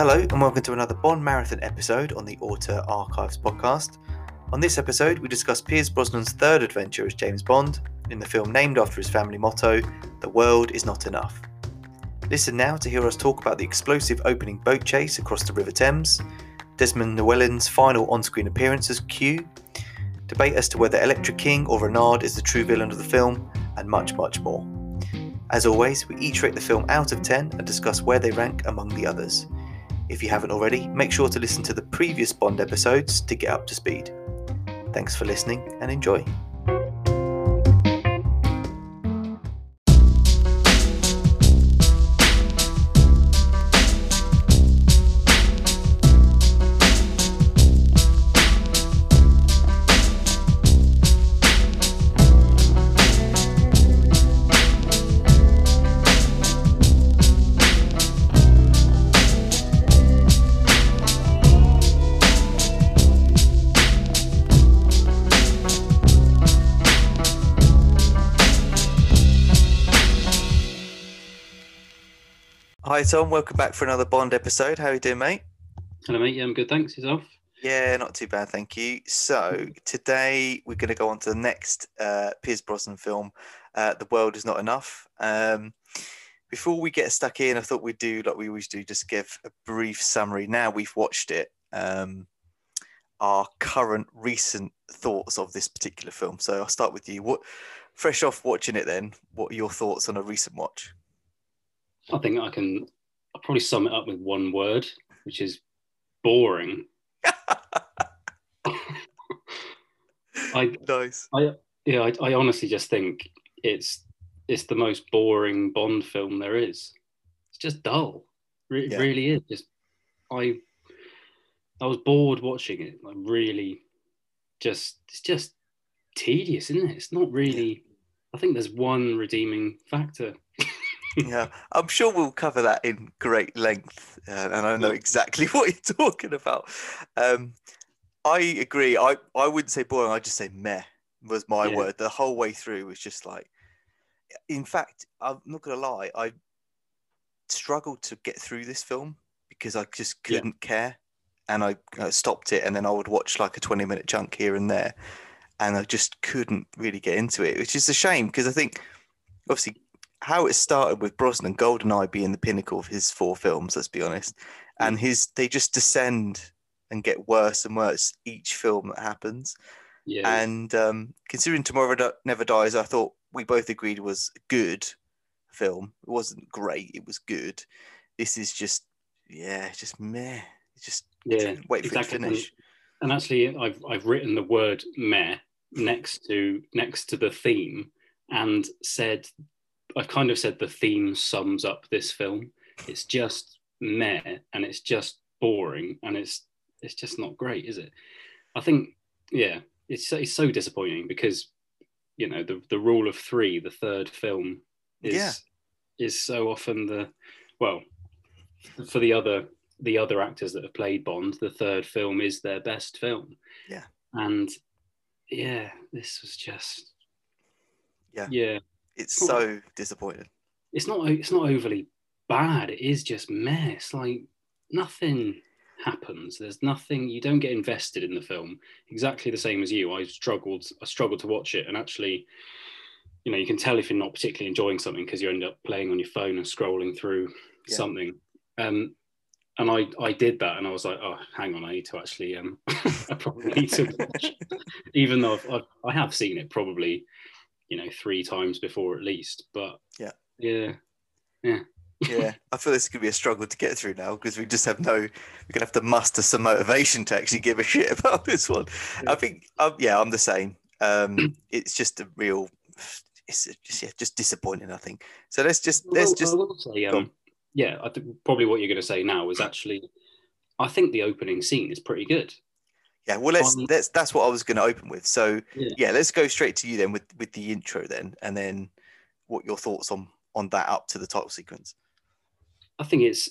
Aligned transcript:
Hello, 0.00 0.18
and 0.18 0.40
welcome 0.40 0.62
to 0.62 0.72
another 0.72 0.94
Bond 0.94 1.22
Marathon 1.22 1.62
episode 1.62 2.14
on 2.14 2.24
the 2.24 2.38
Auteur 2.40 2.82
Archives 2.88 3.36
podcast. 3.36 3.98
On 4.50 4.58
this 4.58 4.78
episode, 4.78 5.18
we 5.18 5.28
discuss 5.28 5.60
Pierce 5.60 5.90
Brosnan's 5.90 6.32
third 6.32 6.62
adventure 6.62 7.04
as 7.04 7.12
James 7.12 7.42
Bond 7.42 7.80
in 8.08 8.18
the 8.18 8.24
film 8.24 8.50
named 8.50 8.78
after 8.78 8.96
his 8.96 9.10
family 9.10 9.36
motto, 9.36 9.82
The 10.22 10.28
World 10.30 10.70
Is 10.70 10.86
Not 10.86 11.06
Enough. 11.06 11.42
Listen 12.30 12.56
now 12.56 12.78
to 12.78 12.88
hear 12.88 13.06
us 13.06 13.14
talk 13.14 13.42
about 13.42 13.58
the 13.58 13.64
explosive 13.64 14.22
opening 14.24 14.56
boat 14.56 14.84
chase 14.84 15.18
across 15.18 15.42
the 15.42 15.52
River 15.52 15.70
Thames, 15.70 16.22
Desmond 16.78 17.18
Llewellyn's 17.18 17.68
final 17.68 18.10
on 18.10 18.22
screen 18.22 18.46
appearance 18.46 18.88
as 18.88 19.00
Q, 19.00 19.46
debate 20.28 20.54
as 20.54 20.66
to 20.70 20.78
whether 20.78 20.98
Elektra 20.98 21.34
King 21.34 21.66
or 21.66 21.78
Renard 21.78 22.22
is 22.22 22.34
the 22.34 22.40
true 22.40 22.64
villain 22.64 22.90
of 22.90 22.96
the 22.96 23.04
film, 23.04 23.50
and 23.76 23.86
much, 23.86 24.14
much 24.14 24.40
more. 24.40 24.66
As 25.50 25.66
always, 25.66 26.08
we 26.08 26.16
each 26.16 26.42
rate 26.42 26.54
the 26.54 26.60
film 26.62 26.86
out 26.88 27.12
of 27.12 27.20
10 27.20 27.50
and 27.58 27.66
discuss 27.66 28.00
where 28.00 28.18
they 28.18 28.30
rank 28.30 28.62
among 28.64 28.88
the 28.94 29.06
others. 29.06 29.46
If 30.10 30.24
you 30.24 30.28
haven't 30.28 30.50
already, 30.50 30.88
make 30.88 31.12
sure 31.12 31.28
to 31.28 31.38
listen 31.38 31.62
to 31.62 31.72
the 31.72 31.82
previous 31.82 32.32
Bond 32.32 32.60
episodes 32.60 33.20
to 33.20 33.36
get 33.36 33.50
up 33.50 33.64
to 33.68 33.76
speed. 33.76 34.12
Thanks 34.92 35.14
for 35.14 35.24
listening 35.24 35.62
and 35.80 35.88
enjoy. 35.88 36.24
Hi 73.00 73.04
Tom, 73.04 73.30
welcome 73.30 73.56
back 73.56 73.72
for 73.72 73.86
another 73.86 74.04
Bond 74.04 74.34
episode. 74.34 74.78
How 74.78 74.88
are 74.88 74.92
you 74.92 75.00
doing, 75.00 75.16
mate? 75.16 75.40
Hello, 76.06 76.18
mate. 76.18 76.34
Yeah, 76.34 76.44
I'm 76.44 76.52
good. 76.52 76.68
Thanks. 76.68 76.98
Yourself? 76.98 77.22
Yeah, 77.62 77.96
not 77.96 78.12
too 78.12 78.26
bad, 78.26 78.50
thank 78.50 78.76
you. 78.76 79.00
So 79.06 79.68
today 79.86 80.62
we're 80.66 80.74
going 80.74 80.90
to 80.90 80.94
go 80.94 81.08
on 81.08 81.18
to 81.20 81.30
the 81.30 81.34
next 81.34 81.88
uh, 81.98 82.32
Pierce 82.42 82.60
Brosnan 82.60 82.98
film, 82.98 83.30
uh, 83.74 83.94
"The 83.94 84.06
World 84.10 84.36
Is 84.36 84.44
Not 84.44 84.60
Enough." 84.60 85.08
Um, 85.18 85.72
before 86.50 86.78
we 86.78 86.90
get 86.90 87.10
stuck 87.10 87.40
in, 87.40 87.56
I 87.56 87.62
thought 87.62 87.82
we'd 87.82 87.96
do 87.96 88.20
like 88.20 88.36
we 88.36 88.48
always 88.48 88.68
do, 88.68 88.84
just 88.84 89.08
give 89.08 89.38
a 89.46 89.50
brief 89.64 90.02
summary. 90.02 90.46
Now 90.46 90.68
we've 90.68 90.92
watched 90.94 91.30
it, 91.30 91.50
um, 91.72 92.26
our 93.18 93.46
current 93.60 94.08
recent 94.12 94.72
thoughts 94.92 95.38
of 95.38 95.54
this 95.54 95.68
particular 95.68 96.12
film. 96.12 96.38
So 96.38 96.58
I'll 96.58 96.68
start 96.68 96.92
with 96.92 97.08
you. 97.08 97.22
What, 97.22 97.40
fresh 97.94 98.22
off 98.22 98.44
watching 98.44 98.76
it, 98.76 98.84
then, 98.84 99.14
what 99.32 99.52
are 99.52 99.56
your 99.56 99.70
thoughts 99.70 100.10
on 100.10 100.18
a 100.18 100.22
recent 100.22 100.54
watch? 100.54 100.92
I 102.12 102.18
think 102.18 102.38
I 102.40 102.50
can 102.50 102.86
I'll 103.34 103.40
probably 103.42 103.60
sum 103.60 103.86
it 103.86 103.92
up 103.92 104.06
with 104.06 104.18
one 104.20 104.52
word, 104.52 104.86
which 105.24 105.40
is 105.40 105.60
boring. 106.24 106.86
I 110.54 110.76
nice. 110.88 111.28
I 111.34 111.52
yeah, 111.86 112.00
I, 112.00 112.12
I 112.22 112.34
honestly 112.34 112.68
just 112.68 112.90
think 112.90 113.28
it's 113.62 114.04
it's 114.48 114.64
the 114.64 114.74
most 114.74 115.08
boring 115.10 115.72
Bond 115.72 116.04
film 116.04 116.38
there 116.38 116.56
is. 116.56 116.92
It's 117.50 117.58
just 117.58 117.82
dull. 117.82 118.24
It 118.70 118.92
Yeah. 118.92 118.98
really 118.98 119.28
is. 119.30 119.42
Just 119.48 119.64
I 120.30 120.58
I 121.80 121.86
was 121.86 121.98
bored 121.98 122.40
watching 122.40 122.80
it. 122.82 122.98
Like 123.02 123.16
really 123.18 123.82
just 124.60 124.98
it's 125.08 125.20
just 125.20 125.54
tedious, 126.16 126.70
isn't 126.70 126.90
it? 126.90 126.96
It's 126.96 127.12
not 127.12 127.30
really 127.32 127.84
I 128.34 128.38
think 128.38 128.54
there's 128.54 128.70
one 128.70 129.16
redeeming 129.16 129.78
factor. 129.88 130.34
yeah, 131.16 131.48
I'm 131.72 131.88
sure 131.88 132.12
we'll 132.12 132.32
cover 132.32 132.62
that 132.62 132.84
in 132.84 133.10
great 133.18 133.56
length, 133.56 134.18
uh, 134.28 134.50
and 134.52 134.66
I 134.66 134.76
know 134.76 134.90
exactly 134.90 135.46
what 135.52 135.68
you're 135.68 135.96
talking 135.96 136.34
about. 136.34 136.68
Um, 137.16 137.54
I 138.24 138.40
agree. 138.40 138.96
I, 138.96 139.16
I 139.34 139.48
wouldn't 139.48 139.70
say 139.70 139.82
boring. 139.82 140.12
I'd 140.12 140.24
just 140.24 140.36
say 140.36 140.50
meh 140.52 140.82
was 141.22 141.44
my 141.48 141.68
Yeah. 141.68 141.76
word. 141.76 141.98
The 141.98 142.08
whole 142.08 142.36
way 142.36 142.52
through 142.52 142.86
was 142.86 142.98
just 142.98 143.26
like. 143.26 143.50
In 144.48 144.64
fact, 144.64 145.06
I'm 145.20 145.40
not 145.44 145.62
gonna 145.62 145.80
lie. 145.80 146.10
I 146.14 146.32
struggled 147.48 148.02
to 148.02 148.16
get 148.22 148.38
through 148.38 148.64
this 148.64 148.82
film 148.82 149.16
because 149.48 149.74
I 149.74 149.84
just 149.92 150.22
couldn't 150.22 150.60
care, 150.60 150.96
and 151.48 151.64
I 151.64 151.76
uh, 151.98 152.10
stopped 152.10 152.52
it, 152.52 152.64
and 152.64 152.74
then 152.76 152.86
I 152.86 152.90
would 152.90 153.08
watch 153.08 153.40
like 153.40 153.56
a 153.56 153.60
20 153.60 153.84
minute 153.84 154.06
chunk 154.06 154.36
here 154.36 154.54
and 154.54 154.70
there, 154.70 154.94
and 155.58 155.76
I 155.76 155.82
just 155.82 156.20
couldn't 156.22 156.68
really 156.76 157.00
get 157.00 157.18
into 157.18 157.42
it, 157.42 157.58
which 157.58 157.74
is 157.74 157.88
a 157.88 157.94
shame 157.94 158.26
because 158.26 158.46
I 158.46 158.52
think 158.52 158.80
obviously 159.48 159.76
how 160.22 160.46
it 160.46 160.54
started 160.54 161.00
with 161.00 161.16
Brosnan, 161.16 161.52
and 161.52 161.58
GoldenEye 161.58 162.10
being 162.10 162.32
the 162.32 162.38
pinnacle 162.38 162.78
of 162.78 162.86
his 162.86 163.10
four 163.10 163.36
films, 163.36 163.76
let's 163.76 163.88
be 163.88 164.02
honest, 164.02 164.34
and 164.78 164.98
his 164.98 165.28
they 165.36 165.48
just 165.48 165.74
descend 165.74 166.50
and 166.90 167.04
get 167.04 167.28
worse 167.28 167.64
and 167.64 167.76
worse 167.76 168.12
each 168.24 168.54
film 168.54 168.92
that 168.94 169.02
happens. 169.02 169.54
Yeah. 170.06 170.28
And 170.42 170.74
um, 170.74 171.14
considering 171.28 171.62
Tomorrow 171.62 172.12
Never 172.24 172.44
Dies, 172.44 172.74
I 172.74 172.82
thought 172.82 173.12
we 173.32 173.44
both 173.44 173.68
agreed 173.68 173.98
was 173.98 174.30
a 174.36 174.40
good 174.48 174.86
film. 175.52 175.92
It 176.02 176.10
wasn't 176.10 176.48
great, 176.48 176.90
it 176.94 177.06
was 177.06 177.18
good. 177.18 177.62
This 178.18 178.36
is 178.36 178.52
just, 178.52 178.84
yeah, 179.28 179.70
just 179.72 180.00
meh. 180.00 180.40
It's 180.74 180.84
just 180.84 181.04
yeah. 181.24 181.54
wait 181.68 181.86
for 181.86 181.98
exactly. 181.98 182.16
it 182.16 182.20
to 182.20 182.24
finish. 182.26 182.52
And 183.02 183.12
actually, 183.12 183.56
I've 183.56 183.82
I've 183.88 184.06
written 184.06 184.34
the 184.34 184.42
word 184.42 184.84
"meh" 184.96 185.36
next 185.72 186.26
to 186.26 186.62
next 186.74 187.06
to 187.06 187.16
the 187.16 187.30
theme, 187.30 187.90
and 188.30 188.66
said 188.82 189.26
I 189.96 190.02
kind 190.04 190.30
of 190.30 190.38
said 190.38 190.58
the 190.58 190.68
theme 190.68 191.14
sums 191.14 191.64
up 191.64 191.86
this 191.90 192.10
film. 192.12 192.52
It's 192.86 193.04
just 193.04 193.58
meh, 193.80 194.20
and 194.52 194.64
it's 194.64 194.80
just 194.80 195.18
boring, 195.40 195.98
and 196.02 196.16
it's 196.16 196.46
it's 196.82 196.94
just 196.94 197.18
not 197.18 197.36
great, 197.36 197.66
is 197.66 197.76
it? 197.78 197.92
I 198.54 198.60
think, 198.60 198.90
yeah, 199.30 199.60
it's 199.88 200.08
so- 200.08 200.16
it's 200.18 200.32
so 200.32 200.50
disappointing 200.50 201.06
because 201.08 201.48
you 202.16 202.28
know 202.28 202.42
the 202.42 202.62
the 202.70 202.78
rule 202.78 203.08
of 203.08 203.16
three, 203.16 203.58
the 203.60 203.70
third 203.70 204.08
film, 204.08 204.62
is 205.02 205.14
Yeah. 205.14 205.32
is 205.98 206.20
so 206.20 206.50
often 206.50 206.86
the 206.86 207.08
well 207.58 207.82
for 208.88 208.98
the 208.98 209.12
other 209.12 209.48
the 209.82 209.96
other 209.98 210.20
actors 210.20 210.52
that 210.52 210.62
have 210.62 210.74
played 210.74 211.04
Bond, 211.04 211.34
the 211.40 211.50
third 211.50 211.86
film 211.86 212.20
is 212.20 212.40
their 212.42 212.60
best 212.60 212.98
film. 212.98 213.36
Yeah. 213.68 213.84
And 214.12 214.48
yeah, 215.30 215.70
this 215.92 216.20
was 216.22 216.36
just 216.36 216.92
Yeah. 218.12 218.28
Yeah. 218.30 218.58
It's 219.00 219.14
so 219.26 219.60
disappointing. 219.74 220.28
It's 220.72 220.86
not 220.86 221.08
it's 221.08 221.32
not 221.32 221.50
overly 221.50 221.88
bad. 222.28 222.70
It 222.70 222.80
is 222.80 223.02
just 223.02 223.30
mess. 223.30 223.92
Like 223.92 224.22
nothing 224.70 225.40
happens. 225.84 226.38
There's 226.38 226.62
nothing 226.62 227.08
you 227.08 227.20
don't 227.20 227.40
get 227.40 227.52
invested 227.52 228.04
in 228.04 228.14
the 228.14 228.20
film. 228.20 228.58
Exactly 228.90 229.30
the 229.30 229.36
same 229.36 229.62
as 229.62 229.72
you. 229.72 229.92
I 229.92 230.04
struggled 230.04 230.64
I 230.82 230.84
struggled 230.84 231.20
to 231.20 231.26
watch 231.26 231.54
it 231.54 231.66
and 231.66 231.76
actually 231.76 232.26
you 233.24 233.32
know, 233.32 233.38
you 233.38 233.46
can 233.46 233.58
tell 233.58 233.78
if 233.78 233.90
you're 233.90 233.98
not 233.98 234.14
particularly 234.14 234.48
enjoying 234.48 234.78
something 234.78 235.04
because 235.04 235.20
you 235.20 235.28
end 235.28 235.44
up 235.44 235.58
playing 235.66 235.90
on 235.90 235.98
your 235.98 236.08
phone 236.08 236.38
and 236.38 236.46
scrolling 236.46 236.96
through 236.96 237.28
Yeah. 237.68 237.76
something. 237.76 238.14
Um, 238.56 238.94
and 239.58 239.70
I, 239.70 239.86
I 240.02 240.12
did 240.12 240.38
that, 240.38 240.56
and 240.56 240.66
I 240.66 240.70
was 240.70 240.86
like, 240.86 240.98
oh, 241.02 241.18
hang 241.36 241.54
on, 241.54 241.64
I 241.66 241.72
need 241.72 241.84
to 241.86 241.98
actually, 241.98 242.34
um, 242.36 242.56
I 243.10 243.14
probably 243.18 243.52
need 243.52 243.70
to 243.72 243.84
watch, 243.98 244.32
even 244.94 245.20
though 245.20 245.34
I've, 245.34 245.50
I've, 245.50 245.66
I 245.84 245.92
have 245.92 246.14
seen 246.14 246.38
it 246.38 246.48
probably, 246.48 247.04
you 247.70 247.78
know, 247.78 247.90
three 247.90 248.22
times 248.22 248.58
before 248.58 248.96
at 248.96 249.02
least. 249.02 249.44
But 249.54 249.78
Yeah. 249.98 250.12
yeah, 250.38 250.72
yeah, 251.42 251.60
yeah, 252.06 252.32
I 252.52 252.56
feel 252.56 252.72
this 252.72 252.88
could 252.88 253.00
be 253.00 253.08
a 253.08 253.12
struggle 253.12 253.46
to 253.46 253.56
get 253.56 253.78
through 253.78 253.94
now 253.94 254.16
because 254.16 254.36
we 254.36 254.44
just 254.44 254.66
have 254.66 254.80
no. 254.80 254.92
We're 254.94 255.52
gonna 255.52 255.64
have 255.64 255.72
to 255.72 255.82
muster 255.82 256.20
some 256.22 256.42
motivation 256.42 257.04
to 257.06 257.16
actually 257.16 257.40
give 257.40 257.58
a 257.58 257.62
shit 257.62 257.90
about 257.98 258.24
this 258.24 258.50
one. 258.50 258.66
I 259.06 259.14
think, 259.14 259.46
um, 259.58 259.74
yeah, 259.78 259.98
I'm 259.98 260.10
the 260.10 260.18
same. 260.18 260.56
Um, 260.80 261.34
it's 261.50 261.74
just 261.74 262.00
a 262.00 262.08
real. 262.16 262.48
It's 263.28 263.48
just 263.62 263.82
yeah, 263.82 263.90
just 263.96 264.16
disappointing. 264.16 264.70
I 264.72 264.76
think. 264.76 265.04
So 265.28 265.42
let's 265.42 265.60
just 265.60 265.86
let's 265.86 266.12
just 266.12 266.36
say, 266.58 266.84
um, 266.86 267.10
yeah, 267.54 267.78
I 267.82 267.88
think 267.88 268.06
probably 268.24 268.46
what 268.46 268.60
you're 268.60 268.68
going 268.68 268.76
to 268.76 268.86
say 268.86 269.02
now 269.02 269.30
is 269.30 269.40
actually, 269.40 269.82
I 270.58 270.68
think 270.68 270.92
the 270.92 271.02
opening 271.02 271.42
scene 271.42 271.70
is 271.70 271.80
pretty 271.80 272.04
good. 272.04 272.34
Yeah. 273.06 273.16
Well, 273.16 273.34
let's 273.34 273.56
um, 273.56 273.66
let's 273.68 273.88
that's 273.88 274.14
what 274.14 274.26
I 274.26 274.28
was 274.28 274.42
going 274.42 274.56
to 274.56 274.62
open 274.62 274.88
with. 274.88 275.06
So 275.06 275.40
Yeah. 275.54 275.68
yeah, 275.76 275.90
let's 275.90 276.10
go 276.10 276.28
straight 276.28 276.56
to 276.56 276.68
you 276.68 276.76
then 276.76 276.92
with 276.92 277.04
with 277.18 277.32
the 277.32 277.52
intro 277.52 277.86
then, 277.86 278.14
and 278.22 278.36
then 278.36 278.70
what 279.26 279.44
your 279.44 279.56
thoughts 279.56 279.90
on 279.90 280.08
on 280.34 280.48
that 280.50 280.68
up 280.68 280.86
to 280.88 280.98
the 280.98 281.06
title 281.06 281.28
sequence. 281.28 281.74
I 282.78 282.84
think 282.84 283.02
it's 283.02 283.30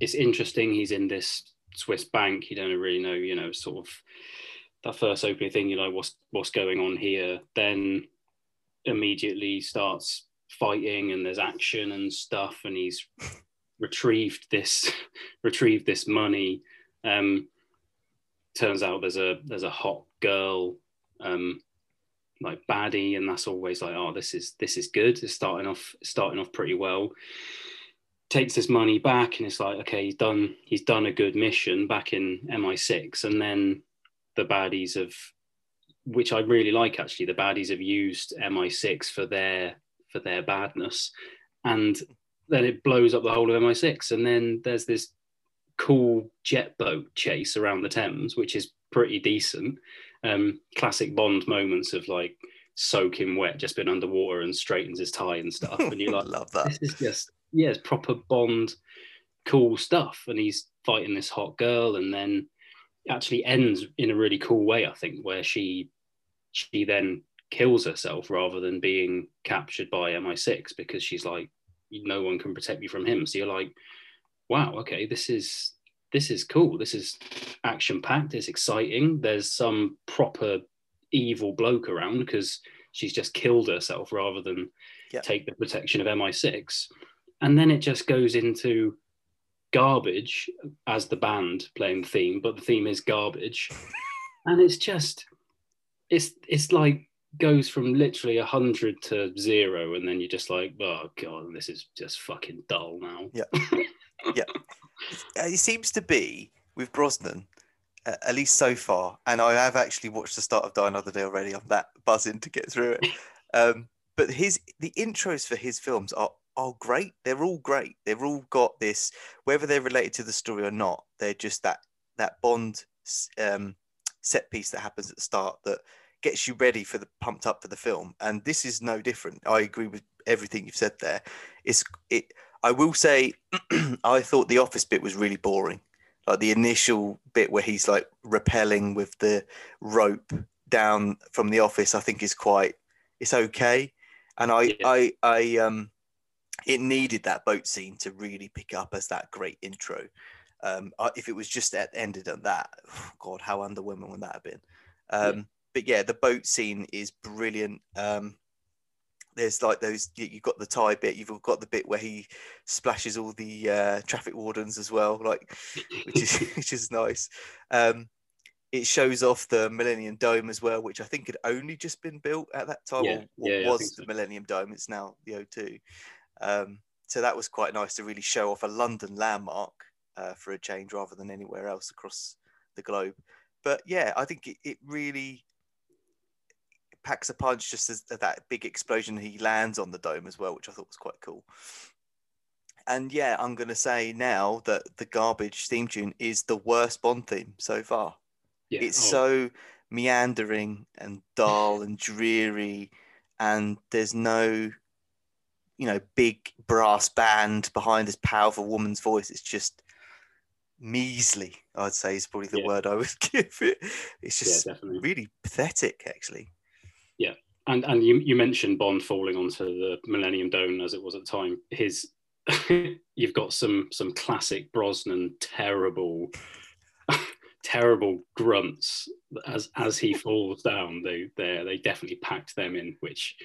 it's 0.00 0.14
interesting. 0.14 0.72
He's 0.72 0.92
in 0.92 1.08
this 1.08 1.42
Swiss 1.74 2.04
bank. 2.04 2.50
You 2.50 2.56
don't 2.56 2.78
really 2.78 3.02
know, 3.02 3.14
you 3.14 3.34
know, 3.34 3.52
sort 3.52 3.86
of 3.86 3.92
that 4.84 4.96
first 4.96 5.24
opening 5.24 5.50
thing. 5.50 5.68
You 5.68 5.76
know, 5.76 5.90
what's 5.90 6.16
what's 6.30 6.50
going 6.50 6.80
on 6.80 6.96
here? 6.96 7.40
Then 7.54 8.04
immediately 8.84 9.60
starts 9.60 10.26
fighting 10.48 11.10
and 11.12 11.26
there's 11.26 11.38
action 11.38 11.92
and 11.92 12.12
stuff, 12.12 12.60
and 12.64 12.76
he's 12.76 13.06
retrieved 13.78 14.46
this 14.50 14.90
retrieved 15.42 15.86
this 15.86 16.06
money. 16.06 16.62
Um, 17.04 17.48
turns 18.56 18.82
out 18.82 19.00
there's 19.00 19.16
a 19.16 19.38
there's 19.44 19.62
a 19.62 19.70
hot 19.70 20.04
girl 20.20 20.76
um, 21.20 21.60
like 22.40 22.60
baddie, 22.68 23.16
and 23.16 23.28
that's 23.28 23.46
always 23.46 23.82
like, 23.82 23.94
oh, 23.94 24.12
this 24.12 24.34
is 24.34 24.54
this 24.58 24.76
is 24.76 24.88
good. 24.88 25.22
It's 25.22 25.34
starting 25.34 25.66
off 25.66 25.94
starting 26.02 26.38
off 26.38 26.52
pretty 26.52 26.74
well. 26.74 27.10
Takes 28.28 28.54
this 28.54 28.68
money 28.68 28.98
back, 28.98 29.38
and 29.38 29.46
it's 29.46 29.60
like, 29.60 29.78
okay, 29.80 30.04
he's 30.04 30.16
done 30.16 30.54
he's 30.64 30.82
done 30.82 31.06
a 31.06 31.12
good 31.12 31.36
mission 31.36 31.86
back 31.86 32.12
in 32.12 32.40
MI6, 32.50 33.24
and 33.24 33.40
then 33.40 33.82
the 34.36 34.44
baddies 34.44 34.96
have, 34.96 35.14
which 36.04 36.32
I 36.32 36.40
really 36.40 36.72
like 36.72 37.00
actually, 37.00 37.26
the 37.26 37.34
baddies 37.34 37.70
have 37.70 37.80
used 37.80 38.34
MI6 38.42 39.06
for 39.06 39.26
their 39.26 39.76
for 40.10 40.20
their 40.20 40.42
badness, 40.42 41.12
and 41.64 41.98
then 42.48 42.64
it 42.64 42.82
blows 42.82 43.14
up 43.14 43.22
the 43.22 43.32
whole 43.32 43.50
of 43.54 43.62
MI6, 43.62 44.10
and 44.12 44.26
then 44.26 44.60
there's 44.64 44.84
this 44.84 45.08
cool 45.78 46.30
jet 46.44 46.76
boat 46.78 47.14
chase 47.14 47.56
around 47.56 47.82
the 47.82 47.88
Thames, 47.88 48.36
which 48.36 48.56
is 48.56 48.72
pretty 48.92 49.18
decent 49.18 49.78
um, 50.24 50.60
classic 50.76 51.14
Bond 51.14 51.46
moments 51.46 51.92
of 51.92 52.08
like 52.08 52.36
soaking 52.74 53.36
wet, 53.36 53.58
just 53.58 53.76
been 53.76 53.88
underwater 53.88 54.42
and 54.42 54.54
straightens 54.54 54.98
his 54.98 55.10
tie 55.10 55.36
and 55.36 55.52
stuff. 55.52 55.78
And 55.80 56.00
you're 56.00 56.12
like, 56.16 56.26
love 56.26 56.50
that. 56.52 56.68
This 56.68 56.78
is 56.82 56.94
just 56.94 57.30
yeah, 57.52 57.68
it's 57.68 57.78
proper 57.78 58.14
Bond, 58.28 58.74
cool 59.44 59.76
stuff. 59.76 60.24
And 60.26 60.38
he's 60.38 60.66
fighting 60.84 61.14
this 61.14 61.28
hot 61.28 61.56
girl, 61.56 61.96
and 61.96 62.12
then 62.12 62.48
actually 63.08 63.44
ends 63.44 63.84
in 63.98 64.10
a 64.10 64.16
really 64.16 64.38
cool 64.38 64.64
way. 64.64 64.86
I 64.86 64.94
think 64.94 65.20
where 65.22 65.42
she 65.42 65.90
she 66.52 66.84
then 66.84 67.22
kills 67.50 67.84
herself 67.84 68.30
rather 68.30 68.60
than 68.60 68.80
being 68.80 69.28
captured 69.44 69.88
by 69.90 70.12
MI6 70.12 70.72
because 70.76 71.02
she's 71.02 71.24
like, 71.24 71.48
no 71.92 72.22
one 72.22 72.38
can 72.38 72.54
protect 72.54 72.80
me 72.80 72.88
from 72.88 73.06
him. 73.06 73.24
So 73.24 73.38
you're 73.38 73.46
like, 73.46 73.72
wow, 74.48 74.74
okay, 74.78 75.06
this 75.06 75.28
is 75.28 75.72
this 76.12 76.30
is 76.30 76.44
cool. 76.44 76.78
This 76.78 76.94
is 76.94 77.18
action 77.64 78.00
packed. 78.00 78.34
It's 78.34 78.48
exciting. 78.48 79.20
There's 79.20 79.52
some 79.52 79.96
proper 80.06 80.58
evil 81.12 81.52
bloke 81.52 81.88
around 81.88 82.18
because 82.18 82.60
she's 82.92 83.12
just 83.12 83.34
killed 83.34 83.68
herself 83.68 84.12
rather 84.12 84.40
than 84.40 84.70
yep. 85.12 85.22
take 85.22 85.46
the 85.46 85.52
protection 85.52 86.00
of 86.00 86.06
MI6. 86.06 86.86
And 87.42 87.58
then 87.58 87.70
it 87.70 87.78
just 87.78 88.06
goes 88.06 88.34
into 88.34 88.96
garbage 89.72 90.48
as 90.86 91.06
the 91.06 91.16
band 91.16 91.68
playing 91.76 92.02
the 92.02 92.08
theme, 92.08 92.40
but 92.40 92.56
the 92.56 92.62
theme 92.62 92.86
is 92.86 93.00
garbage. 93.00 93.70
and 94.46 94.60
it's 94.60 94.78
just, 94.78 95.26
it's 96.08 96.30
it's 96.48 96.72
like 96.72 97.08
goes 97.38 97.68
from 97.68 97.92
literally 97.92 98.38
a 98.38 98.44
hundred 98.44 99.02
to 99.02 99.36
zero, 99.36 99.94
and 99.94 100.08
then 100.08 100.20
you're 100.20 100.28
just 100.28 100.50
like, 100.50 100.74
oh 100.80 101.10
god, 101.20 101.46
this 101.52 101.68
is 101.68 101.88
just 101.96 102.20
fucking 102.20 102.62
dull 102.68 102.98
now. 103.02 103.28
Yeah, 103.34 103.44
yeah. 104.34 104.44
It 105.36 105.58
seems 105.58 105.90
to 105.92 106.02
be 106.02 106.50
with 106.74 106.92
Brosnan, 106.92 107.46
uh, 108.06 108.16
at 108.26 108.34
least 108.34 108.56
so 108.56 108.74
far, 108.74 109.18
and 109.26 109.40
I 109.40 109.52
have 109.54 109.76
actually 109.76 110.10
watched 110.10 110.36
the 110.36 110.42
start 110.42 110.64
of 110.64 110.74
Die 110.74 110.86
Another 110.86 111.10
Day 111.10 111.22
already. 111.22 111.54
I'm 111.54 111.62
that 111.68 111.86
buzzing 112.04 112.40
to 112.40 112.50
get 112.50 112.70
through 112.70 112.92
it. 112.92 113.06
Um, 113.54 113.88
but 114.16 114.28
his 114.28 114.60
the 114.80 114.92
intros 114.98 115.46
for 115.46 115.56
his 115.56 115.78
films 115.78 116.12
are 116.12 116.30
are 116.56 116.74
great. 116.80 117.12
They're 117.24 117.44
all 117.44 117.58
great. 117.58 117.96
They've 118.04 118.20
all 118.20 118.44
got 118.50 118.78
this, 118.80 119.12
whether 119.44 119.66
they're 119.66 119.80
related 119.80 120.12
to 120.14 120.22
the 120.24 120.32
story 120.32 120.64
or 120.64 120.70
not. 120.70 121.04
They're 121.20 121.32
just 121.32 121.62
that 121.62 121.78
that 122.18 122.40
Bond 122.42 122.84
um, 123.38 123.76
set 124.22 124.50
piece 124.50 124.70
that 124.70 124.80
happens 124.80 125.10
at 125.10 125.16
the 125.16 125.22
start 125.22 125.58
that 125.64 125.78
gets 126.22 126.48
you 126.48 126.54
ready 126.54 126.82
for 126.82 126.98
the 126.98 127.08
pumped 127.20 127.46
up 127.46 127.62
for 127.62 127.68
the 127.68 127.76
film. 127.76 128.14
And 128.20 128.44
this 128.44 128.64
is 128.64 128.82
no 128.82 129.00
different. 129.00 129.40
I 129.46 129.60
agree 129.60 129.86
with 129.86 130.02
everything 130.26 130.64
you've 130.64 130.76
said 130.76 130.92
there. 131.00 131.22
It's 131.64 131.84
it. 132.10 132.32
I 132.62 132.72
will 132.72 132.94
say, 132.94 133.32
I 134.04 134.20
thought 134.20 134.48
the 134.48 134.58
office 134.58 134.84
bit 134.84 135.02
was 135.02 135.14
really 135.14 135.36
boring. 135.36 135.80
Like 136.26 136.40
the 136.40 136.50
initial 136.50 137.20
bit 137.34 137.50
where 137.50 137.62
he's 137.62 137.86
like 137.86 138.08
rappelling 138.24 138.96
with 138.96 139.16
the 139.18 139.44
rope 139.80 140.32
down 140.68 141.16
from 141.32 141.48
the 141.48 141.60
office 141.60 141.94
i 141.94 142.00
think 142.00 142.22
is 142.22 142.34
quite 142.34 142.74
it's 143.20 143.32
okay. 143.32 143.92
And 144.38 144.52
i 144.52 144.62
yeah. 144.62 144.74
i 144.84 145.12
i 145.22 145.56
um 145.56 145.90
it 146.66 146.80
needed 146.80 147.22
that 147.22 147.44
boat 147.44 147.66
scene 147.66 147.96
to 147.98 148.10
really 148.12 148.50
pick 148.54 148.74
up 148.74 148.90
as 148.92 149.06
that 149.08 149.30
great 149.30 149.58
intro. 149.62 150.06
Um 150.62 150.92
if 151.16 151.28
it 151.28 151.36
was 151.36 151.48
just 151.48 151.74
at 151.74 151.90
ended 151.94 152.28
at 152.28 152.42
that 152.42 152.70
oh 152.90 153.10
god 153.18 153.40
how 153.40 153.60
underwhelming 153.60 154.10
would 154.10 154.20
that 154.20 154.34
have 154.34 154.42
been? 154.42 154.60
Um 155.10 155.36
yeah. 155.36 155.42
but 155.74 155.88
yeah 155.88 156.02
the 156.02 156.14
boat 156.14 156.46
scene 156.46 156.86
is 156.92 157.10
brilliant. 157.10 157.80
Um 157.96 158.36
there's 159.36 159.62
like 159.62 159.80
those 159.80 160.10
you've 160.16 160.42
got 160.42 160.58
the 160.58 160.66
tie 160.66 160.94
bit 160.94 161.16
you've 161.16 161.30
got 161.42 161.60
the 161.60 161.66
bit 161.66 161.86
where 161.86 161.98
he 161.98 162.26
splashes 162.64 163.16
all 163.16 163.32
the 163.32 163.70
uh, 163.70 164.00
traffic 164.06 164.34
wardens 164.34 164.78
as 164.78 164.90
well 164.90 165.20
like 165.22 165.54
which 166.06 166.22
is 166.22 166.38
which 166.56 166.72
is 166.72 166.90
nice. 166.90 167.28
Um, 167.70 168.08
it 168.72 168.86
shows 168.86 169.22
off 169.22 169.46
the 169.48 169.70
millennium 169.70 170.16
dome 170.16 170.50
as 170.50 170.60
well 170.60 170.82
which 170.82 171.00
i 171.00 171.04
think 171.04 171.28
had 171.28 171.36
only 171.44 171.76
just 171.76 172.02
been 172.02 172.18
built 172.18 172.48
at 172.52 172.66
that 172.66 172.84
time 172.84 173.04
yeah, 173.04 173.20
what 173.36 173.52
yeah, 173.52 173.70
was 173.70 173.80
the 173.94 174.02
so. 174.02 174.04
millennium 174.06 174.42
dome 174.44 174.72
it's 174.72 174.88
now 174.88 175.14
the 175.24 175.32
o2 175.32 175.78
um, 176.40 176.78
so 177.06 177.20
that 177.20 177.36
was 177.36 177.48
quite 177.48 177.72
nice 177.72 177.94
to 177.94 178.04
really 178.04 178.20
show 178.20 178.50
off 178.50 178.64
a 178.64 178.66
london 178.66 179.14
landmark 179.14 179.72
uh, 180.16 180.34
for 180.34 180.52
a 180.52 180.58
change 180.58 180.92
rather 180.92 181.14
than 181.14 181.30
anywhere 181.30 181.68
else 181.68 181.90
across 181.90 182.36
the 182.74 182.82
globe. 182.82 183.14
But 183.62 183.82
yeah 183.86 184.12
i 184.16 184.24
think 184.24 184.46
it, 184.48 184.56
it 184.64 184.78
really 184.84 185.44
packs 187.06 187.30
a 187.30 187.34
punch 187.34 187.70
just 187.70 187.88
as 187.88 188.02
uh, 188.10 188.16
that 188.16 188.40
big 188.48 188.64
explosion 188.64 189.16
he 189.16 189.38
lands 189.38 189.78
on 189.78 189.92
the 189.92 189.98
dome 189.98 190.26
as 190.26 190.40
well, 190.40 190.56
which 190.56 190.68
I 190.68 190.72
thought 190.72 190.88
was 190.88 190.96
quite 190.96 191.20
cool. 191.20 191.44
And 192.88 193.12
yeah, 193.12 193.36
I'm 193.38 193.54
going 193.54 193.68
to 193.68 193.76
say 193.76 194.12
now 194.12 194.62
that 194.64 194.82
the 194.96 195.04
garbage 195.04 195.68
theme 195.68 195.86
tune 195.86 196.14
is 196.18 196.42
the 196.42 196.56
worst 196.56 197.02
Bond 197.02 197.28
theme 197.28 197.54
so 197.58 197.84
far. 197.84 198.16
Yeah. 198.70 198.80
It's 198.82 199.12
oh. 199.12 199.46
so 199.46 199.50
meandering 199.88 200.86
and 200.98 201.22
dull 201.36 201.82
and 201.82 201.96
dreary, 201.96 202.90
and 203.38 203.78
there's 203.92 204.12
no, 204.12 204.72
you 205.78 205.86
know, 205.86 206.00
big 206.16 206.52
brass 206.66 207.08
band 207.08 207.70
behind 207.72 208.08
this 208.08 208.18
powerful 208.20 208.66
woman's 208.66 209.00
voice. 209.00 209.30
It's 209.30 209.42
just 209.42 209.80
measly, 210.80 211.54
I'd 211.76 211.94
say 211.94 212.16
is 212.16 212.26
probably 212.26 212.48
the 212.48 212.60
yeah. 212.62 212.66
word 212.66 212.86
I 212.86 212.94
would 212.94 213.14
give 213.20 213.58
it. 213.60 213.78
It's 214.22 214.40
just 214.40 214.66
yeah, 214.66 214.74
really 214.82 215.28
pathetic, 215.44 216.02
actually. 216.06 216.50
Yeah, 217.18 217.34
and 217.66 217.84
and 217.84 218.02
you 218.02 218.18
you 218.18 218.36
mentioned 218.36 218.78
Bond 218.78 219.02
falling 219.02 219.36
onto 219.36 219.64
the 219.64 219.98
Millennium 220.06 220.50
Dome 220.50 220.80
as 220.80 220.94
it 220.94 221.02
was 221.02 221.14
at 221.14 221.22
the 221.22 221.30
time. 221.30 221.58
His 221.70 222.10
you've 223.16 223.34
got 223.34 223.52
some 223.52 223.88
some 223.92 224.12
classic 224.12 224.72
Brosnan 224.72 225.34
terrible 225.40 226.28
terrible 227.64 228.22
grunts 228.36 229.08
as 229.46 229.70
as 229.76 229.98
he 229.98 230.14
falls 230.14 230.62
down. 230.62 231.02
They 231.02 231.28
they 231.36 231.62
they 231.64 231.78
definitely 231.78 232.18
packed 232.18 232.54
them 232.56 232.76
in. 232.76 232.96
Which 233.00 233.36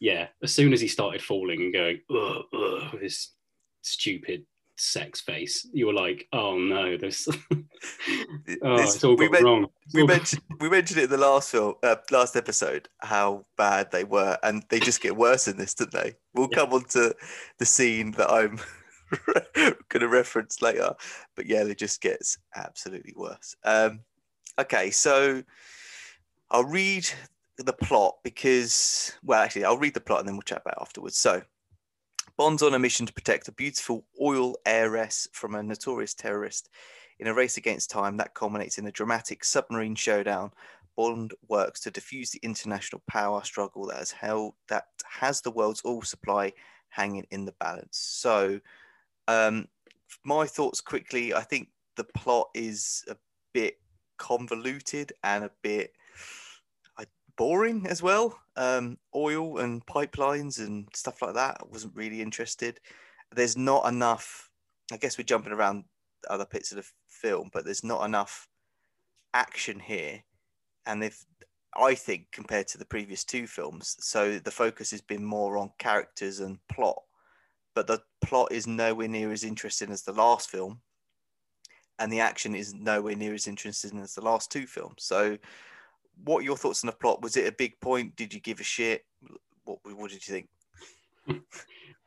yeah, 0.00 0.28
as 0.42 0.52
soon 0.52 0.72
as 0.72 0.80
he 0.80 0.88
started 0.88 1.22
falling 1.22 1.60
and 1.60 1.72
going 1.72 2.00
ugh, 2.10 2.44
ugh, 2.52 2.98
this 3.00 3.34
stupid 3.82 4.44
sex 4.78 5.20
face, 5.20 5.66
you 5.72 5.86
were 5.86 5.92
like, 5.92 6.26
oh 6.32 6.56
no, 6.56 6.96
this, 6.96 7.28
oh, 8.62 8.76
this 8.76 8.94
it's 8.94 9.04
all 9.04 9.16
we 9.16 9.28
men- 9.28 9.44
wrong. 9.44 9.66
we 9.92 10.06
mentioned 10.06 10.42
we 10.60 10.70
mentioned 10.70 11.00
it 11.00 11.04
in 11.04 11.10
the 11.10 11.18
last 11.18 11.50
film, 11.50 11.74
uh, 11.82 11.96
last 12.10 12.36
episode, 12.36 12.88
how 12.98 13.44
bad 13.56 13.90
they 13.90 14.04
were, 14.04 14.38
and 14.42 14.64
they 14.68 14.80
just 14.80 15.00
get 15.00 15.16
worse 15.16 15.48
in 15.48 15.56
this, 15.56 15.74
didn't 15.74 15.92
they? 15.92 16.14
We'll 16.34 16.48
yeah. 16.52 16.58
come 16.58 16.72
on 16.72 16.84
to 16.90 17.14
the 17.58 17.66
scene 17.66 18.12
that 18.12 18.30
I'm 18.30 18.58
going 19.88 20.00
to 20.00 20.08
reference 20.08 20.62
later, 20.62 20.94
but 21.34 21.46
yeah, 21.46 21.64
it 21.64 21.78
just 21.78 22.00
gets 22.00 22.38
absolutely 22.54 23.14
worse. 23.16 23.56
Um, 23.64 24.00
okay, 24.58 24.90
so 24.90 25.42
I'll 26.50 26.64
read 26.64 27.08
the 27.58 27.72
plot 27.72 28.18
because, 28.22 29.12
well, 29.24 29.42
actually, 29.42 29.64
I'll 29.64 29.78
read 29.78 29.94
the 29.94 30.00
plot 30.00 30.20
and 30.20 30.28
then 30.28 30.36
we'll 30.36 30.42
chat 30.42 30.62
about 30.64 30.78
it 30.78 30.82
afterwards. 30.82 31.16
So. 31.16 31.42
Bond's 32.38 32.62
on 32.62 32.72
a 32.72 32.78
mission 32.78 33.04
to 33.04 33.12
protect 33.12 33.48
a 33.48 33.52
beautiful 33.52 34.04
oil 34.22 34.54
heiress 34.64 35.26
from 35.32 35.56
a 35.56 35.62
notorious 35.62 36.14
terrorist. 36.14 36.70
In 37.18 37.26
a 37.26 37.34
race 37.34 37.56
against 37.56 37.90
time 37.90 38.16
that 38.18 38.34
culminates 38.34 38.78
in 38.78 38.86
a 38.86 38.92
dramatic 38.92 39.42
submarine 39.42 39.96
showdown, 39.96 40.52
Bond 40.96 41.34
works 41.48 41.80
to 41.80 41.90
defuse 41.90 42.30
the 42.30 42.38
international 42.44 43.02
power 43.08 43.42
struggle 43.42 43.86
that 43.88 43.98
has 43.98 44.12
held 44.12 44.54
that 44.68 44.84
has 45.04 45.40
the 45.40 45.50
world's 45.50 45.82
oil 45.84 46.02
supply 46.02 46.52
hanging 46.90 47.26
in 47.32 47.44
the 47.44 47.54
balance. 47.58 47.98
So, 47.98 48.60
um, 49.26 49.66
my 50.24 50.46
thoughts 50.46 50.80
quickly. 50.80 51.34
I 51.34 51.42
think 51.42 51.70
the 51.96 52.04
plot 52.04 52.50
is 52.54 53.04
a 53.08 53.16
bit 53.52 53.80
convoluted 54.16 55.12
and 55.24 55.42
a 55.42 55.50
bit 55.62 55.92
boring 57.38 57.86
as 57.86 58.02
well. 58.02 58.38
Um, 58.56 58.98
oil 59.14 59.58
and 59.58 59.86
pipelines 59.86 60.58
and 60.58 60.88
stuff 60.92 61.22
like 61.22 61.34
that. 61.34 61.56
I 61.60 61.64
wasn't 61.70 61.96
really 61.96 62.20
interested. 62.20 62.80
There's 63.34 63.56
not 63.56 63.88
enough. 63.88 64.50
I 64.92 64.98
guess 64.98 65.16
we're 65.16 65.24
jumping 65.24 65.52
around 65.52 65.84
other 66.28 66.46
bits 66.50 66.72
of 66.72 66.76
the 66.76 66.90
film, 67.08 67.48
but 67.52 67.64
there's 67.64 67.84
not 67.84 68.04
enough 68.04 68.48
action 69.32 69.78
here. 69.78 70.22
And 70.84 71.04
if 71.04 71.24
I 71.76 71.94
think 71.94 72.26
compared 72.32 72.66
to 72.68 72.78
the 72.78 72.84
previous 72.84 73.24
two 73.24 73.46
films, 73.46 73.96
so 74.00 74.38
the 74.38 74.50
focus 74.50 74.90
has 74.90 75.00
been 75.00 75.24
more 75.24 75.56
on 75.56 75.70
characters 75.78 76.40
and 76.40 76.58
plot. 76.68 77.02
but 77.74 77.86
the 77.86 78.02
plot 78.22 78.50
is 78.50 78.66
nowhere 78.66 79.06
near 79.06 79.30
as 79.30 79.44
interesting 79.44 79.92
as 79.92 80.02
the 80.02 80.12
last 80.12 80.50
film, 80.50 80.80
and 82.00 82.12
the 82.12 82.18
action 82.20 82.54
is 82.56 82.74
nowhere 82.74 83.14
near 83.14 83.34
as 83.34 83.46
interesting 83.46 84.00
as 84.00 84.14
the 84.14 84.24
last 84.24 84.50
two 84.50 84.66
films. 84.66 85.04
So, 85.04 85.38
what 86.24 86.38
are 86.40 86.44
your 86.44 86.56
thoughts 86.56 86.82
on 86.84 86.88
the 86.88 86.92
plot? 86.96 87.22
Was 87.22 87.36
it 87.36 87.46
a 87.46 87.52
big 87.52 87.80
point? 87.80 88.16
Did 88.16 88.32
you 88.34 88.40
give 88.40 88.60
a 88.60 88.64
shit? 88.64 89.04
What 89.64 89.78
What 89.84 90.10
did 90.10 90.26
you 90.26 90.34
think? 90.34 90.48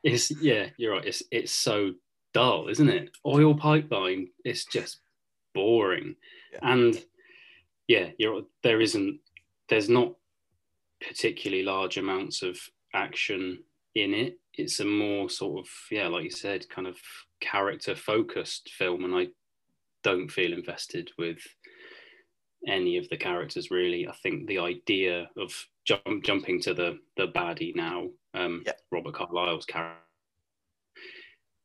It's 0.04 0.32
yeah, 0.42 0.66
you're 0.78 0.94
right. 0.94 1.04
It's 1.04 1.22
it's 1.30 1.52
so 1.52 1.92
dull, 2.34 2.68
isn't 2.68 2.88
it? 2.88 3.10
Oil 3.24 3.54
pipeline. 3.54 4.26
It's 4.44 4.64
just 4.64 4.98
boring, 5.54 6.16
Yeah. 6.52 6.58
and 6.62 7.04
yeah, 7.86 8.10
you're 8.18 8.42
there 8.64 8.80
isn't. 8.80 9.20
There's 9.68 9.88
not 9.88 10.14
particularly 11.00 11.62
large 11.62 11.98
amounts 11.98 12.42
of 12.42 12.58
action 12.94 13.62
in 13.94 14.12
it. 14.12 14.40
It's 14.54 14.80
a 14.80 14.84
more 14.84 15.30
sort 15.30 15.60
of 15.64 15.70
yeah, 15.88 16.08
like 16.08 16.24
you 16.24 16.30
said, 16.30 16.68
kind 16.68 16.88
of 16.88 16.98
character 17.40 17.94
focused 17.94 18.70
film, 18.76 19.04
and 19.04 19.14
I 19.14 19.28
don't 20.02 20.28
feel 20.28 20.52
invested 20.52 21.12
with 21.16 21.38
any 22.66 22.96
of 22.96 23.08
the 23.08 23.16
characters 23.16 23.70
really. 23.70 24.06
I 24.08 24.12
think 24.22 24.46
the 24.46 24.58
idea 24.58 25.28
of 25.36 25.66
jump, 25.84 26.24
jumping 26.24 26.60
to 26.62 26.74
the 26.74 26.98
the 27.16 27.28
baddie 27.28 27.74
now, 27.74 28.08
um, 28.34 28.62
Yeah. 28.66 28.72
Robert 28.90 29.14
Carlyle's 29.14 29.66
character, 29.66 29.98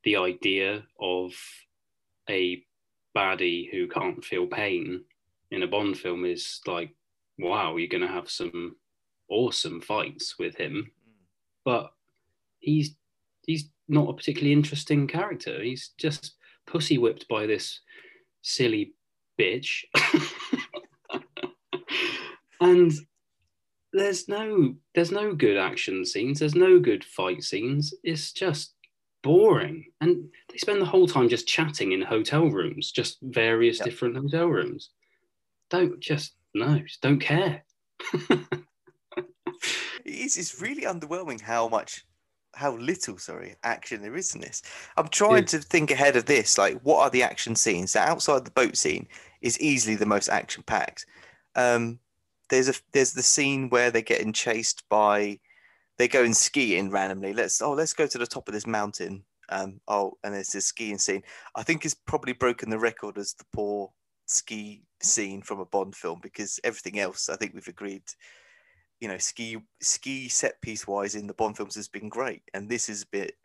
the 0.03 0.15
idea 0.17 0.83
of 0.99 1.33
a 2.29 2.63
baddie 3.15 3.69
who 3.71 3.87
can't 3.87 4.23
feel 4.23 4.47
pain 4.47 5.03
in 5.51 5.63
a 5.63 5.67
Bond 5.67 5.97
film 5.97 6.25
is 6.25 6.61
like, 6.67 6.93
wow, 7.39 7.75
you're 7.77 7.87
going 7.87 8.01
to 8.01 8.07
have 8.07 8.29
some 8.29 8.75
awesome 9.29 9.81
fights 9.81 10.37
with 10.37 10.55
him, 10.55 10.91
but 11.63 11.91
he's 12.59 12.95
he's 13.45 13.69
not 13.87 14.09
a 14.09 14.13
particularly 14.13 14.53
interesting 14.53 15.07
character. 15.07 15.61
He's 15.63 15.89
just 15.97 16.35
pussy 16.65 16.97
whipped 16.97 17.27
by 17.27 17.45
this 17.45 17.79
silly 18.41 18.93
bitch. 19.39 19.83
and 22.61 22.91
there's 23.93 24.27
no 24.27 24.75
there's 24.95 25.11
no 25.11 25.33
good 25.33 25.57
action 25.57 26.05
scenes, 26.05 26.39
there's 26.39 26.55
no 26.55 26.79
good 26.79 27.03
fight 27.03 27.43
scenes. 27.43 27.93
It's 28.03 28.31
just 28.31 28.73
boring. 29.23 29.85
And 30.01 30.29
they 30.51 30.57
spend 30.57 30.81
the 30.81 30.85
whole 30.85 31.07
time 31.07 31.29
just 31.29 31.47
chatting 31.47 31.91
in 31.91 32.01
hotel 32.01 32.47
rooms, 32.49 32.91
just 32.91 33.17
various 33.21 33.79
Yep. 33.79 33.85
different 33.85 34.17
hotel 34.17 34.47
rooms. 34.47 34.91
Don't 35.69 35.99
just 35.99 36.33
no, 36.53 36.79
just 36.79 37.01
don't 37.01 37.19
care. 37.19 37.63
It's, 40.05 40.37
it's 40.37 40.61
really 40.61 40.83
underwhelming 40.83 41.41
how 41.41 41.67
much, 41.67 42.05
how 42.55 42.75
little, 42.77 43.17
sorry, 43.17 43.55
action 43.63 44.01
there 44.01 44.15
is 44.15 44.33
in 44.33 44.41
this. 44.41 44.61
I'm 44.95 45.09
trying 45.09 45.43
Yeah. 45.43 45.47
to 45.47 45.59
think 45.59 45.91
ahead 45.91 46.15
of 46.15 46.25
this. 46.25 46.57
Like, 46.57 46.79
what 46.81 46.99
are 47.01 47.09
the 47.09 47.23
action 47.23 47.55
scenes? 47.55 47.91
So 47.91 47.99
outside 47.99 48.45
the 48.45 48.51
boat 48.51 48.77
scene 48.77 49.07
is 49.41 49.59
easily 49.59 49.95
the 49.95 50.05
most 50.05 50.29
action 50.29 50.63
packed. 50.65 51.05
Um, 51.55 51.99
there's 52.49 52.69
a 52.69 52.73
there's 52.93 53.13
the 53.13 53.23
scene 53.23 53.69
where 53.69 53.91
they're 53.91 54.01
getting 54.01 54.33
chased 54.33 54.83
by, 54.89 55.39
they 55.97 56.07
go 56.07 56.23
and 56.23 56.35
skiing 56.35 56.91
randomly. 56.91 57.33
Let's 57.33 57.61
oh 57.61 57.73
let's 57.73 57.93
go 57.93 58.07
to 58.07 58.17
the 58.17 58.27
top 58.27 58.47
of 58.47 58.53
this 58.53 58.67
mountain. 58.67 59.23
Um, 59.49 59.79
oh, 59.87 60.17
and 60.23 60.33
there's 60.33 60.49
this 60.49 60.67
skiing 60.67 60.97
scene. 60.97 61.23
I 61.55 61.63
think 61.63 61.85
it's 61.85 61.93
probably 61.93 62.33
broken 62.33 62.69
the 62.69 62.79
record 62.79 63.17
as 63.17 63.33
the 63.33 63.45
poor 63.53 63.91
ski 64.25 64.83
scene 65.01 65.41
from 65.41 65.59
a 65.59 65.65
Bond 65.65 65.95
film 65.95 66.19
because 66.21 66.59
everything 66.63 66.99
else 66.99 67.29
I 67.29 67.37
think 67.37 67.53
we've 67.53 67.67
agreed 67.67 68.03
you 68.99 69.07
know, 69.07 69.17
ski 69.17 69.57
ski 69.81 70.27
set 70.27 70.61
piece 70.61 70.87
wise 70.87 71.15
in 71.15 71.27
the 71.27 71.33
Bond 71.33 71.57
films 71.57 71.75
has 71.75 71.87
been 71.87 72.09
great, 72.09 72.43
and 72.53 72.69
this 72.69 72.89
is 72.89 73.03
a 73.03 73.07
bit 73.07 73.35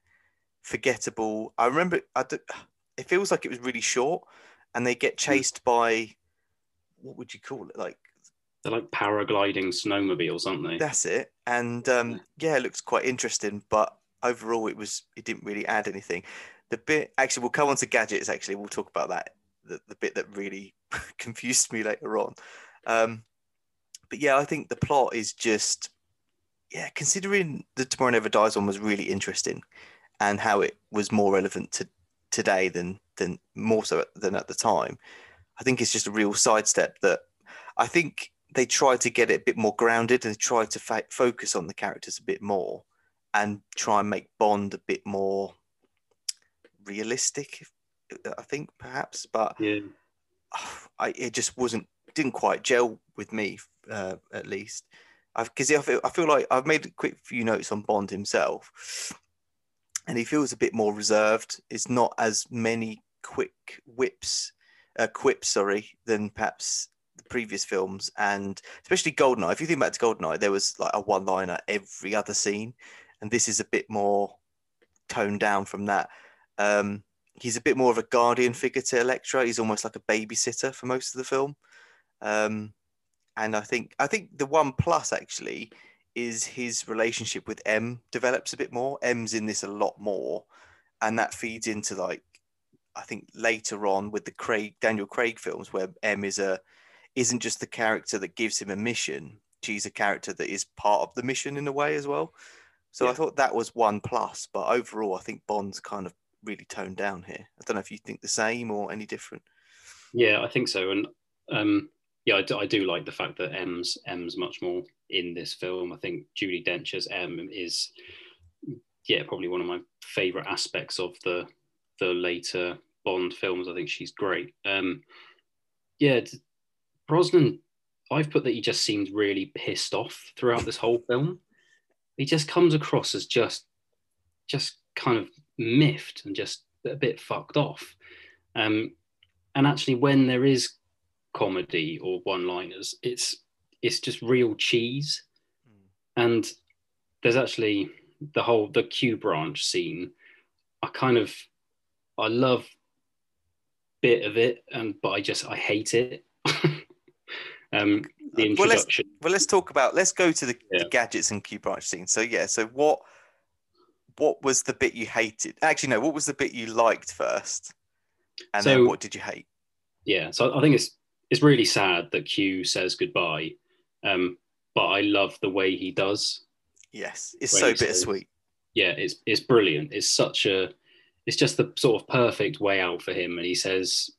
forgettable. 0.63 1.53
I 1.59 1.67
remember 1.67 2.01
I 2.15 2.25
it 2.97 3.09
feels 3.09 3.31
like 3.31 3.45
it 3.45 3.51
was 3.51 3.61
really 3.61 3.81
short, 3.81 4.23
and 4.75 4.87
they 4.87 4.95
get 4.95 5.19
chased 5.19 5.63
by 5.65 6.11
what 7.01 7.17
would 7.19 7.35
you 7.35 7.41
call 7.41 7.69
it? 7.69 7.79
Like 7.79 7.99
They're 8.63 8.73
like 8.73 8.91
paragliding 8.91 9.69
snowmobiles, 9.69 10.47
aren't 10.47 10.67
they? 10.67 10.79
that's 10.79 11.05
it, 11.05 11.33
and 11.47 11.89
um, 11.89 12.21
yeah, 12.39 12.57
it 12.57 12.63
looks 12.63 12.81
quite 12.81 13.05
interesting, 13.05 13.63
but 13.69 13.97
overall 14.23 14.69
it 14.69 14.77
was 14.77 15.03
it 15.17 15.25
didn't 15.25 15.45
really 15.45 15.67
add 15.67 15.89
anything. 15.89 16.23
The 16.71 16.79
bit 16.79 17.13
actually, 17.19 17.43
we'll 17.43 17.51
come 17.51 17.69
on 17.69 17.77
to 17.77 17.87
gadgets. 17.87 18.29
Actually, 18.29 18.55
we'll 18.55 18.69
talk 18.69 18.89
about 18.89 19.09
that. 19.09 19.31
The, 19.65 19.81
the 19.89 19.97
bit 19.97 20.15
that 20.15 20.37
really 20.37 20.75
confused 21.19 21.73
me 21.73 21.83
later 21.83 22.19
on. 22.19 22.35
Um, 22.87 23.25
but 24.11 24.21
yeah, 24.21 24.37
I 24.37 24.45
think 24.45 24.69
the 24.69 24.77
plot 24.77 25.15
is 25.15 25.33
just 25.33 25.91
yeah, 26.73 26.89
considering 26.91 27.65
the 27.77 27.85
Tomorrow 27.85 28.13
Never 28.13 28.29
Dies 28.29 28.57
one 28.57 28.67
was 28.67 28.79
really 28.79 29.05
interesting, 29.05 29.63
and 30.21 30.41
how 30.41 30.61
it 30.61 30.77
was 30.91 31.13
more 31.13 31.33
relevant 31.33 31.73
to 31.73 31.89
today 32.31 32.69
than 32.69 32.99
than 33.17 33.39
more 33.55 33.85
so 33.85 34.05
than 34.17 34.35
at 34.35 34.49
the 34.49 34.55
time. 34.55 34.99
I 35.61 35.65
think 35.65 35.81
it's 35.81 35.93
just 35.93 36.07
a 36.07 36.11
real 36.11 36.35
sidestep 36.35 36.99
that 37.03 37.21
I 37.77 37.87
think 37.87 38.32
they 38.55 38.67
tried 38.67 39.01
to 39.03 39.11
get 39.11 39.31
it 39.31 39.41
a 39.41 39.45
bit 39.45 39.57
more 39.57 39.75
grounded 39.77 40.27
and 40.27 40.39
try 40.39 40.65
to 40.67 40.79
fa- 40.79 41.05
focus 41.11 41.57
on 41.57 41.67
the 41.67 41.75
characters 41.75 42.19
a 42.19 42.25
bit 42.25 42.43
more 42.43 42.85
and 43.35 43.61
try 43.75 44.01
and 44.01 44.11
make 44.11 44.29
Bond 44.39 44.75
a 44.75 44.79
bit 44.79 45.03
more 45.07 45.55
realistic. 46.85 47.65
I 48.39 48.43
think 48.43 48.71
perhaps, 48.79 49.27
but 49.27 49.57
Yeah. 49.59 49.81
I 50.99 51.13
it 51.17 51.33
just 51.33 51.57
wasn't 51.57 51.89
didn't 52.15 52.33
quite 52.33 52.63
gel 52.63 53.01
with 53.17 53.33
me 53.33 53.59
uh, 53.91 54.17
at 54.33 54.47
least. 54.47 54.85
Because 55.35 55.73
I 55.73 55.81
feel, 55.81 56.01
I 56.05 56.11
feel 56.11 56.29
like 56.29 56.47
I've 56.51 56.67
made 56.67 56.85
a 56.85 56.91
quick 56.91 57.17
few 57.25 57.43
notes 57.43 57.73
on 57.73 57.81
Bond 57.81 58.11
himself, 58.11 59.11
and 60.07 60.19
he 60.19 60.25
feels 60.25 60.53
a 60.53 60.59
bit 60.59 60.75
more 60.75 60.93
reserved. 60.93 61.59
It's 61.71 61.89
not 61.89 62.13
as 62.19 62.45
many 62.51 63.03
quick 63.23 63.81
whips, 63.87 64.53
uh, 64.99 65.07
quips, 65.07 65.49
sorry, 65.49 65.89
than 66.05 66.29
perhaps 66.29 66.89
the 67.17 67.25
previous 67.25 67.65
films, 67.65 68.11
and 68.17 68.61
especially 68.83 69.13
Goldeneye. 69.13 69.53
If 69.53 69.61
you 69.61 69.67
think 69.67 69.81
back 69.81 69.93
to 69.93 70.01
Goldeneye, 70.01 70.41
there 70.41 70.51
was 70.51 70.79
like 70.79 70.93
a 70.95 71.01
one-liner 71.01 71.59
every 71.69 72.15
other 72.15 72.35
scene, 72.35 72.75
and 73.21 73.31
this 73.31 73.49
is 73.49 73.61
a 73.61 73.65
bit 73.65 73.87
more 73.89 74.37
toned 75.09 75.41
down 75.41 75.65
from 75.65 75.87
that. 75.87 76.09
Um, 76.59 77.03
he's 77.35 77.57
a 77.57 77.63
bit 77.63 77.77
more 77.77 77.91
of 77.91 77.99
a 77.99 78.05
guardian 78.05 78.53
figure 78.53 78.83
to 78.83 79.01
Elektra. 79.01 79.45
He's 79.45 79.59
almost 79.59 79.85
like 79.85 79.97
a 79.97 80.01
babysitter 80.01 80.75
for 80.75 80.87
most 80.87 81.15
of 81.15 81.19
the 81.19 81.25
film. 81.25 81.57
Um, 82.21 82.73
and 83.37 83.57
I 83.57 83.61
think 83.61 83.95
I 83.99 84.07
think 84.07 84.37
the 84.39 84.47
one 84.47 84.73
plus 84.73 85.13
actually 85.13 85.73
is 86.15 86.45
his 86.45 86.87
relationship 86.89 87.49
with 87.49 87.63
M 87.65 88.01
develops 88.11 88.53
a 88.53 88.57
bit 88.57 88.73
more. 88.73 88.99
M's 89.03 89.35
in 89.35 89.47
this 89.47 89.63
a 89.63 89.69
lot 89.69 89.95
more, 89.99 90.45
and 91.01 91.19
that 91.19 91.35
feeds 91.35 91.67
into 91.67 91.95
like 91.95 92.23
I 92.95 93.03
think 93.03 93.29
later 93.35 93.87
on 93.87 94.11
with 94.11 94.25
the 94.25 94.33
Craig 94.33 94.75
Daniel 94.81 95.07
Craig 95.07 95.39
films 95.39 95.73
where 95.73 95.89
M 96.03 96.25
is 96.25 96.39
a 96.39 96.61
isn't 97.15 97.41
just 97.41 97.61
the 97.61 97.67
character 97.67 98.19
that 98.19 98.37
gives 98.37 98.61
him 98.61 98.71
a 98.71 98.77
mission. 98.77 99.39
She's 99.63 99.87
a 99.87 99.91
character 99.91 100.33
that 100.33 100.53
is 100.53 100.67
part 100.77 101.03
of 101.03 101.15
the 101.15 101.23
mission 101.23 101.57
in 101.57 101.69
a 101.69 101.73
way 101.73 101.95
as 101.95 102.07
well. 102.07 102.33
So 102.91 103.09
I 103.09 103.15
thought 103.15 103.37
that 103.37 103.55
was 103.55 103.75
one 103.75 104.01
plus, 104.01 104.47
but 104.53 104.69
overall 104.69 105.17
I 105.17 105.23
think 105.23 105.43
Bond's 105.47 105.81
kind 105.81 106.05
of 106.05 106.15
really 106.45 106.67
toned 106.69 106.97
down 106.97 107.23
here. 107.23 107.49
I 107.59 107.63
don't 107.65 107.77
know 107.77 107.81
if 107.81 107.91
you 107.91 107.99
think 107.99 108.21
the 108.21 108.29
same 108.29 108.71
or 108.71 108.93
any 108.93 109.07
different. 109.07 109.43
Yeah, 110.13 110.43
I 110.43 110.49
think 110.49 110.69
so. 110.69 110.91
And 110.91 111.07
um, 111.51 111.89
yeah, 112.25 112.37
I 112.37 112.43
do, 112.43 112.59
I 112.59 112.67
do 112.67 112.85
like 112.85 113.07
the 113.07 113.13
fact 113.13 113.39
that 113.39 113.55
M's 113.55 113.97
M's 114.07 114.37
much 114.37 114.61
more 114.61 114.83
in 115.11 115.35
this 115.35 115.55
film. 115.55 115.93
I 115.93 115.97
think 115.97 116.25
Judi 116.37 116.65
Dench's 116.65 117.09
M 117.11 117.49
is, 117.51 117.91
yeah, 119.09 119.23
probably 119.27 119.49
one 119.49 119.61
of 119.61 119.67
my 119.67 119.81
favorite 120.03 120.47
aspects 120.47 120.99
of 120.99 121.15
the 121.25 121.47
the 121.99 122.07
later 122.07 122.79
Bond 123.05 123.35
films. 123.35 123.69
I 123.69 123.75
think 123.75 123.89
she's 123.89 124.13
great. 124.13 124.55
Um, 124.65 125.03
yeah, 125.99 126.21
Brosnan. 127.09 127.61
I've 128.11 128.31
put 128.31 128.45
that 128.45 128.53
he 128.53 128.61
just 128.61 128.85
seems 128.85 129.11
really 129.11 129.53
pissed 129.55 129.95
off 129.95 130.33
throughout 130.37 130.67
this 130.67 130.77
whole 130.77 131.03
film. 131.09 131.39
He 132.19 132.27
just 132.27 132.47
comes 132.47 132.75
across 132.75 133.15
as 133.15 133.25
just, 133.25 133.65
just 134.47 134.77
kind 134.95 135.17
of 135.17 135.29
miffed 135.57 136.27
and 136.27 136.37
just 136.37 136.65
a 136.85 136.95
bit 136.95 137.21
fucked 137.21 137.57
off. 137.57 137.97
Um, 138.55 138.93
and 139.55 139.67
actually, 139.67 139.95
when 139.95 140.27
there 140.27 140.45
is 140.45 140.73
comedy 141.33 141.99
or 142.03 142.21
one-liners, 142.25 142.95
it's 143.03 143.39
it's 143.81 144.01
just 144.01 144.23
real 144.23 144.55
cheese. 144.55 145.25
And 146.17 146.47
there's 147.23 147.37
actually 147.37 147.91
the 148.35 148.43
whole 148.43 148.69
the 148.69 148.83
Q 148.83 149.17
branch 149.17 149.65
scene. 149.65 150.11
I 150.83 150.89
kind 150.89 151.17
of 151.17 151.35
I 152.19 152.29
love 152.29 152.67
bit 154.01 154.25
of 154.25 154.37
it, 154.37 154.65
and 154.73 154.95
but 155.03 155.11
I 155.11 155.21
just 155.21 155.47
I 155.47 155.57
hate 155.57 155.95
it. 155.95 156.25
um, 157.73 158.05
the 158.35 158.55
Well, 158.59 158.69
let's 158.69 158.87
well 159.21 159.33
let's 159.33 159.47
talk 159.47 159.71
about 159.71 159.95
let's 159.95 160.13
go 160.13 160.33
to 160.33 160.47
the, 160.47 160.57
Yeah. 160.71 160.83
the 160.85 160.89
gadgets 160.91 161.31
and 161.31 161.43
Q 161.43 161.59
branch 161.59 161.85
scene. 161.85 162.07
So 162.07 162.21
yeah, 162.21 162.47
so 162.47 162.67
what 162.67 163.01
what 164.19 164.43
was 164.43 164.63
the 164.63 164.75
bit 164.75 164.95
you 164.95 165.07
hated? 165.07 165.57
Actually, 165.63 165.91
no, 165.91 166.01
what 166.01 166.15
was 166.15 166.27
the 166.27 166.35
bit 166.35 166.53
you 166.53 166.67
liked 166.67 167.13
first? 167.13 167.73
And 168.55 168.65
then 168.65 168.87
what 168.87 169.01
did 169.01 169.15
you 169.15 169.21
hate? 169.21 169.47
yeah 170.05 170.33
so 170.33 170.53
i 170.59 170.61
think 170.61 170.75
it's 170.75 170.97
it's 171.31 171.43
really 171.45 171.65
sad 171.65 172.09
that 172.11 172.25
q 172.25 172.65
says 172.65 172.97
goodbye 172.97 173.49
um 174.03 174.37
but 174.75 174.87
i 174.89 175.01
love 175.01 175.39
the 175.43 175.49
way 175.49 175.77
he 175.77 175.93
does 175.93 176.47
Yes, 176.93 177.37
it's 177.41 177.53
so 177.53 177.69
he 177.71 177.77
says- 177.77 177.81
bittersweet. 177.81 178.27
yeah, 178.75 178.91
it's 178.99 179.17
it's 179.27 179.41
brilliant. 179.41 179.93
It's 179.93 180.11
such 180.11 180.45
a, 180.47 180.71
it's 181.27 181.37
just 181.37 181.57
the 181.57 181.73
sort 181.79 182.03
of 182.03 182.09
perfect 182.09 182.59
way 182.61 182.81
out 182.81 183.01
for 183.01 183.13
him. 183.15 183.39
And 183.39 183.47
he 183.47 183.55
says, 183.55 184.11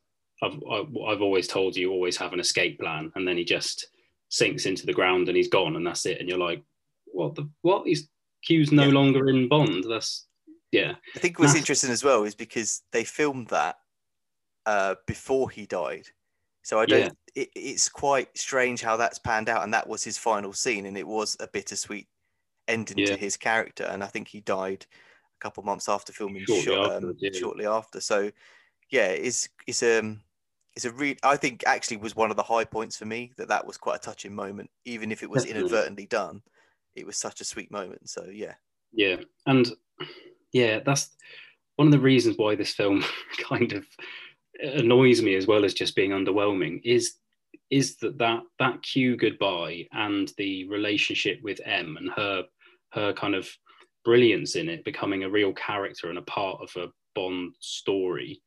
"I've 0.44 0.98
I've 1.08 1.22
always 1.22 1.48
told 1.48 1.76
you 1.76 1.92
always 1.92 2.18
have 2.18 2.34
an 2.34 2.40
escape 2.40 2.80
plan," 2.80 3.12
and 3.16 3.28
then 3.28 3.38
he 3.38 3.44
just 3.46 3.88
sinks 4.30 4.66
into 4.66 4.86
the 4.86 4.94
ground 4.94 5.28
and 5.28 5.38
he's 5.38 5.50
gone, 5.50 5.76
and 5.76 5.86
that's 5.86 6.06
it. 6.06 6.20
And 6.20 6.28
you're 6.30 6.38
like, 6.38 6.64
"What 7.06 7.36
the 7.36 7.50
what? 7.62 7.86
He's 7.88 8.10
Q's 8.44 8.72
no 8.72 8.84
Yeah. 8.88 8.94
longer 8.94 9.30
in 9.30 9.48
Bond." 9.48 9.84
That's 9.90 10.28
yeah, 10.72 10.96
I 11.16 11.20
think 11.20 11.38
what's 11.40 11.54
Mass- 11.54 11.60
interesting 11.62 11.92
as 11.92 12.04
well 12.04 12.24
is 12.24 12.36
because 12.36 12.82
they 12.92 13.04
filmed 13.04 13.48
that 13.50 13.78
uh, 14.66 14.96
before 15.08 15.50
he 15.50 15.66
died. 15.66 16.08
So 16.64 16.80
I 16.80 16.86
don't. 16.86 17.02
Yeah. 17.02 17.10
It, 17.36 17.50
it's 17.56 17.90
quite 17.90 18.36
strange 18.38 18.82
how 18.82 18.96
that's 18.98 19.20
panned 19.20 19.50
out, 19.50 19.64
and 19.64 19.74
that 19.74 19.88
was 19.88 20.04
his 20.04 20.18
final 20.18 20.54
scene, 20.54 20.86
and 20.86 20.98
it 20.98 21.06
was 21.08 21.36
a 21.40 21.48
bittersweet 21.48 22.08
ending 22.68 22.98
Yeah. 23.00 23.08
to 23.08 23.18
his 23.18 23.36
character. 23.38 23.84
And 23.84 24.04
I 24.04 24.08
think 24.08 24.28
he 24.30 24.40
died 24.42 24.86
a 24.92 25.40
couple 25.44 25.64
months 25.64 25.90
after 25.90 26.14
filming 26.14 26.46
Shortly 26.46 26.64
short- 26.64 26.92
um, 27.04 27.18
shortly 27.34 27.66
after. 27.66 28.00
So 28.00 28.32
yeah, 28.90 29.08
it's 29.08 29.50
it's 29.68 29.84
um 29.84 30.22
it's 30.76 30.86
a 30.86 30.92
real. 30.92 31.16
I 31.24 31.38
think 31.38 31.64
actually 31.66 31.98
was 31.98 32.16
one 32.16 32.32
of 32.32 32.38
the 32.38 32.44
high 32.44 32.66
points 32.66 32.98
for 32.98 33.06
me 33.06 33.32
that 33.38 33.48
that 33.50 33.66
was 33.66 33.78
quite 33.78 33.98
a 33.98 34.00
touching 34.00 34.34
moment, 34.34 34.70
even 34.86 35.12
if 35.12 35.24
it 35.24 35.30
was 35.30 35.44
Definitely. 35.44 35.62
inadvertently 35.62 36.06
done. 36.08 36.42
It 36.96 37.06
was 37.06 37.18
such 37.18 37.42
a 37.42 37.46
sweet 37.46 37.72
moment. 37.72 38.10
So 38.10 38.26
yeah, 38.32 38.54
Yeah, 38.92 39.18
and 39.46 39.72
yeah, 40.52 40.80
that's 40.86 41.10
one 41.76 41.88
of 41.88 41.92
the 41.92 42.00
reasons 42.00 42.38
why 42.38 42.56
this 42.56 42.74
film 42.74 43.04
kind 43.38 43.74
of 43.74 43.86
annoys 44.62 45.22
me 45.22 45.36
as 45.36 45.48
well 45.48 45.66
as 45.66 45.74
just 45.74 45.96
being 45.96 46.12
underwhelming 46.12 46.82
is 46.84 47.16
is 47.70 47.98
that 47.98 48.18
that 48.20 48.42
that 48.60 48.82
Q 48.84 49.18
goodbye 49.18 49.88
and 49.92 50.32
the 50.38 50.68
relationship 50.70 51.40
with 51.44 51.60
M 51.66 51.98
and 51.98 52.10
her 52.12 52.44
her 52.92 53.14
kind 53.14 53.36
of 53.36 53.50
brilliance 54.06 54.56
in 54.56 54.70
it 54.70 54.84
becoming 54.84 55.24
a 55.24 55.30
real 55.30 55.54
character 55.54 56.10
and 56.10 56.18
a 56.18 56.24
part 56.24 56.60
of 56.62 56.76
a 56.76 56.92
Bond 57.16 57.54
story. 57.60 58.42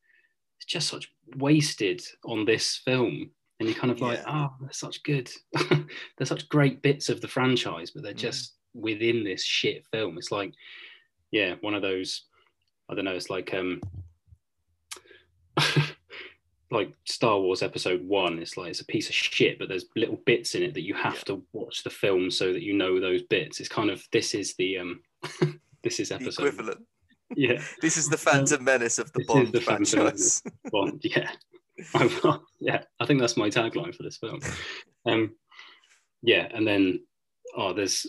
It's 0.66 0.72
just 0.72 0.88
such 0.88 1.12
wasted 1.36 2.02
on 2.24 2.44
this 2.44 2.76
film. 2.84 3.30
And 3.58 3.68
you're 3.68 3.78
kind 3.78 3.90
of 3.92 4.00
like, 4.02 4.20
oh, 4.26 4.50
they're 4.60 4.70
such 4.72 5.02
good, 5.04 5.30
they're 5.70 6.26
such 6.26 6.46
great 6.50 6.82
bits 6.82 7.08
of 7.08 7.20
the 7.22 7.28
franchise, 7.28 7.90
but 7.90 8.02
they're 8.02 8.12
Mm. 8.12 8.18
just 8.18 8.54
within 8.74 9.24
this 9.24 9.42
shit 9.42 9.86
film. 9.92 10.18
It's 10.18 10.30
like, 10.30 10.52
yeah, 11.30 11.54
one 11.62 11.74
of 11.74 11.80
those. 11.82 12.24
I 12.90 12.94
don't 12.94 13.04
know. 13.06 13.14
It's 13.14 13.30
like 13.30 13.54
um, 13.54 13.80
like 16.70 16.92
Star 17.04 17.40
Wars 17.40 17.62
Episode 17.62 18.06
One. 18.06 18.38
It's 18.38 18.56
like 18.56 18.70
it's 18.70 18.80
a 18.80 18.86
piece 18.86 19.08
of 19.08 19.14
shit, 19.14 19.58
but 19.58 19.68
there's 19.68 19.86
little 19.96 20.20
bits 20.26 20.54
in 20.54 20.62
it 20.62 20.74
that 20.74 20.82
you 20.84 20.94
have 20.94 21.14
Yeah. 21.14 21.20
to 21.36 21.42
watch 21.52 21.82
the 21.82 21.90
film 21.90 22.30
so 22.30 22.52
that 22.52 22.62
you 22.62 22.74
know 22.74 23.00
those 23.00 23.22
bits. 23.22 23.60
It's 23.60 23.68
kind 23.68 23.88
of 23.90 24.02
this 24.12 24.34
is 24.34 24.54
the 24.56 24.78
um, 24.78 25.00
this 25.82 25.98
is 26.00 26.10
the 26.10 26.16
episode. 26.16 26.46
equivalent. 26.46 26.84
Yeah, 27.34 27.60
This 27.82 27.96
is 27.96 28.08
the 28.08 28.16
Phantom 28.18 28.62
Menace 28.62 28.98
of 28.98 29.12
the 29.12 29.18
this 29.20 29.26
Bond 29.26 29.52
the 29.52 29.60
franchise. 29.60 30.42
Bond. 30.70 31.02
Yeah, 31.92 32.08
yeah. 32.58 32.82
I 32.98 33.06
think 33.06 33.20
that's 33.20 33.36
my 33.36 33.50
tagline 33.50 33.94
for 33.94 34.02
this 34.02 34.16
film. 34.16 34.40
Um, 35.04 35.34
yeah, 36.22 36.48
and 36.54 36.66
then 36.66 37.00
oh, 37.54 37.74
there's 37.74 38.06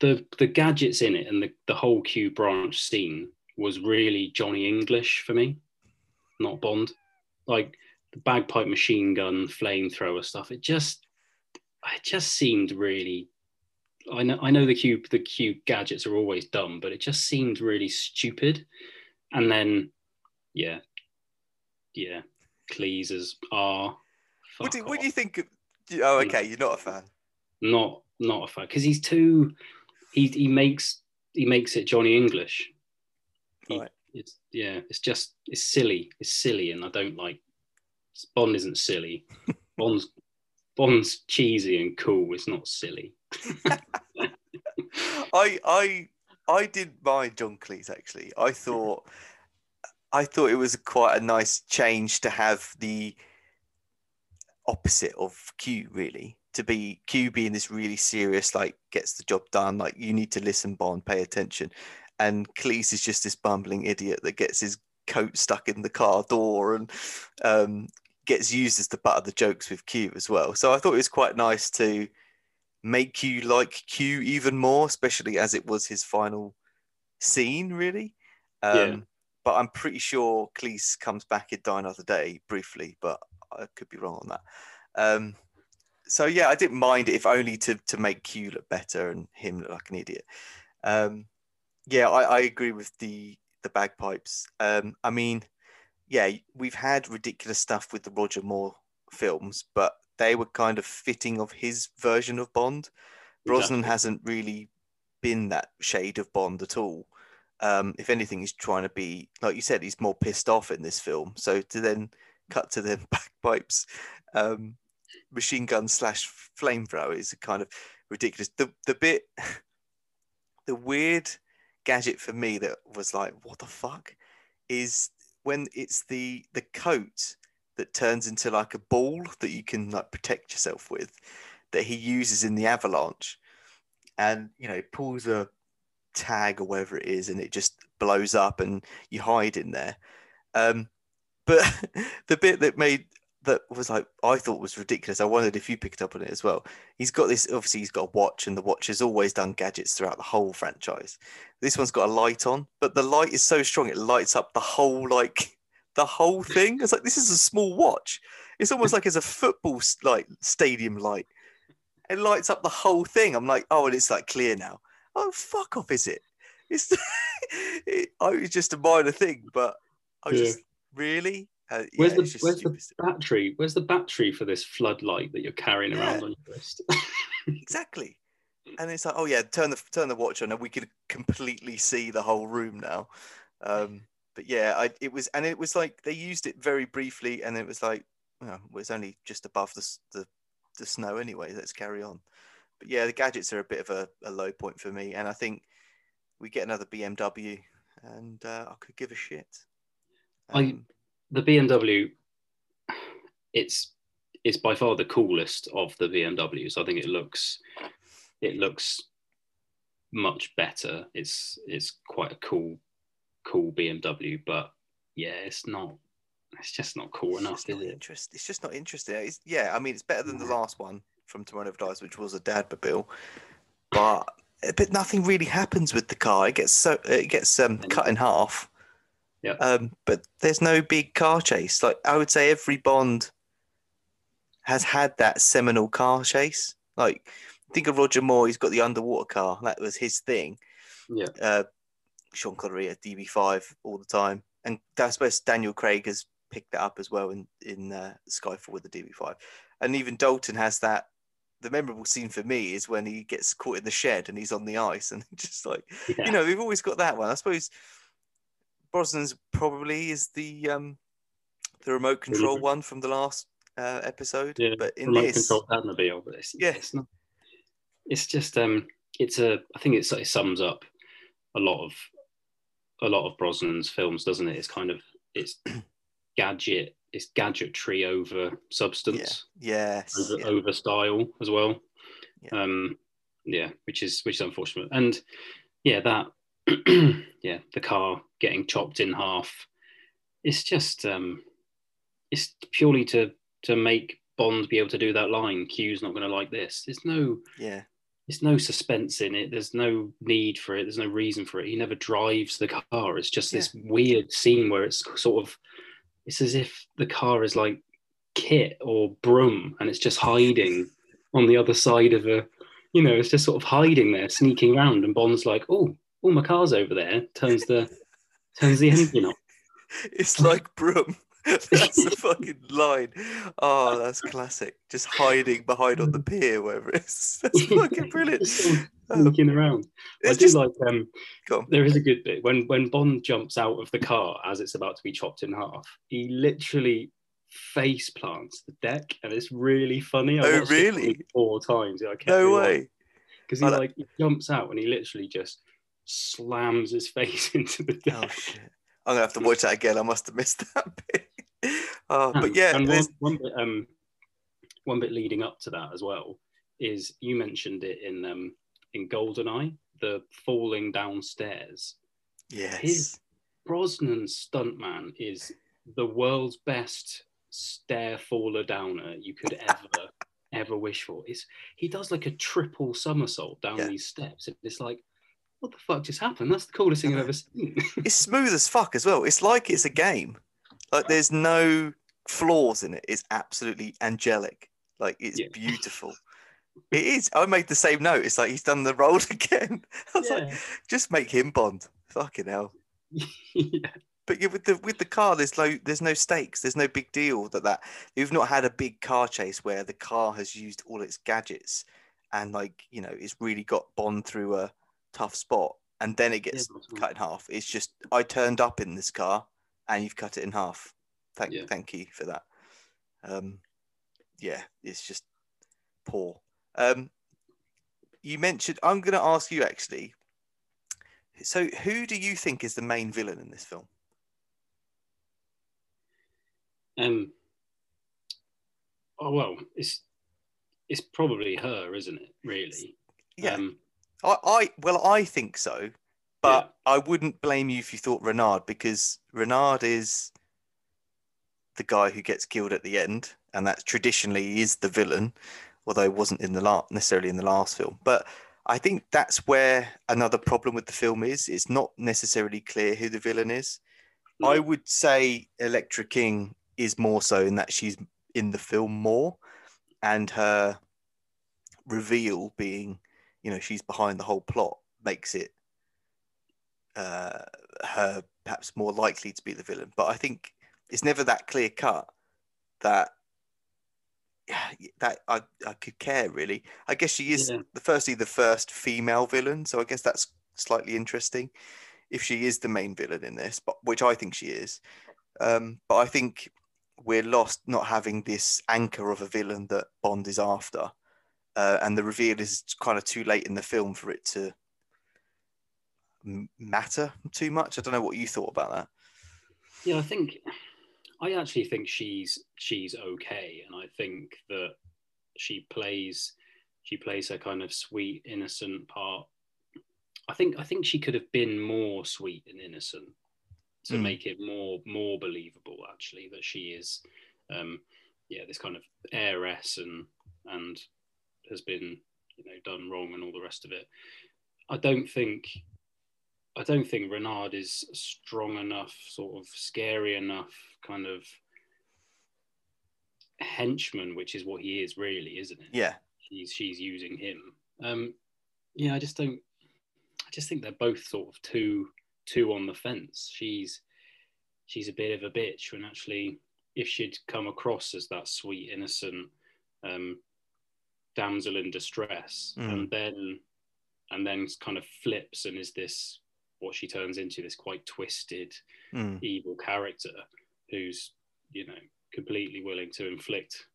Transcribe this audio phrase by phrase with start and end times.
[0.00, 4.66] the the gadgets in it and the the whole Q branch scene was really Johnny
[4.66, 5.58] English for me,
[6.40, 6.92] not Bond.
[7.46, 7.76] Like
[8.12, 10.50] the bagpipe machine gun, flamethrower stuff.
[10.50, 11.06] It just
[11.94, 13.28] it just seemed really.
[14.12, 17.24] I know I know the cube the cube gadgets are always dumb, but it just
[17.26, 18.66] seemed really stupid.
[19.32, 19.90] And then,
[20.54, 20.78] yeah,
[21.94, 22.20] yeah,
[22.70, 23.96] Cleese as R.
[24.58, 25.48] What do, what do you think?
[25.94, 26.28] Oh, hmm.
[26.28, 27.02] okay, you're not a fan.
[27.60, 29.52] not not a fan because he's too
[30.12, 31.02] he he makes
[31.34, 32.70] he makes it Johnny English.
[33.68, 33.90] He- Right.
[34.14, 36.10] It's yeah, it's just it's silly.
[36.20, 37.40] It's silly, and I don't like
[38.34, 38.54] Bond.
[38.56, 39.24] Isn't silly.
[39.78, 40.08] Bond's
[40.76, 42.34] Bond's cheesy and cool.
[42.34, 43.14] It's not silly.
[45.34, 46.08] I I
[46.48, 48.32] I mind John Cleese actually.
[48.36, 49.06] I thought
[50.12, 53.14] I thought it was quite a nice change to have the
[54.66, 59.42] opposite of Q really to be Q being this really serious like gets the job
[59.50, 61.70] done like you need to listen Bond pay attention
[62.18, 66.24] and Cleese is just this bumbling idiot that gets his coat stuck in the car
[66.28, 66.90] door and
[67.44, 67.88] um,
[68.26, 70.54] gets used as the butt of the jokes with Q as well.
[70.54, 72.08] So I thought it was quite nice to
[72.82, 76.54] make you like Q even more, especially as it was his final
[77.20, 78.14] scene, really.
[78.62, 78.96] Um, Yeah.
[79.44, 83.18] But I'm pretty sure Cleese comes back in Die Another Day briefly, but
[83.50, 84.40] I could be wrong on that.
[84.94, 85.34] Um,
[86.06, 89.26] so yeah, I didn't mind it if only to to make Q look better and
[89.32, 90.24] him look like an idiot.
[90.84, 91.26] Um,
[91.86, 94.46] yeah, I, I agree with the the bagpipes.
[94.60, 95.42] Um, I mean,
[96.08, 98.74] yeah, we've had ridiculous stuff with the Roger Moore
[99.12, 102.90] films, but they were kind of fitting of his version of Bond.
[103.44, 103.90] Brosnan Exactly.
[103.90, 104.68] hasn't really
[105.20, 107.08] been that shade of Bond at all.
[107.58, 110.82] Um, if anything, he's trying to be, like you said, he's more pissed off in
[110.82, 111.32] this film.
[111.36, 112.10] So to then
[112.50, 113.00] cut to the
[113.42, 113.86] bagpipes,
[114.32, 114.76] um,
[115.32, 117.68] machine gun slash flamethrower is kind of
[118.08, 118.50] ridiculous.
[118.56, 119.24] The the bit,
[120.66, 121.30] the weird
[121.84, 124.14] gadget for me that was like, what the fuck,
[124.68, 125.10] is
[125.42, 127.36] when it's the the coat
[127.76, 131.12] that turns into like a ball that you can like protect yourself with
[131.72, 133.38] that he uses in the avalanche.
[134.18, 135.48] And you know pulls a
[136.14, 139.96] tag or whatever it is and it just blows up and you hide in there.
[140.54, 140.88] Um
[141.46, 141.62] but
[142.28, 143.06] the bit that made
[143.44, 146.30] that was like i thought was ridiculous i wondered if you picked up on it
[146.30, 146.64] as well.
[146.98, 149.94] He's got this obviously he's got a watch and the watch has always done gadgets
[149.94, 151.18] throughout the whole franchise.
[151.60, 154.52] This one's got a light on but the light is so strong it lights up
[154.52, 155.56] the whole like
[155.94, 156.78] the whole thing?
[156.80, 158.20] It's like this is a small watch.
[158.58, 161.26] It's almost like it's a football like stadium light.
[162.10, 163.34] It lights up the whole thing.
[163.34, 164.80] I'm like oh and it's like clear now.
[165.14, 166.22] Oh fuck off is it?
[166.70, 166.92] It's
[167.86, 169.76] it, oh, it's just a minor thing but
[170.24, 170.38] i Yeah.
[170.38, 170.60] just
[170.94, 171.48] really?
[171.70, 173.54] Uh, Where's yeah, the where's the battery?
[173.56, 176.82] Where's the battery for this floodlight that you're carrying around on your wrist?
[177.46, 178.18] exactly.
[178.78, 181.76] And it's like oh yeah turn the turn the watch on and we could completely
[181.78, 183.08] see the whole room now.
[183.62, 184.02] Um
[184.34, 187.56] but yeah i it was and it was like they used it very briefly and
[187.56, 188.04] it was like
[188.40, 190.26] know, it was only just above the, the
[190.78, 192.18] the snow anyway let's carry on
[192.80, 195.28] but yeah the gadgets are a bit of a, a low point for me and
[195.28, 195.62] i think
[196.42, 197.62] we get another BMW,
[198.02, 199.46] and uh, I could give a shit.
[200.50, 200.86] I- Um,
[201.30, 202.10] The BMW,
[203.54, 203.94] it's
[204.44, 206.76] it's by far the coolest of the BMWs.
[206.76, 207.60] I think it looks
[208.40, 209.00] it looks
[210.12, 211.06] much better.
[211.14, 212.76] It's it's quite a cool
[213.44, 214.72] cool BMW, but
[215.16, 215.94] yeah, it's not.
[216.58, 217.92] It's just not cool it's enough, just is not it?
[217.92, 219.14] interest- It's just not interesting.
[219.16, 222.18] It's, yeah, I mean, it's better than the last one from Tomorrow Never Dies, which
[222.18, 223.08] was a Dadmobile, bill,
[223.90, 224.28] but
[224.76, 226.48] but nothing really happens with the car.
[226.48, 228.68] It gets so it gets um, cut in half.
[229.42, 229.52] Yeah.
[229.54, 231.82] Um, but there's no big car chase.
[231.82, 233.30] Like I would say, every Bond
[234.62, 236.74] has had that seminal car chase.
[236.96, 237.26] Like
[237.74, 238.46] think of Roger Moore.
[238.46, 239.58] He's got the underwater car.
[239.62, 240.58] That was his thing.
[241.08, 241.26] Yeah.
[241.40, 241.64] Uh,
[242.34, 246.82] Sean Connery at DB5 all the time, and I suppose Daniel Craig has picked that
[246.82, 249.34] up as well in in uh, Skyfall with the DB5,
[249.80, 251.06] and even Dalton has that.
[251.60, 254.50] The memorable scene for me is when he gets caught in the shed and he's
[254.50, 256.26] on the ice, and just like Yeah.
[256.26, 257.30] you know, we've always got that one.
[257.30, 257.70] I suppose
[258.94, 260.98] Brosnan's probably is the um
[261.84, 262.62] the remote control Remote.
[262.62, 263.46] one from the last
[263.78, 266.70] uh, episode, yeah, but in remote this, control Batmobile, but it's, Yeah.
[266.70, 267.06] it's not.
[268.06, 268.86] It's just um,
[269.18, 269.58] it's a.
[269.74, 270.84] I think it sums up
[271.56, 271.92] a lot of
[273.02, 274.56] a lot of Brosnan's films, doesn't it?
[274.56, 275.00] It's kind of
[275.34, 275.56] it's
[276.36, 280.46] gadget, it's gadgetry over substance, yes, over, yeah.
[280.46, 281.76] over style as well.
[282.42, 282.62] Yeah.
[282.62, 282.96] Um,
[283.44, 285.18] yeah, which is which is unfortunate, and
[285.84, 286.26] yeah, that
[287.42, 289.50] yeah, the car getting chopped in half.
[290.44, 291.42] It's just um,
[292.30, 293.32] it's purely to
[293.64, 295.66] to make Bond be able to do that line.
[295.66, 296.84] Q's not going to like this.
[296.86, 297.82] There's no yeah,
[298.26, 299.50] there's no suspense in it.
[299.50, 300.84] There's no need for it.
[300.84, 301.68] There's no reason for it.
[301.68, 303.18] He never drives the car.
[303.18, 305.56] It's just this weird scene where it's sort of
[306.24, 307.82] it's as if the car is like
[308.36, 310.88] KITT or Brum and it's just hiding
[311.34, 312.46] on the other side of a
[312.92, 316.30] you know, it's just sort of hiding there, sneaking around, and Bond's like, Oh, oh
[316.30, 317.90] my car's over there, turns the
[318.60, 319.36] turns the engine off.
[320.12, 321.16] it's like Brum.
[321.70, 323.08] that's the fucking line.
[323.60, 324.76] Oh, that's classic.
[324.90, 327.38] Just hiding behind on the pier, wherever it is.
[327.42, 328.46] That's fucking brilliant.
[328.46, 328.78] Sort
[329.10, 329.86] of Um, around.
[330.24, 331.08] I do just like um
[331.68, 334.74] there is a good bit when when Bond jumps out of the car as it's
[334.74, 335.86] about to be chopped in half.
[336.08, 337.10] He literally
[337.50, 340.38] face plants the deck, and it's really funny.
[340.38, 341.20] I Oh, really?
[341.32, 342.02] Four times.
[342.02, 342.88] I No way.
[343.46, 345.60] Because he like- like he jumps out and he literally just
[346.04, 348.14] slams his face into the deck.
[348.16, 348.60] Oh shit!
[349.06, 349.98] I'm gonna have to watch that again.
[349.98, 351.28] I must have missed that bit.
[352.14, 353.86] Oh, but yeah, and one, one bit um
[354.84, 356.38] one bit leading up to that as well
[356.80, 358.54] is you mentioned it in um
[358.94, 361.96] in Goldeneye, the falling downstairs.
[362.50, 363.18] yes, his-
[363.68, 365.52] Brosnan's stuntman is
[365.96, 370.08] the world's best stair faller downer you could ever
[370.52, 371.22] ever wish for.
[371.26, 371.46] It's
[371.76, 373.86] he does like a triple somersault down Yeah.
[373.88, 374.98] these steps, and it's like,
[375.60, 376.50] what the fuck just happened?
[376.50, 377.76] That's the coolest thing I've ever seen.
[377.98, 379.22] it's smooth as fuck as well.
[379.24, 380.36] It's like it's a game.
[380.90, 381.92] Like there's no
[382.28, 382.98] flaws in.
[383.08, 384.70] It's absolutely angelic.
[384.98, 385.48] Like it's Yeah.
[385.52, 386.14] beautiful.
[386.90, 387.30] It is.
[387.34, 388.24] I made the same note.
[388.24, 389.84] It's like he's done the role again.
[390.14, 390.52] I was like,
[390.88, 391.86] just make him Bond.
[392.08, 392.72] Fucking hell.
[393.54, 393.90] yeah.
[394.26, 396.60] But yeah, with the with the car, there's no there's no stakes.
[396.62, 397.80] There's no big deal that that
[398.16, 401.84] you've not had a big car chase where the car has used all its gadgets
[402.32, 404.72] and like you know it's really got Bond through a
[405.12, 407.46] tough spot and then it gets Yeah, cut in half.
[407.50, 409.44] It's just I turned up in this car
[409.88, 410.94] and you've cut it in half.
[411.34, 411.66] Thank Yeah.
[411.66, 412.42] thank you for that.
[413.24, 413.58] Um,
[414.38, 415.24] yeah, it's just
[416.04, 416.40] poor.
[416.74, 417.10] Um,
[418.22, 420.14] you mentioned I'm going to ask you actually.
[421.42, 423.88] So, who do you think is the main villain in this film?
[426.98, 427.32] Um.
[429.18, 430.02] Oh well, it's
[430.88, 432.34] it's probably her, isn't it?
[432.44, 432.96] Really.
[433.36, 433.76] Yeah, Um,
[434.22, 435.90] I, I well, I think so,
[436.42, 440.31] but I wouldn't blame you if you thought Renard because Renard is
[441.76, 445.32] the guy who gets killed at the end, and that traditionally is the villain,
[445.86, 447.98] although it wasn't in the la- necessarily in the last film.
[448.04, 448.26] But
[448.66, 451.48] I think that's where another problem with the film is.
[451.48, 453.80] It's not necessarily clear who the villain is.
[454.40, 454.50] No.
[454.50, 457.96] I would say Elektra King is more so in that she's
[458.34, 459.36] in the film more,
[460.02, 460.78] and her
[461.86, 462.98] reveal being,
[463.42, 465.52] you know, she's behind the whole plot makes it
[466.96, 467.38] uh,
[467.84, 469.92] her perhaps more likely to be the villain.
[469.96, 470.52] But I think
[470.92, 472.06] it's never that clear cut
[472.82, 473.08] that
[475.00, 476.62] that I, I could care really.
[476.86, 477.62] I guess she is Yeah.
[477.74, 481.50] the firstly the first female villain, so I guess that's slightly interesting
[482.10, 484.80] if she is the main villain in this, but which I think she is.
[485.40, 486.50] Um, but I think
[487.02, 490.92] we're lost not having this anchor of a villain that Bond is after,
[491.56, 494.52] uh, and the reveal is kind of too late in the film for it to
[496.24, 497.78] m- matter too much.
[497.78, 498.88] I don't know what you thought about that.
[499.86, 500.36] Yeah, I think
[501.22, 504.70] I actually think she's she's okay, and I think that
[505.38, 506.34] she plays
[506.82, 509.26] she plays her kind of sweet innocent part.
[510.28, 513.08] I think I think she could have been more sweet and innocent
[513.84, 514.02] to Mm.
[514.02, 517.00] make it more more believable actually that she is
[517.52, 517.80] um
[518.28, 518.82] yeah this kind of
[519.12, 520.06] heiress and
[520.46, 520.80] and
[521.50, 521.98] has been
[522.36, 523.88] you know done wrong and all the rest of it
[524.70, 525.48] i don't think
[526.56, 530.54] i don't think renard is strong enough sort of scary enough
[530.86, 531.22] kind of
[533.40, 535.94] henchman which is what he is really isn't it Yeah,
[536.28, 537.38] she's she's using him.
[537.82, 538.14] Um,
[538.76, 539.40] yeah, I just don't.
[540.20, 541.88] I just think they're both sort of too
[542.26, 543.28] too on the fence.
[543.32, 543.80] She's
[544.66, 546.38] she's a bit of a bitch when actually,
[546.76, 549.28] if she'd come across as that sweet, innocent
[549.82, 550.18] um,
[551.16, 552.72] damsel in distress, Mm.
[552.72, 553.40] and then
[554.12, 556.20] and then kind of flips and is this
[556.60, 558.54] what she turns into this quite twisted
[558.94, 559.20] Mm.
[559.22, 560.10] evil character
[560.72, 561.12] who's
[561.52, 561.74] you know
[562.12, 563.66] completely willing to inflict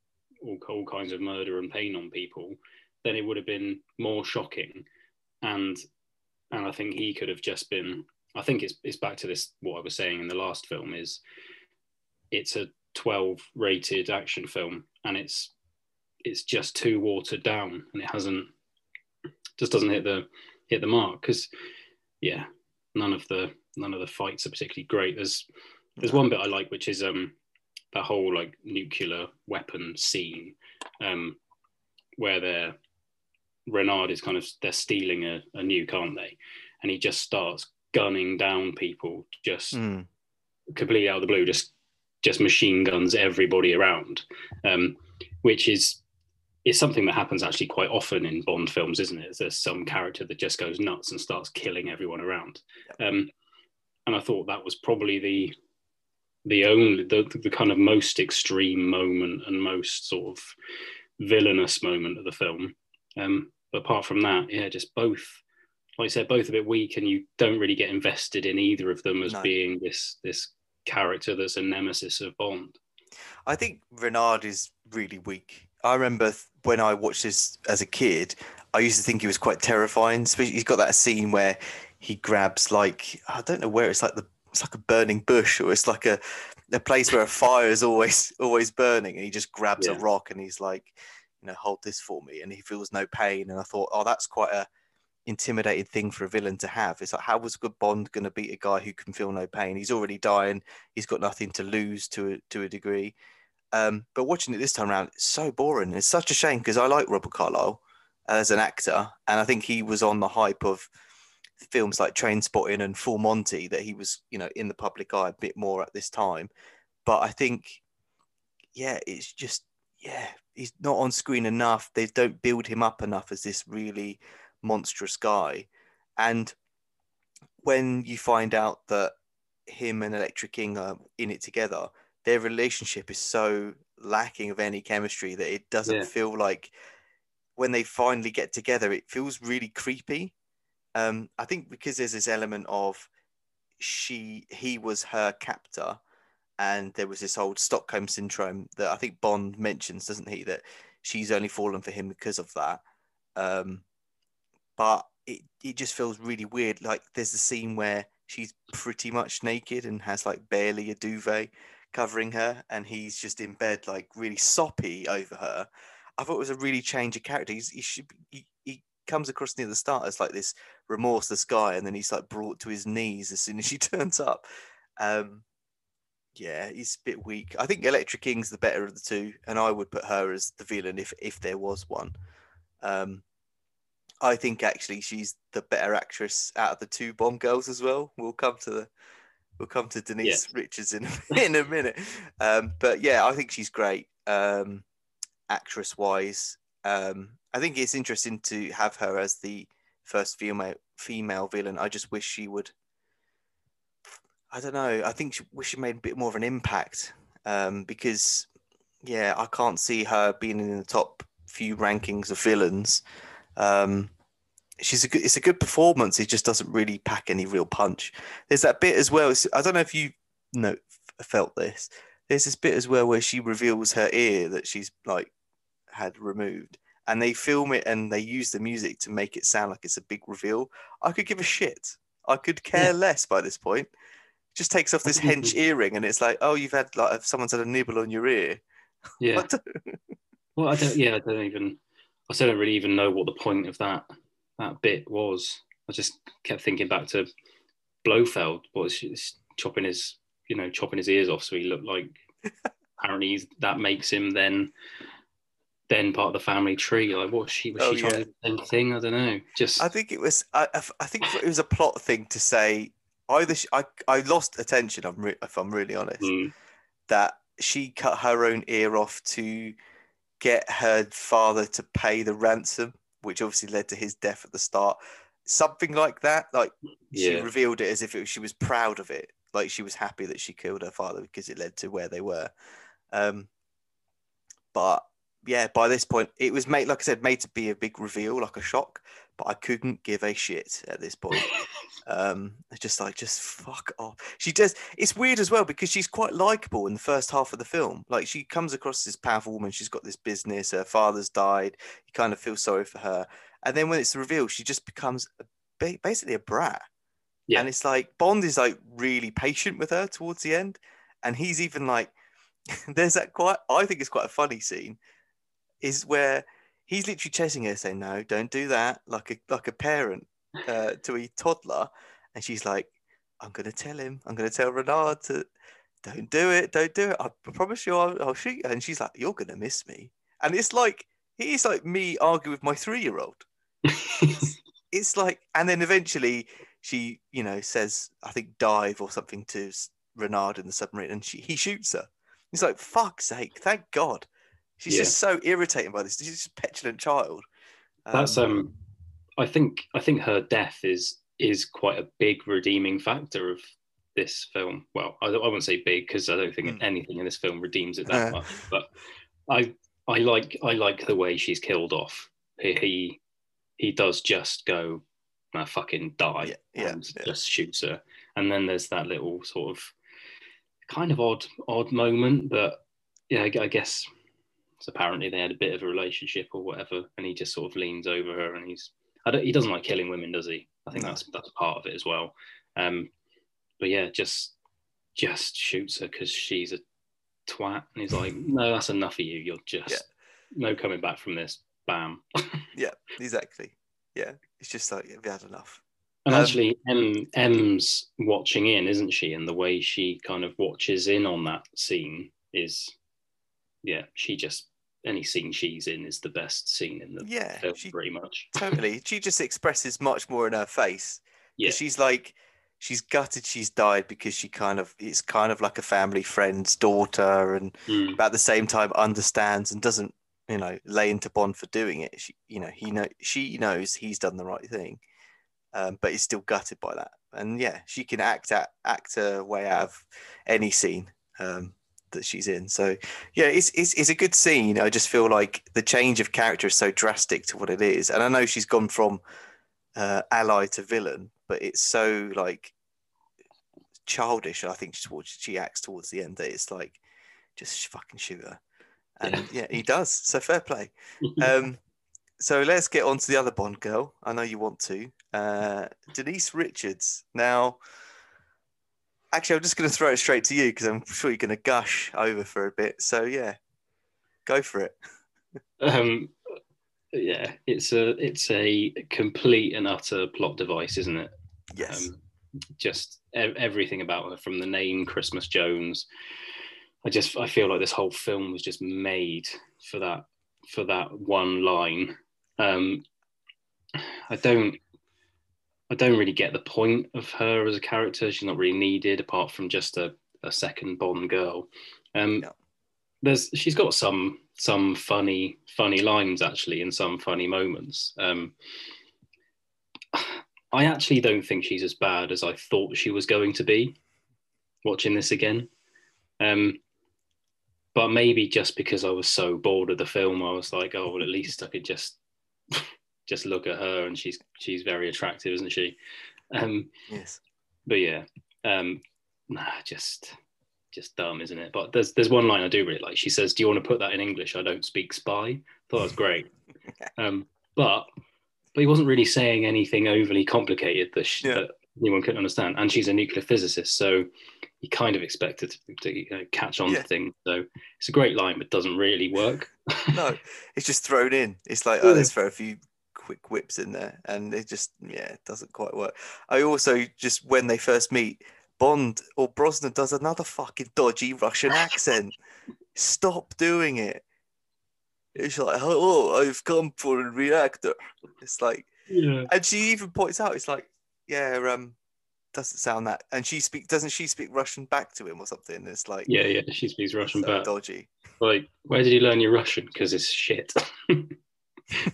[0.43, 2.53] all, all kinds of murder and pain on people
[3.05, 4.83] then it would have been more shocking.
[5.43, 5.77] And
[6.51, 8.03] and i think he could have just been
[8.35, 10.93] i think it's it's back to this what i was saying in the last film
[10.93, 11.19] is
[12.31, 15.53] it's a 12 rated action film and it's
[16.23, 18.45] it's just too watered down and it hasn't
[19.59, 20.25] just doesn't hit the
[20.69, 21.49] hit the mark because
[22.21, 22.45] yeah
[22.95, 25.15] none of the none of the fights are particularly great.
[25.15, 25.45] There's
[25.97, 27.31] there's one bit i like which is um
[27.93, 30.53] that whole like nuclear weapon scene
[31.01, 31.35] um
[32.17, 32.73] where they're
[33.67, 36.37] renard is kind of they're stealing a, a nuke aren't they
[36.83, 40.05] and he just starts gunning down people just Mm.
[40.75, 41.71] completely out of the blue, just
[42.23, 44.23] just machine guns everybody around,
[44.65, 44.97] um,
[45.43, 46.01] which is
[46.65, 49.35] is something that happens actually quite often in Bond films, isn't it?
[49.39, 52.61] There's some character that just goes nuts and starts killing everyone around,
[52.99, 53.29] um,
[54.05, 55.55] and I thought that was probably the
[56.47, 60.43] the only the, the kind of most extreme moment and most sort of
[61.19, 62.73] villainous moment of the film.
[63.17, 65.25] Um, but apart from that, yeah, just both
[65.97, 68.91] like I said, both a bit weak, and you don't really get invested in either
[68.91, 69.41] of them as No.
[69.41, 70.51] being this this
[70.85, 72.75] character that's a nemesis of Bond.
[73.45, 75.67] I think Renard is really weak.
[75.83, 76.33] I remember
[76.63, 78.35] when I watched this as a kid,
[78.73, 80.23] I used to think he was quite terrifying.
[80.23, 81.57] Especially he's got that scene where
[81.99, 85.59] he grabs like I don't know where it's like the it's like a burning bush
[85.61, 86.19] or it's like a
[86.73, 90.31] a place where a fire is always always burning, and he just grabs a rock
[90.31, 90.83] and he's like,
[91.41, 93.49] you know, hold this for me, and he feels no pain.
[93.49, 94.67] And I thought, oh, that's quite a
[95.25, 97.01] intimidating thing for a villain to have.
[97.01, 99.45] It's like, how was good Bond going to beat a guy who can feel no
[99.45, 99.75] pain?
[99.75, 100.63] He's already dying.
[100.95, 103.13] He's got nothing to lose to a, to a degree.
[103.73, 105.93] Um, but watching it this time around, it's so boring.
[105.93, 107.81] It's such a shame because I like Robert Carlyle
[108.29, 110.87] as an actor, and I think he was on the hype of
[111.71, 115.29] films like Trainspotting and Full Monty that he was, you know, in the public eye
[115.29, 116.49] a bit more at this time.
[117.05, 117.81] But I think,
[118.73, 119.63] yeah, it's just,
[119.99, 121.89] yeah, he's not on screen enough.
[121.93, 124.19] They don't build him up enough as this really
[124.61, 125.67] monstrous guy.
[126.17, 126.53] And
[127.61, 129.13] when you find out that
[129.65, 131.89] him and Elektra King are in it together,
[132.25, 136.03] their relationship is so lacking of any chemistry that it doesn't Yeah.
[136.03, 136.71] feel like
[137.55, 140.33] when they finally get together, it feels really creepy.
[140.97, 143.07] Um, I think because there's this element of
[143.77, 145.99] she, he was her captor,
[146.57, 150.43] and there was this old Stockholm syndrome that I think Bond mentions, doesn't he?
[150.43, 150.61] That
[151.03, 152.79] she's only fallen for him because of that.
[153.35, 153.83] Um,
[154.75, 156.83] but it, it just feels really weird.
[156.83, 161.49] Like there's a scene where she's pretty much naked and has like barely a duvet
[161.93, 165.67] covering her, and he's just in bed, like really soppy over her.
[166.17, 167.53] I thought it was a really change of character.
[167.53, 168.47] He's, he should be,
[169.07, 170.53] comes across near the start as like this
[170.87, 174.19] remorseless guy, and then he's like brought to his knees as soon as she turns
[174.19, 174.45] up.
[174.99, 175.43] Um,
[176.35, 177.55] yeah, he's a bit weak.
[177.57, 180.53] I think Elektra King's the better of the two, and I would put her as
[180.57, 182.15] the villain if if there was one.
[182.83, 183.23] Um,
[184.21, 188.13] I think actually she's the better actress out of the two Bond girls as well.
[188.17, 188.87] We'll come to the
[189.57, 191.97] we'll come to Denise Richards in in a minute.
[192.39, 194.83] Um, but yeah, I think she's great, um,
[195.49, 196.57] actress wise.
[196.87, 199.67] Um, I think it's interesting to have her as the
[200.05, 201.77] first female female villain.
[201.77, 202.71] I just wish she would.
[204.53, 205.01] I don't know.
[205.05, 207.13] I think she wish she made a bit more of an impact
[207.45, 208.47] um, because,
[209.03, 213.01] yeah, I can't see her being in the top few rankings of villains.
[213.57, 214.09] Um,
[214.79, 216.21] she's a good, it's a good performance.
[216.21, 218.13] It just doesn't really pack any real punch.
[218.47, 219.33] There's that bit as well.
[219.53, 220.11] I don't know if you
[220.53, 220.77] know
[221.21, 221.89] felt this.
[222.29, 225.31] There's this bit as well where she reveals her ear that she's like
[225.97, 229.71] had removed, and they film it and they use the music to make it sound
[229.71, 230.69] like it's a big reveal.
[231.01, 231.95] I could give a shit.
[232.27, 233.87] I could care less by this point.
[234.55, 237.61] Just takes off this hench earring, and it's like, oh, you've had like someone's had
[237.61, 238.61] a nibble on your ear.
[239.21, 239.35] Yeah.
[239.35, 239.53] What
[240.57, 240.97] Well, I don't.
[240.97, 241.77] Yeah, I don't even.
[242.29, 244.05] I still don't really even know what the point of that
[244.57, 245.61] that bit was.
[245.87, 247.27] I just kept thinking back to
[248.03, 248.65] Blofeld.
[248.73, 249.01] Was
[249.55, 250.17] chopping his,
[250.49, 252.09] you know, chopping his ears off, so he looked like.
[252.99, 254.71] apparently, that makes him then,
[255.89, 257.15] then part of the family tree.
[257.15, 258.17] Like, what she was Oh, she trying yeah.
[258.19, 258.93] to do the same thing?
[258.93, 259.39] I don't know.
[259.55, 260.45] Just I think it was.
[260.53, 260.67] I,
[260.99, 262.91] I- think it was a plot thing to say
[263.29, 263.55] either.
[263.55, 265.05] She, I I lost attention.
[265.05, 266.21] I'm re- if I'm really honest.
[266.21, 266.51] mm,
[267.09, 269.73] that she cut her own ear off to
[270.39, 274.59] get her father to pay the ransom, which obviously led to his death at the
[274.59, 274.97] start.
[275.45, 276.47] Something like that.
[276.53, 276.71] Like
[277.13, 277.41] she Yeah.
[277.41, 279.31] revealed it as if it, she was proud of it.
[279.53, 282.21] Like she was happy that she killed her father because it led to where they
[282.21, 282.49] were.
[283.13, 283.47] Um,
[284.73, 285.03] but
[285.45, 287.99] yeah, by this point, it was made, like I said, made to be a big
[287.99, 289.01] reveal, like a shock.
[289.37, 291.41] But I couldn't give a shit at this point.
[292.09, 294.15] Um, it's just like, just fuck off.
[294.37, 294.75] She does.
[294.97, 298.05] It's weird as well because she's quite likable in the first half of the film.
[298.07, 299.71] Like she comes across this powerful woman.
[299.71, 300.71] She's got this business.
[300.71, 301.75] Her father's died.
[302.05, 303.27] You kind of feel sorry for her.
[303.65, 306.81] And then when it's revealed, she just becomes a, basically a brat.
[307.47, 307.59] Yeah.
[307.59, 310.77] And it's like Bond is like really patient with her towards the end,
[311.23, 312.11] and he's even like,
[312.87, 313.57] there's that quite.
[313.69, 314.97] I think it's quite a funny scene,
[315.81, 316.43] is where
[316.85, 320.27] he's literally chasing her, saying, "No, don't do that," like a like a parent
[320.67, 321.89] uh, to a toddler,
[322.35, 322.87] and she's like,
[323.41, 324.21] "I'm gonna tell him.
[324.25, 325.45] I'm gonna tell Renard to
[326.03, 326.71] don't do it.
[326.71, 327.17] Don't do it.
[327.19, 330.11] I promise you, I'll, I'll shoot you." And she's like, "You're gonna miss me."
[330.41, 331.05] And it's like
[331.37, 333.43] it's like me arguing with my three year old.
[334.89, 336.47] It's like, and then eventually
[336.79, 339.71] she, you know, says, "I think dive or something to
[340.15, 342.07] Renard in the submarine," and she he shoots her.
[342.51, 343.59] He's like, "Fuck's sake!
[343.59, 344.25] Thank God."
[344.77, 345.01] She's Yeah.
[345.03, 346.17] just so irritating by this.
[346.17, 347.43] She's just a petulant child.
[348.05, 348.73] That's um,
[349.37, 353.59] I think I think her death is is quite a big redeeming factor of
[354.15, 354.87] this film.
[354.95, 356.77] Well, I, I wouldn't say big because I don't think Hmm.
[356.81, 358.31] anything in this film redeems it that Uh.
[358.31, 358.45] much.
[358.71, 358.83] But
[359.49, 359.73] I
[360.07, 362.29] I like I like the way she's killed off.
[362.59, 363.21] He he,
[363.77, 365.03] he does just go,
[365.53, 367.25] "Nah, fucking die, Yeah, yeah, and yeah.
[367.25, 368.01] just shoots her.
[368.35, 369.83] And then there's that little sort of
[370.87, 372.85] kind of odd odd moment, but
[373.29, 374.05] yeah, I, I guess
[374.79, 377.71] so apparently they had a bit of a relationship or whatever, and he just sort
[377.71, 378.91] of leans over her and he's
[379.25, 380.67] I don't, he doesn't like killing women, does he?
[380.87, 382.33] I think that's that's part of it as well.
[382.77, 383.09] Um,
[383.79, 384.53] but yeah, just
[385.15, 386.79] just shoots her because she's a
[387.49, 389.39] twat, and he's like, "No, that's enough of you.
[389.39, 389.97] You're just Yeah.
[390.69, 392.21] no coming back from this." Bam.
[392.75, 393.71] yeah, exactly.
[394.15, 395.81] Yeah, it's just like we've had enough.
[396.25, 399.33] And Um, actually, M M's watching in, isn't she?
[399.33, 402.89] And the way she kind of watches in on that scene is,
[403.83, 404.69] yeah, she just
[405.05, 408.49] any scene she's in is the best scene in the Yeah, film, she pretty much.
[408.59, 409.01] totally.
[409.05, 411.21] She just expresses much more in her face.
[411.57, 412.35] Yeah, she's like,
[412.79, 416.75] she's gutted she's died because she kind of it's kind of like a family friend's
[416.75, 420.13] daughter, and Mm, at the same time understands and doesn't,
[420.49, 422.19] you know, lay into Bond for doing it.
[422.21, 424.99] She, you know, he know she knows he's done the right thing,
[425.73, 427.11] um, but is still gutted by that.
[427.33, 430.05] And yeah, she can act at act her way out of
[430.47, 431.73] any scene um,
[432.11, 432.67] that she's in.
[432.67, 432.95] So
[433.33, 434.79] yeah, it's, it's it's a good scene.
[434.79, 438.09] I just feel like the change of character is so drastic to what it is,
[438.09, 439.19] and I know she's gone from
[439.95, 442.73] uh, ally to villain, but it's so like
[444.05, 444.63] childish.
[444.63, 446.99] I think towards she acts towards the end that it's like
[447.55, 448.59] just fucking shoot her,
[449.21, 450.11] and yeah, he does.
[450.11, 450.91] So fair play.
[451.43, 451.77] Um,
[452.39, 454.13] so let's get on to the other Bond girl.
[454.23, 455.09] I know you want to.
[455.33, 457.23] Uh, Denise Richards.
[457.33, 457.77] Now,
[459.33, 461.49] actually, I'm just going to throw it straight to you because I'm sure you're going
[461.49, 463.01] to gush over for a bit.
[463.01, 463.55] So yeah,
[464.45, 464.95] go for it.
[465.81, 466.29] um,
[467.13, 471.31] yeah, it's a it's a complete and utter plot device, isn't it?
[471.75, 472.07] Yes.
[472.07, 472.21] Um,
[472.77, 476.07] just e- everything about her, from the name Christmas Jones.
[477.05, 479.47] I just I feel like this whole film was just made
[479.89, 480.25] for that
[480.69, 482.17] for that one line.
[482.59, 483.03] Um,
[484.29, 484.75] I don't
[485.89, 488.31] I don't really get the point of her as a character.
[488.31, 490.13] She's not really needed apart from just a,
[490.43, 491.67] a second Bond girl.
[492.15, 492.49] Um, Yeah.
[493.23, 498.13] There's she's got some some funny funny lines actually in some funny moments.
[498.19, 498.53] Um,
[500.71, 503.95] I actually don't think she's as bad as I thought she was going to be.
[504.85, 505.67] Watching this again,
[506.39, 506.77] um,
[507.95, 511.09] but maybe just because I was so bored of the film, I was like, oh
[511.11, 512.17] well, at least I could just
[513.27, 515.95] just look at her, and she's she's very attractive, isn't she?
[516.53, 517.39] Um, yes.
[517.85, 518.23] but yeah,
[518.63, 519.01] um,
[519.49, 520.33] nah, just
[520.93, 521.71] just dumb, isn't it?
[521.73, 523.17] But there's there's one line I do really like.
[523.17, 524.55] She says, "Do you want to put that in English?
[524.55, 525.59] I don't speak spy."
[525.89, 526.47] Thought that was great.
[527.17, 528.05] um, but
[528.73, 531.53] but he wasn't really saying anything overly complicated that, sh- Yeah.
[531.55, 532.75] that anyone couldn't understand.
[532.77, 534.25] And she's a nuclear physicist, so
[534.81, 537.01] you kind of expect her to, to you know, catch on Yeah.
[537.01, 537.33] to things.
[537.45, 537.65] So
[537.97, 539.69] it's a great line, but doesn't really work.
[540.15, 540.37] no,
[540.75, 541.55] it's just thrown in.
[541.65, 542.77] It's like, oh, throw a few
[543.27, 546.15] quick whips in there, and it just, yeah, it doesn't quite work.
[546.47, 548.41] I also just when they first meet,
[548.79, 552.33] Bond or Brosnan does another fucking dodgy Russian accent.
[552.95, 554.23] Stop doing it.
[555.35, 557.95] It's like, oh, I've come for a reactor.
[558.41, 559.43] It's like, yeah.
[559.51, 560.89] and she even points out, it's like,
[561.27, 561.95] yeah, um,
[562.53, 563.23] doesn't sound that.
[563.33, 565.85] And she speak, doesn't she speak Russian back to him or something?
[565.85, 566.61] It's like, Yeah, yeah.
[566.71, 568.07] She speaks Russian, so but dodgy.
[568.39, 569.85] like, where did you learn your Russian?
[569.85, 570.71] Because it's shit.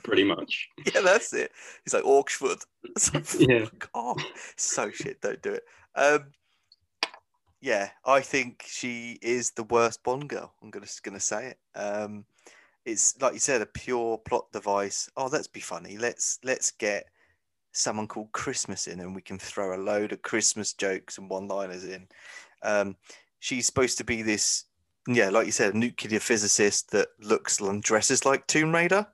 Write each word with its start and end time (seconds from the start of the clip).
Pretty 0.03 0.24
much. 0.24 0.69
Yeah, 0.93 1.01
that's 1.01 1.34
it. 1.34 1.51
He's 1.84 1.93
like 1.93 2.05
Oxford. 2.05 2.59
Like, 3.13 3.26
Yeah. 3.39 3.65
off. 3.93 4.21
So 4.57 4.91
shit, 4.91 5.21
don't 5.21 5.41
do 5.41 5.53
it. 5.53 5.63
Um, 5.95 6.26
yeah, 7.61 7.89
I 8.05 8.19
think 8.21 8.63
she 8.67 9.17
is 9.21 9.51
the 9.51 9.63
worst 9.63 10.03
Bond 10.03 10.28
girl. 10.28 10.53
I'm 10.61 10.69
gonna 10.69 10.86
gonna 11.01 11.19
say 11.19 11.47
it. 11.55 11.80
Um, 11.80 12.26
it's 12.86 13.19
like 13.21 13.34
you 13.34 13.39
said, 13.39 13.61
a 13.61 13.65
pure 13.65 14.17
plot 14.17 14.51
device. 14.51 15.09
Oh, 15.15 15.28
let's 15.28 15.47
be 15.47 15.61
funny. 15.61 15.97
Let's 15.97 16.39
let's 16.43 16.71
get 16.71 17.05
someone 17.71 18.07
called 18.07 18.32
Christmas 18.34 18.88
in, 18.88 18.99
and 18.99 19.15
we 19.15 19.21
can 19.21 19.39
throw 19.39 19.76
a 19.76 19.82
load 19.82 20.11
of 20.11 20.21
Christmas 20.21 20.74
jokes 20.74 21.17
and 21.17 21.30
one-liners 21.30 21.86
in. 21.86 22.07
Um, 22.61 22.95
she's 23.39 23.65
supposed 23.65 23.97
to 23.97 24.03
be 24.03 24.21
this, 24.21 24.65
yeah, 25.07 25.30
like 25.30 25.45
you 25.45 25.51
said, 25.51 25.74
a 25.74 25.78
nuclear 25.78 26.19
physicist 26.19 26.91
that 26.91 27.07
looks 27.19 27.59
and 27.61 27.82
dresses 27.82 28.26
like 28.26 28.45
Tomb 28.47 28.74
Raider. 28.76 29.07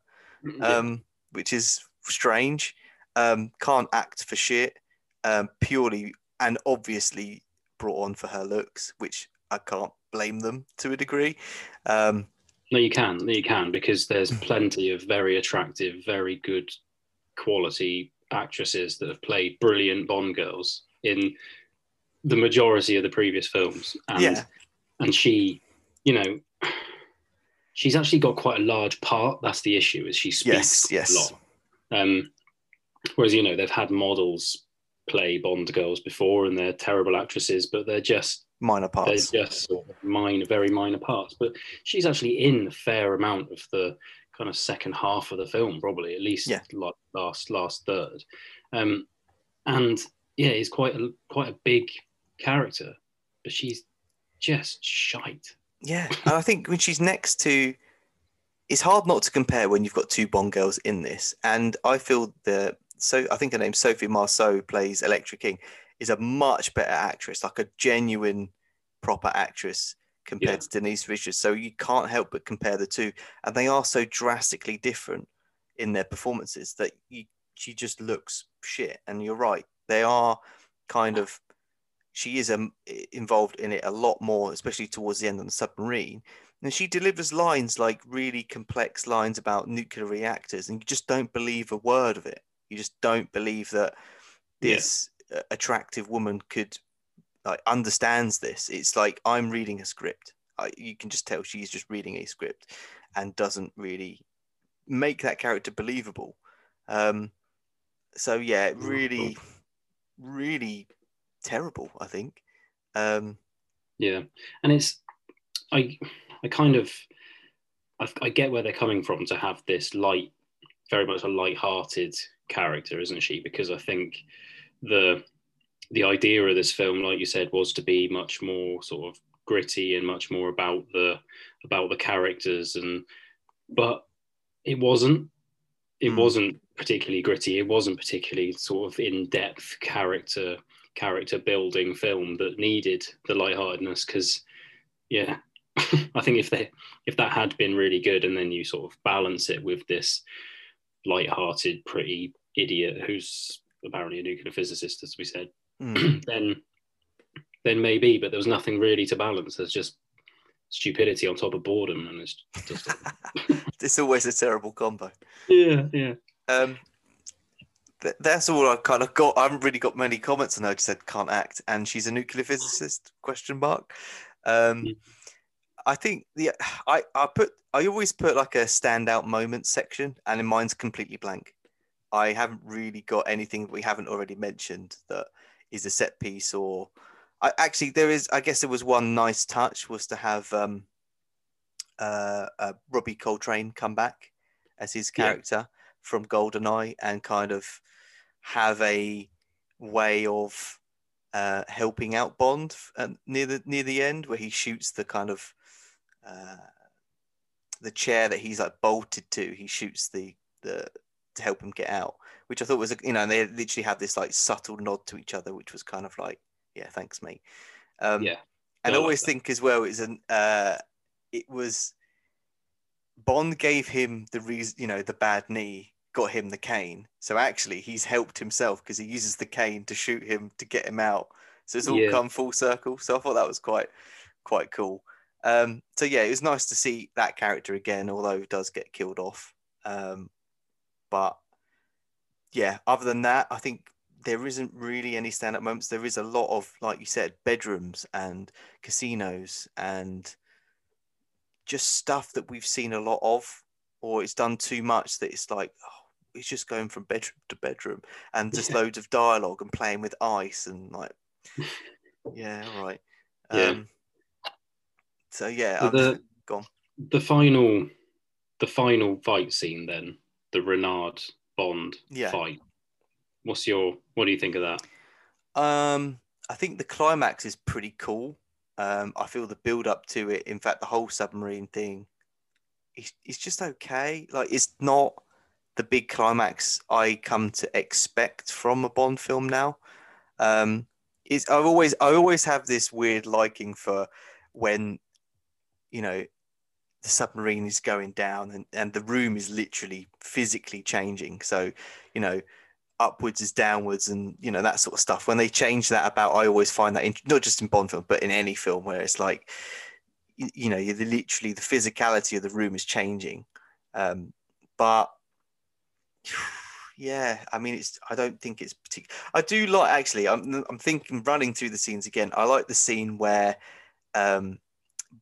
um, 0.61 1.01
which 1.31 1.53
is 1.53 1.81
strange. 2.03 2.75
Um, 3.15 3.51
can't 3.59 3.89
act 3.91 4.25
for 4.25 4.35
shit, 4.35 4.77
um, 5.23 5.49
purely 5.59 6.13
and 6.39 6.57
obviously 6.65 7.43
brought 7.77 8.03
on 8.03 8.13
for 8.13 8.27
her 8.27 8.43
looks, 8.43 8.93
which 8.99 9.29
I 9.51 9.57
can't 9.57 9.91
blame 10.11 10.39
them 10.39 10.65
to 10.77 10.91
a 10.91 10.97
degree. 10.97 11.37
Um, 11.85 12.27
No, 12.71 12.79
you 12.79 12.89
can. 12.89 13.27
You 13.27 13.43
can 13.43 13.71
because 13.71 14.07
there's 14.07 14.31
plenty 14.41 14.91
of 14.91 15.03
very 15.03 15.37
attractive, 15.37 15.95
very 16.05 16.37
good 16.37 16.69
quality 17.37 18.11
actresses 18.31 18.97
that 18.99 19.09
have 19.09 19.21
played 19.21 19.59
brilliant 19.59 20.07
Bond 20.07 20.35
girls 20.35 20.83
in 21.03 21.33
the 22.23 22.35
majority 22.35 22.95
of 22.95 23.03
the 23.03 23.09
previous 23.09 23.47
films. 23.47 23.95
And, 24.07 24.21
Yeah. 24.21 24.43
And 24.99 25.15
she, 25.15 25.61
you 26.03 26.13
know, 26.13 26.39
she's 27.79 27.95
actually 27.95 28.19
got 28.19 28.35
quite 28.35 28.59
a 28.59 28.63
large 28.63 28.99
part. 28.99 29.39
That's 29.41 29.61
the 29.61 29.77
issue. 29.77 30.05
Is 30.05 30.17
she 30.17 30.31
speaks 30.31 30.53
Yes, 30.91 30.91
yes. 30.91 31.15
a 31.15 31.19
lot. 31.33 32.01
Um, 32.01 32.31
whereas 33.15 33.33
you 33.33 33.41
know 33.41 33.55
they've 33.55 33.69
had 33.71 33.89
models 33.89 34.65
play 35.09 35.37
Bond 35.37 35.71
girls 35.71 36.01
before, 36.01 36.45
and 36.45 36.57
they're 36.57 36.73
terrible 36.73 37.15
actresses, 37.15 37.67
but 37.67 37.85
they're 37.87 38.01
just 38.01 38.45
minor 38.59 38.89
parts. 38.89 39.29
they're 39.31 39.45
just 39.45 39.69
sort 39.69 39.87
of 39.89 39.95
minor, 40.03 40.45
very 40.45 40.67
minor 40.67 40.97
parts. 40.99 41.35
But 41.39 41.53
she's 41.85 42.05
actually 42.05 42.43
in 42.43 42.67
a 42.67 42.71
fair 42.71 43.13
amount 43.13 43.49
of 43.53 43.65
the 43.71 43.95
kind 44.37 44.49
of 44.49 44.57
second 44.57 44.93
half 44.93 45.31
of 45.31 45.37
the 45.37 45.45
film, 45.45 45.79
probably 45.79 46.15
at 46.15 46.21
least 46.21 46.47
Yeah. 46.49 46.59
like 46.73 46.95
last 47.13 47.49
last 47.49 47.85
third. 47.85 48.21
Um, 48.73 49.07
and 49.65 49.97
yeah, 50.35 50.49
he's 50.49 50.67
quite 50.69 50.95
a 50.97 51.13
quite 51.29 51.47
a 51.53 51.55
big 51.63 51.85
character, 52.39 52.93
but 53.45 53.53
she's 53.53 53.83
just 54.37 54.83
shite. 54.83 55.47
Yeah, 55.81 56.07
and 56.25 56.33
I 56.33 56.41
think 56.41 56.67
when 56.67 56.77
she's 56.77 56.99
next 56.99 57.39
to, 57.41 57.73
it's 58.67 58.81
hard 58.81 59.07
not 59.07 59.23
to 59.23 59.31
compare 59.31 59.69
when 59.69 59.83
you've 59.83 59.93
got 59.93 60.09
two 60.09 60.27
Bond 60.27 60.51
girls 60.51 60.77
in 60.79 61.01
this. 61.01 61.33
And 61.43 61.77
I 61.83 61.97
feel 61.97 62.33
the 62.43 62.75
so 62.97 63.25
I 63.31 63.37
think 63.37 63.53
her 63.53 63.57
name 63.57 63.73
Sophie 63.73 64.07
Marceau 64.07 64.61
plays 64.61 65.01
Elektra 65.01 65.37
King 65.37 65.57
is 66.01 66.09
a 66.09 66.17
much 66.17 66.73
better 66.73 66.91
actress, 66.91 67.43
like 67.43 67.59
a 67.59 67.67
genuine, 67.77 68.49
proper 69.01 69.31
actress 69.33 69.95
compared 70.25 70.55
Yeah. 70.55 70.57
to 70.57 70.69
Denise 70.69 71.07
Richards. 71.07 71.37
So 71.37 71.53
you 71.53 71.71
can't 71.71 72.09
help 72.09 72.29
but 72.31 72.45
compare 72.45 72.77
the 72.77 72.85
two, 72.87 73.11
and 73.45 73.55
they 73.55 73.67
are 73.67 73.85
so 73.85 74.03
drastically 74.05 74.77
different 74.77 75.27
in 75.77 75.93
their 75.93 76.03
performances 76.03 76.73
that 76.75 76.91
you 77.09 77.25
she 77.55 77.73
just 77.73 77.99
looks 78.01 78.45
shit. 78.63 78.99
And 79.07 79.23
you're 79.23 79.35
right, 79.35 79.65
they 79.87 80.03
are 80.03 80.39
kind 80.89 81.17
of. 81.17 81.39
She 82.19 82.37
is 82.37 82.51
um, 82.51 82.73
involved 83.13 83.61
in 83.61 83.71
it 83.71 83.85
a 83.85 83.91
lot 83.91 84.17
more, 84.19 84.51
especially 84.51 84.87
towards 84.87 85.19
the 85.19 85.29
end 85.29 85.39
on 85.39 85.45
the 85.45 85.53
submarine. 85.53 86.21
And 86.61 86.73
she 86.73 86.85
delivers 86.85 87.31
lines 87.31 87.79
like 87.79 88.01
really 88.05 88.43
complex 88.43 89.07
lines 89.07 89.37
about 89.37 89.69
nuclear 89.69 90.05
reactors, 90.05 90.67
and 90.67 90.81
you 90.81 90.85
just 90.85 91.07
don't 91.07 91.31
believe 91.31 91.71
a 91.71 91.77
word 91.77 92.17
of 92.17 92.25
it. 92.25 92.41
You 92.69 92.75
just 92.75 92.99
don't 92.99 93.31
believe 93.31 93.69
that 93.69 93.93
this 94.59 95.11
uh, 95.33 95.43
attractive 95.49 96.09
woman 96.09 96.41
could 96.49 96.77
like 97.45 97.61
understands 97.65 98.37
this. 98.39 98.67
It's 98.67 98.97
like 98.97 99.21
I'm 99.23 99.49
reading 99.49 99.79
a 99.79 99.85
script. 99.85 100.33
I, 100.57 100.71
you 100.77 100.97
can 100.97 101.09
just 101.09 101.25
tell 101.25 101.41
she's 101.43 101.69
just 101.69 101.89
reading 101.89 102.17
a 102.17 102.25
script 102.25 102.75
and 103.15 103.33
doesn't 103.37 103.71
really 103.77 104.19
make 104.89 105.21
that 105.21 105.39
character 105.39 105.71
believable. 105.71 106.35
Um, 106.89 107.31
so 108.17 108.35
yeah, 108.35 108.73
really, 108.75 109.37
really 110.19 110.89
terrible. 111.43 111.91
I 111.99 112.07
think. 112.07 112.41
Um, 112.95 113.37
Yeah, 113.97 114.23
and 114.63 114.71
it's 114.71 115.01
I 115.71 115.97
I 116.43 116.47
kind 116.47 116.75
of 116.75 116.91
I, 117.99 118.07
I 118.21 118.29
get 118.29 118.51
where 118.51 118.63
they're 118.63 118.73
coming 118.73 119.03
from 119.03 119.25
to 119.25 119.35
have 119.35 119.61
this 119.67 119.93
light, 119.93 120.31
very 120.89 121.05
much 121.05 121.23
a 121.23 121.27
light-hearted 121.27 122.15
character, 122.47 122.99
isn't 122.99 123.19
she? 123.21 123.41
Because 123.41 123.69
I 123.71 123.77
think 123.77 124.15
the 124.81 125.23
the 125.91 126.03
idea 126.03 126.45
of 126.45 126.55
this 126.55 126.71
film, 126.71 127.01
like 127.01 127.19
you 127.19 127.25
said, 127.25 127.49
was 127.51 127.73
to 127.73 127.81
be 127.81 128.07
much 128.07 128.41
more 128.41 128.81
sort 128.83 129.09
of 129.15 129.21
gritty 129.45 129.95
and 129.95 130.05
much 130.05 130.29
more 130.29 130.49
about 130.49 130.85
the 130.93 131.19
about 131.65 131.89
the 131.89 131.95
characters 131.95 132.75
and 132.75 133.03
but 133.69 134.05
it 134.63 134.79
wasn't 134.79 135.27
it 135.99 136.11
Mm. 136.11 136.17
wasn't 136.17 136.61
particularly 136.75 137.21
gritty 137.23 137.57
it 137.57 137.67
wasn't 137.67 137.97
particularly 137.97 138.51
sort 138.51 138.93
of 138.93 138.99
in-depth 138.99 139.77
character 139.81 140.57
character 140.95 141.39
building 141.39 141.93
film 141.93 142.35
that 142.37 142.59
needed 142.59 143.05
the 143.27 143.33
lightheartedness 143.33 144.05
because 144.05 144.41
yeah 145.09 145.37
i 146.15 146.21
think 146.21 146.37
if 146.37 146.49
they 146.49 146.69
if 147.05 147.15
that 147.15 147.31
had 147.31 147.55
been 147.57 147.75
really 147.75 147.99
good 147.99 148.25
and 148.25 148.35
then 148.35 148.51
you 148.51 148.63
sort 148.63 148.91
of 148.91 148.97
balance 149.03 149.49
it 149.49 149.63
with 149.63 149.85
this 149.87 150.21
light-hearted 151.05 151.83
pretty 151.85 152.33
idiot 152.57 153.01
who's 153.05 153.61
apparently 153.85 154.19
a 154.19 154.23
nuclear 154.23 154.51
physicist 154.51 155.03
as 155.03 155.15
we 155.17 155.23
said 155.23 155.47
mm, 155.81 156.23
then 156.27 156.55
then 157.63 157.81
maybe 157.81 158.17
but 158.17 158.31
there 158.31 158.37
was 158.37 158.47
nothing 158.47 158.79
really 158.79 159.05
to 159.05 159.15
balance. 159.15 159.55
There's 159.55 159.71
just 159.71 159.97
stupidity 160.69 161.27
on 161.27 161.35
top 161.35 161.53
of 161.55 161.63
boredom 161.63 162.07
and 162.07 162.21
it's 162.21 162.45
just 162.67 162.87
it's 163.81 163.99
always 163.99 164.25
a 164.25 164.33
terrible 164.33 164.71
combo. 164.71 165.11
yeah 165.47 165.83
yeah. 165.93 166.13
Um, 166.47 166.77
th- 168.01 168.15
that's 168.19 168.49
all 168.49 168.67
I've 168.67 168.83
kind 168.83 169.03
of 169.03 169.13
got. 169.13 169.37
I 169.37 169.43
haven't 169.43 169.63
really 169.63 169.79
got 169.79 169.97
many 169.97 170.17
comments 170.17 170.57
on 170.57 170.63
her. 170.63 170.71
I 170.71 170.73
just 170.73 170.85
said 170.85 171.05
can't 171.05 171.29
act, 171.29 171.61
and 171.67 171.87
she's 171.87 172.07
a 172.07 172.11
nuclear 172.11 172.43
physicist? 172.43 173.11
Question 173.21 173.59
mark. 173.59 173.93
Um, 174.45 174.85
Yeah. 174.85 174.93
I 175.85 175.95
think 175.95 176.25
the 176.35 176.51
I 176.87 177.03
I 177.15 177.27
put 177.33 177.51
I 177.73 177.87
always 177.87 178.11
put 178.11 178.35
like 178.35 178.55
a 178.55 178.65
standout 178.65 179.25
moment 179.25 179.65
section, 179.65 180.17
and 180.25 180.39
in 180.39 180.45
mine's 180.45 180.73
completely 180.73 181.17
blank. 181.17 181.55
I 182.11 182.33
haven't 182.33 182.61
really 182.63 183.01
got 183.01 183.27
anything 183.27 183.67
we 183.69 183.81
haven't 183.81 184.07
already 184.07 184.35
mentioned 184.35 184.97
that 185.09 185.27
is 185.71 185.85
a 185.85 185.89
set 185.89 186.19
piece 186.19 186.53
or. 186.53 186.89
I 187.41 187.53
actually 187.57 187.91
there 187.91 188.09
is. 188.09 188.27
I 188.33 188.41
guess 188.41 188.59
there 188.59 188.69
was 188.69 188.83
one 188.83 189.15
nice 189.15 189.45
touch 189.45 189.89
was 189.89 190.05
to 190.07 190.17
have 190.17 190.51
um, 190.51 190.83
uh, 191.97 192.47
uh, 192.59 192.73
Robbie 192.91 193.15
Coltrane 193.15 193.71
come 193.71 193.95
back 193.95 194.33
as 194.77 194.91
his 194.91 195.09
Yeah. 195.17 195.23
character 195.25 195.69
from 196.01 196.25
Goldeneye 196.25 196.95
and 197.01 197.23
kind 197.23 197.53
of 197.53 197.81
have 198.49 198.81
a 198.81 199.29
way 199.79 200.25
of 200.25 200.79
uh, 201.33 201.63
helping 201.67 202.15
out 202.15 202.37
Bond 202.37 202.75
uh, 202.97 203.09
near 203.27 203.45
the 203.45 203.61
near 203.65 203.83
the 203.83 204.01
end, 204.01 204.25
where 204.25 204.37
he 204.37 204.49
shoots 204.49 204.91
the 204.91 205.05
kind 205.05 205.29
of 205.29 205.53
uh, 206.25 206.57
the 207.81 207.91
chair 207.91 208.29
that 208.29 208.39
he's 208.39 208.59
like 208.59 208.73
bolted 208.81 209.29
to. 209.31 209.53
He 209.53 209.67
shoots 209.67 210.09
the 210.09 210.35
the 210.61 210.87
to 211.35 211.43
help 211.43 211.61
him 211.61 211.71
get 211.71 211.89
out, 211.89 212.15
which 212.47 212.61
I 212.61 212.65
thought 212.65 212.79
was 212.79 212.95
you 213.03 213.13
know 213.13 213.21
and 213.21 213.31
they 213.31 213.47
literally 213.47 213.83
have 213.83 213.99
this 213.99 214.17
like 214.17 214.33
subtle 214.33 214.77
nod 214.77 215.05
to 215.07 215.17
each 215.17 215.33
other, 215.33 215.53
which 215.53 215.73
was 215.73 215.83
kind 215.83 216.05
of 216.05 216.17
like 216.17 216.39
yeah, 216.75 216.87
thanks 216.89 217.21
mate. 217.21 217.41
Um, 218.01 218.23
yeah 218.23 218.37
and 218.83 218.93
I 218.93 218.97
I 218.97 218.99
like 218.99 219.03
always 219.03 219.21
think 219.23 219.49
as 219.49 219.61
well 219.61 219.83
is 219.83 219.99
an 219.99 220.19
uh, 220.29 220.77
it 221.31 221.49
was 221.49 221.93
Bond 223.17 223.59
gave 223.59 223.87
him 223.87 224.25
the 224.31 224.39
reason, 224.39 224.75
you 224.77 224.87
know, 224.87 225.01
the 225.01 225.13
bad 225.13 225.49
knee. 225.49 225.93
Got 226.19 226.31
him 226.31 226.49
the 226.49 226.57
cane. 226.57 227.07
So 227.19 227.37
actually, 227.37 227.79
he's 227.79 228.03
helped 228.03 228.37
himself 228.37 228.83
because 228.83 228.97
he 228.97 229.05
uses 229.05 229.37
the 229.37 229.45
cane 229.45 229.85
to 229.85 229.95
shoot 229.95 230.23
him 230.23 230.51
to 230.57 230.65
get 230.65 230.85
him 230.85 230.99
out. 230.99 231.29
So 231.65 231.77
it's 231.77 231.87
all 231.87 231.97
Yeah. 231.97 232.11
come 232.11 232.27
full 232.29 232.51
circle. 232.51 232.97
So 232.97 233.15
I 233.15 233.19
thought 233.19 233.35
that 233.35 233.47
was 233.47 233.59
quite 233.59 233.89
quite 234.43 234.71
cool. 234.71 235.03
Um, 235.43 235.81
so 235.97 236.03
yeah, 236.05 236.23
it 236.23 236.29
was 236.29 236.41
nice 236.41 236.65
to 236.67 236.75
see 236.75 237.09
that 237.15 237.37
character 237.37 237.73
again, 237.73 238.09
although 238.09 238.39
he 238.39 238.47
does 238.47 238.69
get 238.69 238.91
killed 238.91 239.19
off. 239.19 239.53
Um, 239.85 240.29
but 241.09 241.37
yeah, 242.51 242.79
other 242.85 243.05
than 243.05 243.21
that, 243.21 243.47
I 243.49 243.59
think 243.59 243.89
there 244.25 244.45
isn't 244.45 244.73
really 244.73 245.15
any 245.15 245.31
stand-up 245.31 245.63
moments. 245.63 245.87
There 245.87 246.05
is 246.05 246.17
a 246.17 246.23
lot 246.23 246.49
of, 246.49 246.73
like 246.81 246.99
you 246.99 247.05
said, 247.05 247.35
bedrooms 247.45 248.05
and 248.13 248.51
casinos 248.81 249.69
and 249.77 250.35
just 251.65 251.95
stuff 251.95 252.33
that 252.33 252.49
we've 252.49 252.65
seen 252.65 252.91
a 252.91 252.99
lot 252.99 253.19
of, 253.21 253.63
or 254.01 254.23
it's 254.23 254.33
done 254.33 254.57
too 254.57 254.83
much 254.83 255.19
that 255.19 255.31
it's 255.31 255.49
like, 255.49 255.71
oh, 255.85 255.98
it's 256.35 256.47
just 256.47 256.67
going 256.67 256.89
from 256.89 257.03
bedroom 257.03 257.39
to 257.49 257.55
bedroom 257.55 258.01
and 258.33 258.53
just 258.53 258.69
Yeah. 258.69 258.77
loads 258.77 258.97
of 258.97 259.09
dialogue 259.09 259.61
and 259.61 259.71
playing 259.71 260.01
with 260.01 260.15
ice 260.21 260.67
and 260.67 260.91
like, 260.91 261.11
yeah, 262.33 262.67
right. 262.67 263.01
Yeah. 263.51 263.69
Um, 263.69 263.89
so 265.31 265.47
yeah, 265.47 265.79
So 265.79 265.89
the 265.89 266.21
go 266.45 266.55
on. 266.57 266.65
the 267.11 267.19
final 267.19 267.87
the 268.59 268.67
final 268.67 269.19
fight 269.23 269.53
scene 269.53 269.85
then 269.85 270.17
the 270.51 270.61
Renard 270.61 271.21
Bond 271.57 271.95
Yeah. 272.09 272.31
fight. 272.31 272.59
What's 273.43 273.65
your 273.67 273.97
what 274.15 274.25
do 274.25 274.31
you 274.31 274.39
think 274.39 274.55
of 274.55 274.61
that? 274.61 275.61
Um, 275.61 276.19
I 276.49 276.55
think 276.55 276.77
the 276.77 276.83
climax 276.83 277.45
is 277.45 277.55
pretty 277.55 277.95
cool. 277.97 278.37
Um, 278.77 279.13
I 279.15 279.27
feel 279.27 279.45
the 279.45 279.55
build 279.55 279.87
up 279.87 280.05
to 280.07 280.29
it. 280.29 280.43
In 280.43 280.59
fact, 280.59 280.79
the 280.79 280.87
whole 280.87 281.09
submarine 281.09 281.67
thing, 281.67 282.07
is 282.95 283.13
is 283.25 283.37
just 283.37 283.61
okay. 283.61 284.27
Like 284.31 284.51
it's 284.51 284.73
not 284.79 285.13
the 285.75 285.83
big 285.83 286.09
climax 286.09 286.81
I 286.89 287.19
come 287.23 287.51
to 287.51 287.69
expect 287.77 288.51
from 288.51 288.85
a 288.85 288.89
Bond 288.89 289.19
film 289.19 289.47
now. 289.47 289.77
Um, 290.39 290.87
is 291.25 291.45
I've 291.49 291.65
always 291.65 291.93
I 292.01 292.13
always 292.13 292.43
have 292.45 292.65
this 292.65 292.91
weird 292.91 293.25
liking 293.25 293.73
for 293.73 294.07
when, 294.53 294.99
you 295.91 296.01
know, 296.01 296.25
the 297.03 297.09
submarine 297.09 297.65
is 297.65 297.79
going 297.79 298.11
down 298.11 298.51
and, 298.51 298.65
and 298.73 298.91
the 298.91 299.01
room 299.01 299.37
is 299.37 299.49
literally 299.49 300.09
physically 300.21 300.81
changing. 300.81 301.41
So, 301.41 301.71
you 302.13 302.21
know, 302.21 302.41
upwards 302.99 303.41
is 303.41 303.51
downwards 303.51 304.09
and 304.09 304.35
you 304.41 304.51
know 304.51 304.61
that 304.61 304.79
sort 304.79 304.93
of 304.93 304.99
stuff 304.99 305.27
when 305.27 305.37
they 305.37 305.47
change 305.47 305.87
that 305.87 306.11
about 306.11 306.35
i 306.35 306.45
always 306.45 306.69
find 306.69 306.95
that 306.95 307.05
in, 307.05 307.13
not 307.27 307.41
just 307.41 307.61
in 307.61 307.67
bond 307.67 307.89
film 307.89 308.03
but 308.07 308.21
in 308.21 308.29
any 308.29 308.53
film 308.53 308.83
where 308.83 308.99
it's 308.99 309.19
like 309.19 309.49
you, 310.35 310.49
you 310.53 310.69
know 310.69 310.77
you're 310.77 310.93
the, 310.93 311.05
literally 311.05 311.53
the 311.53 311.61
physicality 311.61 312.35
of 312.35 312.43
the 312.43 312.49
room 312.49 312.75
is 312.75 312.83
changing 312.83 313.45
um 313.93 314.33
but 314.77 315.09
yeah 316.97 317.39
i 317.53 317.57
mean 317.57 317.75
it's 317.75 317.97
i 318.09 318.15
don't 318.15 318.41
think 318.41 318.61
it's 318.61 318.73
particular 318.73 319.15
i 319.33 319.41
do 319.41 319.67
like 319.67 319.89
actually 319.89 320.27
i'm 320.27 320.65
i'm 320.69 320.77
thinking 320.77 321.23
running 321.23 321.53
through 321.53 321.69
the 321.69 321.77
scenes 321.77 322.05
again 322.05 322.29
i 322.35 322.43
like 322.43 322.67
the 322.67 322.73
scene 322.73 323.17
where 323.17 323.55
um 324.15 324.59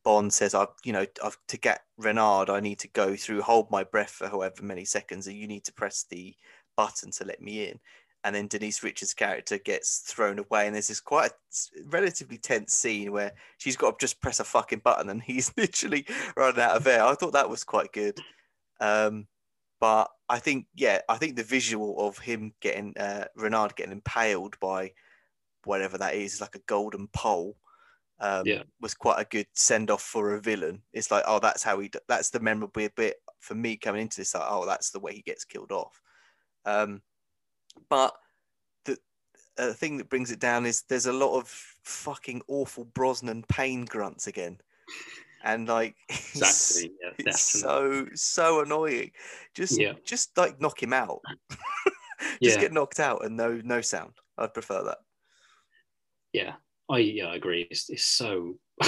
bond 0.02 0.32
says 0.32 0.54
i 0.54 0.66
you 0.84 0.92
know 0.92 1.06
I've, 1.24 1.38
to 1.46 1.56
get 1.56 1.82
renard 1.96 2.50
i 2.50 2.58
need 2.58 2.80
to 2.80 2.88
go 2.88 3.14
through 3.14 3.42
hold 3.42 3.70
my 3.70 3.84
breath 3.84 4.10
for 4.10 4.26
however 4.26 4.62
many 4.64 4.84
seconds 4.84 5.28
and 5.28 5.36
you 5.36 5.46
need 5.46 5.64
to 5.64 5.72
press 5.72 6.04
the 6.10 6.34
button 6.78 7.10
to 7.10 7.24
let 7.24 7.42
me 7.42 7.68
in. 7.68 7.80
And 8.24 8.34
then 8.34 8.46
Denise 8.46 8.82
Richards' 8.82 9.14
character 9.14 9.58
gets 9.58 9.98
thrown 9.98 10.38
away, 10.38 10.66
and 10.66 10.74
there's 10.74 10.88
this 10.88 11.00
quite 11.00 11.30
a 11.30 11.82
relatively 11.86 12.38
tense 12.38 12.72
scene 12.72 13.12
where 13.12 13.32
she's 13.58 13.76
got 13.76 13.98
to 13.98 14.04
just 14.04 14.20
press 14.20 14.40
a 14.40 14.44
fucking 14.44 14.80
button, 14.80 15.10
and 15.10 15.22
he's 15.22 15.52
literally 15.56 16.06
running 16.36 16.60
out 16.60 16.76
of 16.76 16.86
air. 16.86 17.04
I 17.04 17.14
thought 17.14 17.32
that 17.34 17.50
was 17.50 17.64
quite 17.64 17.92
good. 17.92 18.18
Um, 18.80 19.26
but 19.80 20.10
I 20.28 20.38
think, 20.38 20.66
yeah, 20.74 21.00
I 21.08 21.16
think 21.16 21.36
the 21.36 21.42
visual 21.42 22.06
of 22.06 22.18
him 22.18 22.52
getting 22.60 22.96
uh, 22.98 23.26
Renard 23.36 23.76
getting 23.76 23.92
impaled 23.92 24.58
by 24.60 24.92
whatever 25.64 25.98
that 25.98 26.14
is, 26.14 26.40
like 26.40 26.54
a 26.54 26.60
golden 26.66 27.08
pole, 27.08 27.56
um, 28.20 28.46
Yeah. 28.46 28.62
was 28.80 28.94
quite 28.94 29.20
a 29.20 29.24
good 29.24 29.46
send 29.52 29.90
off 29.90 30.02
for 30.02 30.34
a 30.34 30.40
villain. 30.40 30.82
It's 30.92 31.10
like, 31.10 31.24
oh, 31.26 31.38
that's 31.38 31.62
how 31.62 31.78
he. 31.80 31.88
d- 31.88 31.98
That's 32.08 32.30
the 32.30 32.40
memorable 32.40 32.88
bit 32.96 33.16
for 33.40 33.54
me 33.54 33.76
coming 33.76 34.02
into 34.02 34.18
this. 34.18 34.34
Like, 34.34 34.44
oh, 34.48 34.66
that's 34.66 34.90
the 34.90 35.00
way 35.00 35.14
he 35.14 35.22
gets 35.22 35.44
killed 35.44 35.72
off. 35.72 36.00
Um, 36.64 37.02
but 37.88 38.14
the 38.84 38.98
uh, 39.56 39.72
thing 39.72 39.96
that 39.98 40.10
brings 40.10 40.30
it 40.30 40.40
down 40.40 40.66
is 40.66 40.82
there's 40.82 41.06
a 41.06 41.12
lot 41.12 41.38
of 41.38 41.48
fucking 41.48 42.42
awful 42.48 42.84
Brosnan 42.84 43.44
pain 43.48 43.84
grunts 43.84 44.26
again, 44.26 44.58
and 45.44 45.68
like 45.68 45.96
Exactly. 46.08 46.92
Yeah, 47.02 47.10
it's 47.18 47.40
so 47.42 48.06
so 48.14 48.62
annoying. 48.62 49.10
Just 49.54 49.78
Yeah. 49.80 49.92
just 50.04 50.36
like 50.36 50.60
knock 50.60 50.82
him 50.82 50.92
out. 50.92 51.20
just 51.50 52.56
Yeah. 52.56 52.60
get 52.60 52.72
knocked 52.72 53.00
out 53.00 53.24
and 53.24 53.36
no 53.36 53.60
no 53.64 53.80
sound. 53.80 54.12
I'd 54.36 54.54
prefer 54.54 54.82
that. 54.84 54.98
Yeah, 56.32 56.54
I 56.88 56.98
yeah 56.98 57.26
I 57.28 57.36
agree. 57.36 57.66
It's, 57.70 57.88
it's 57.90 58.04
so 58.04 58.58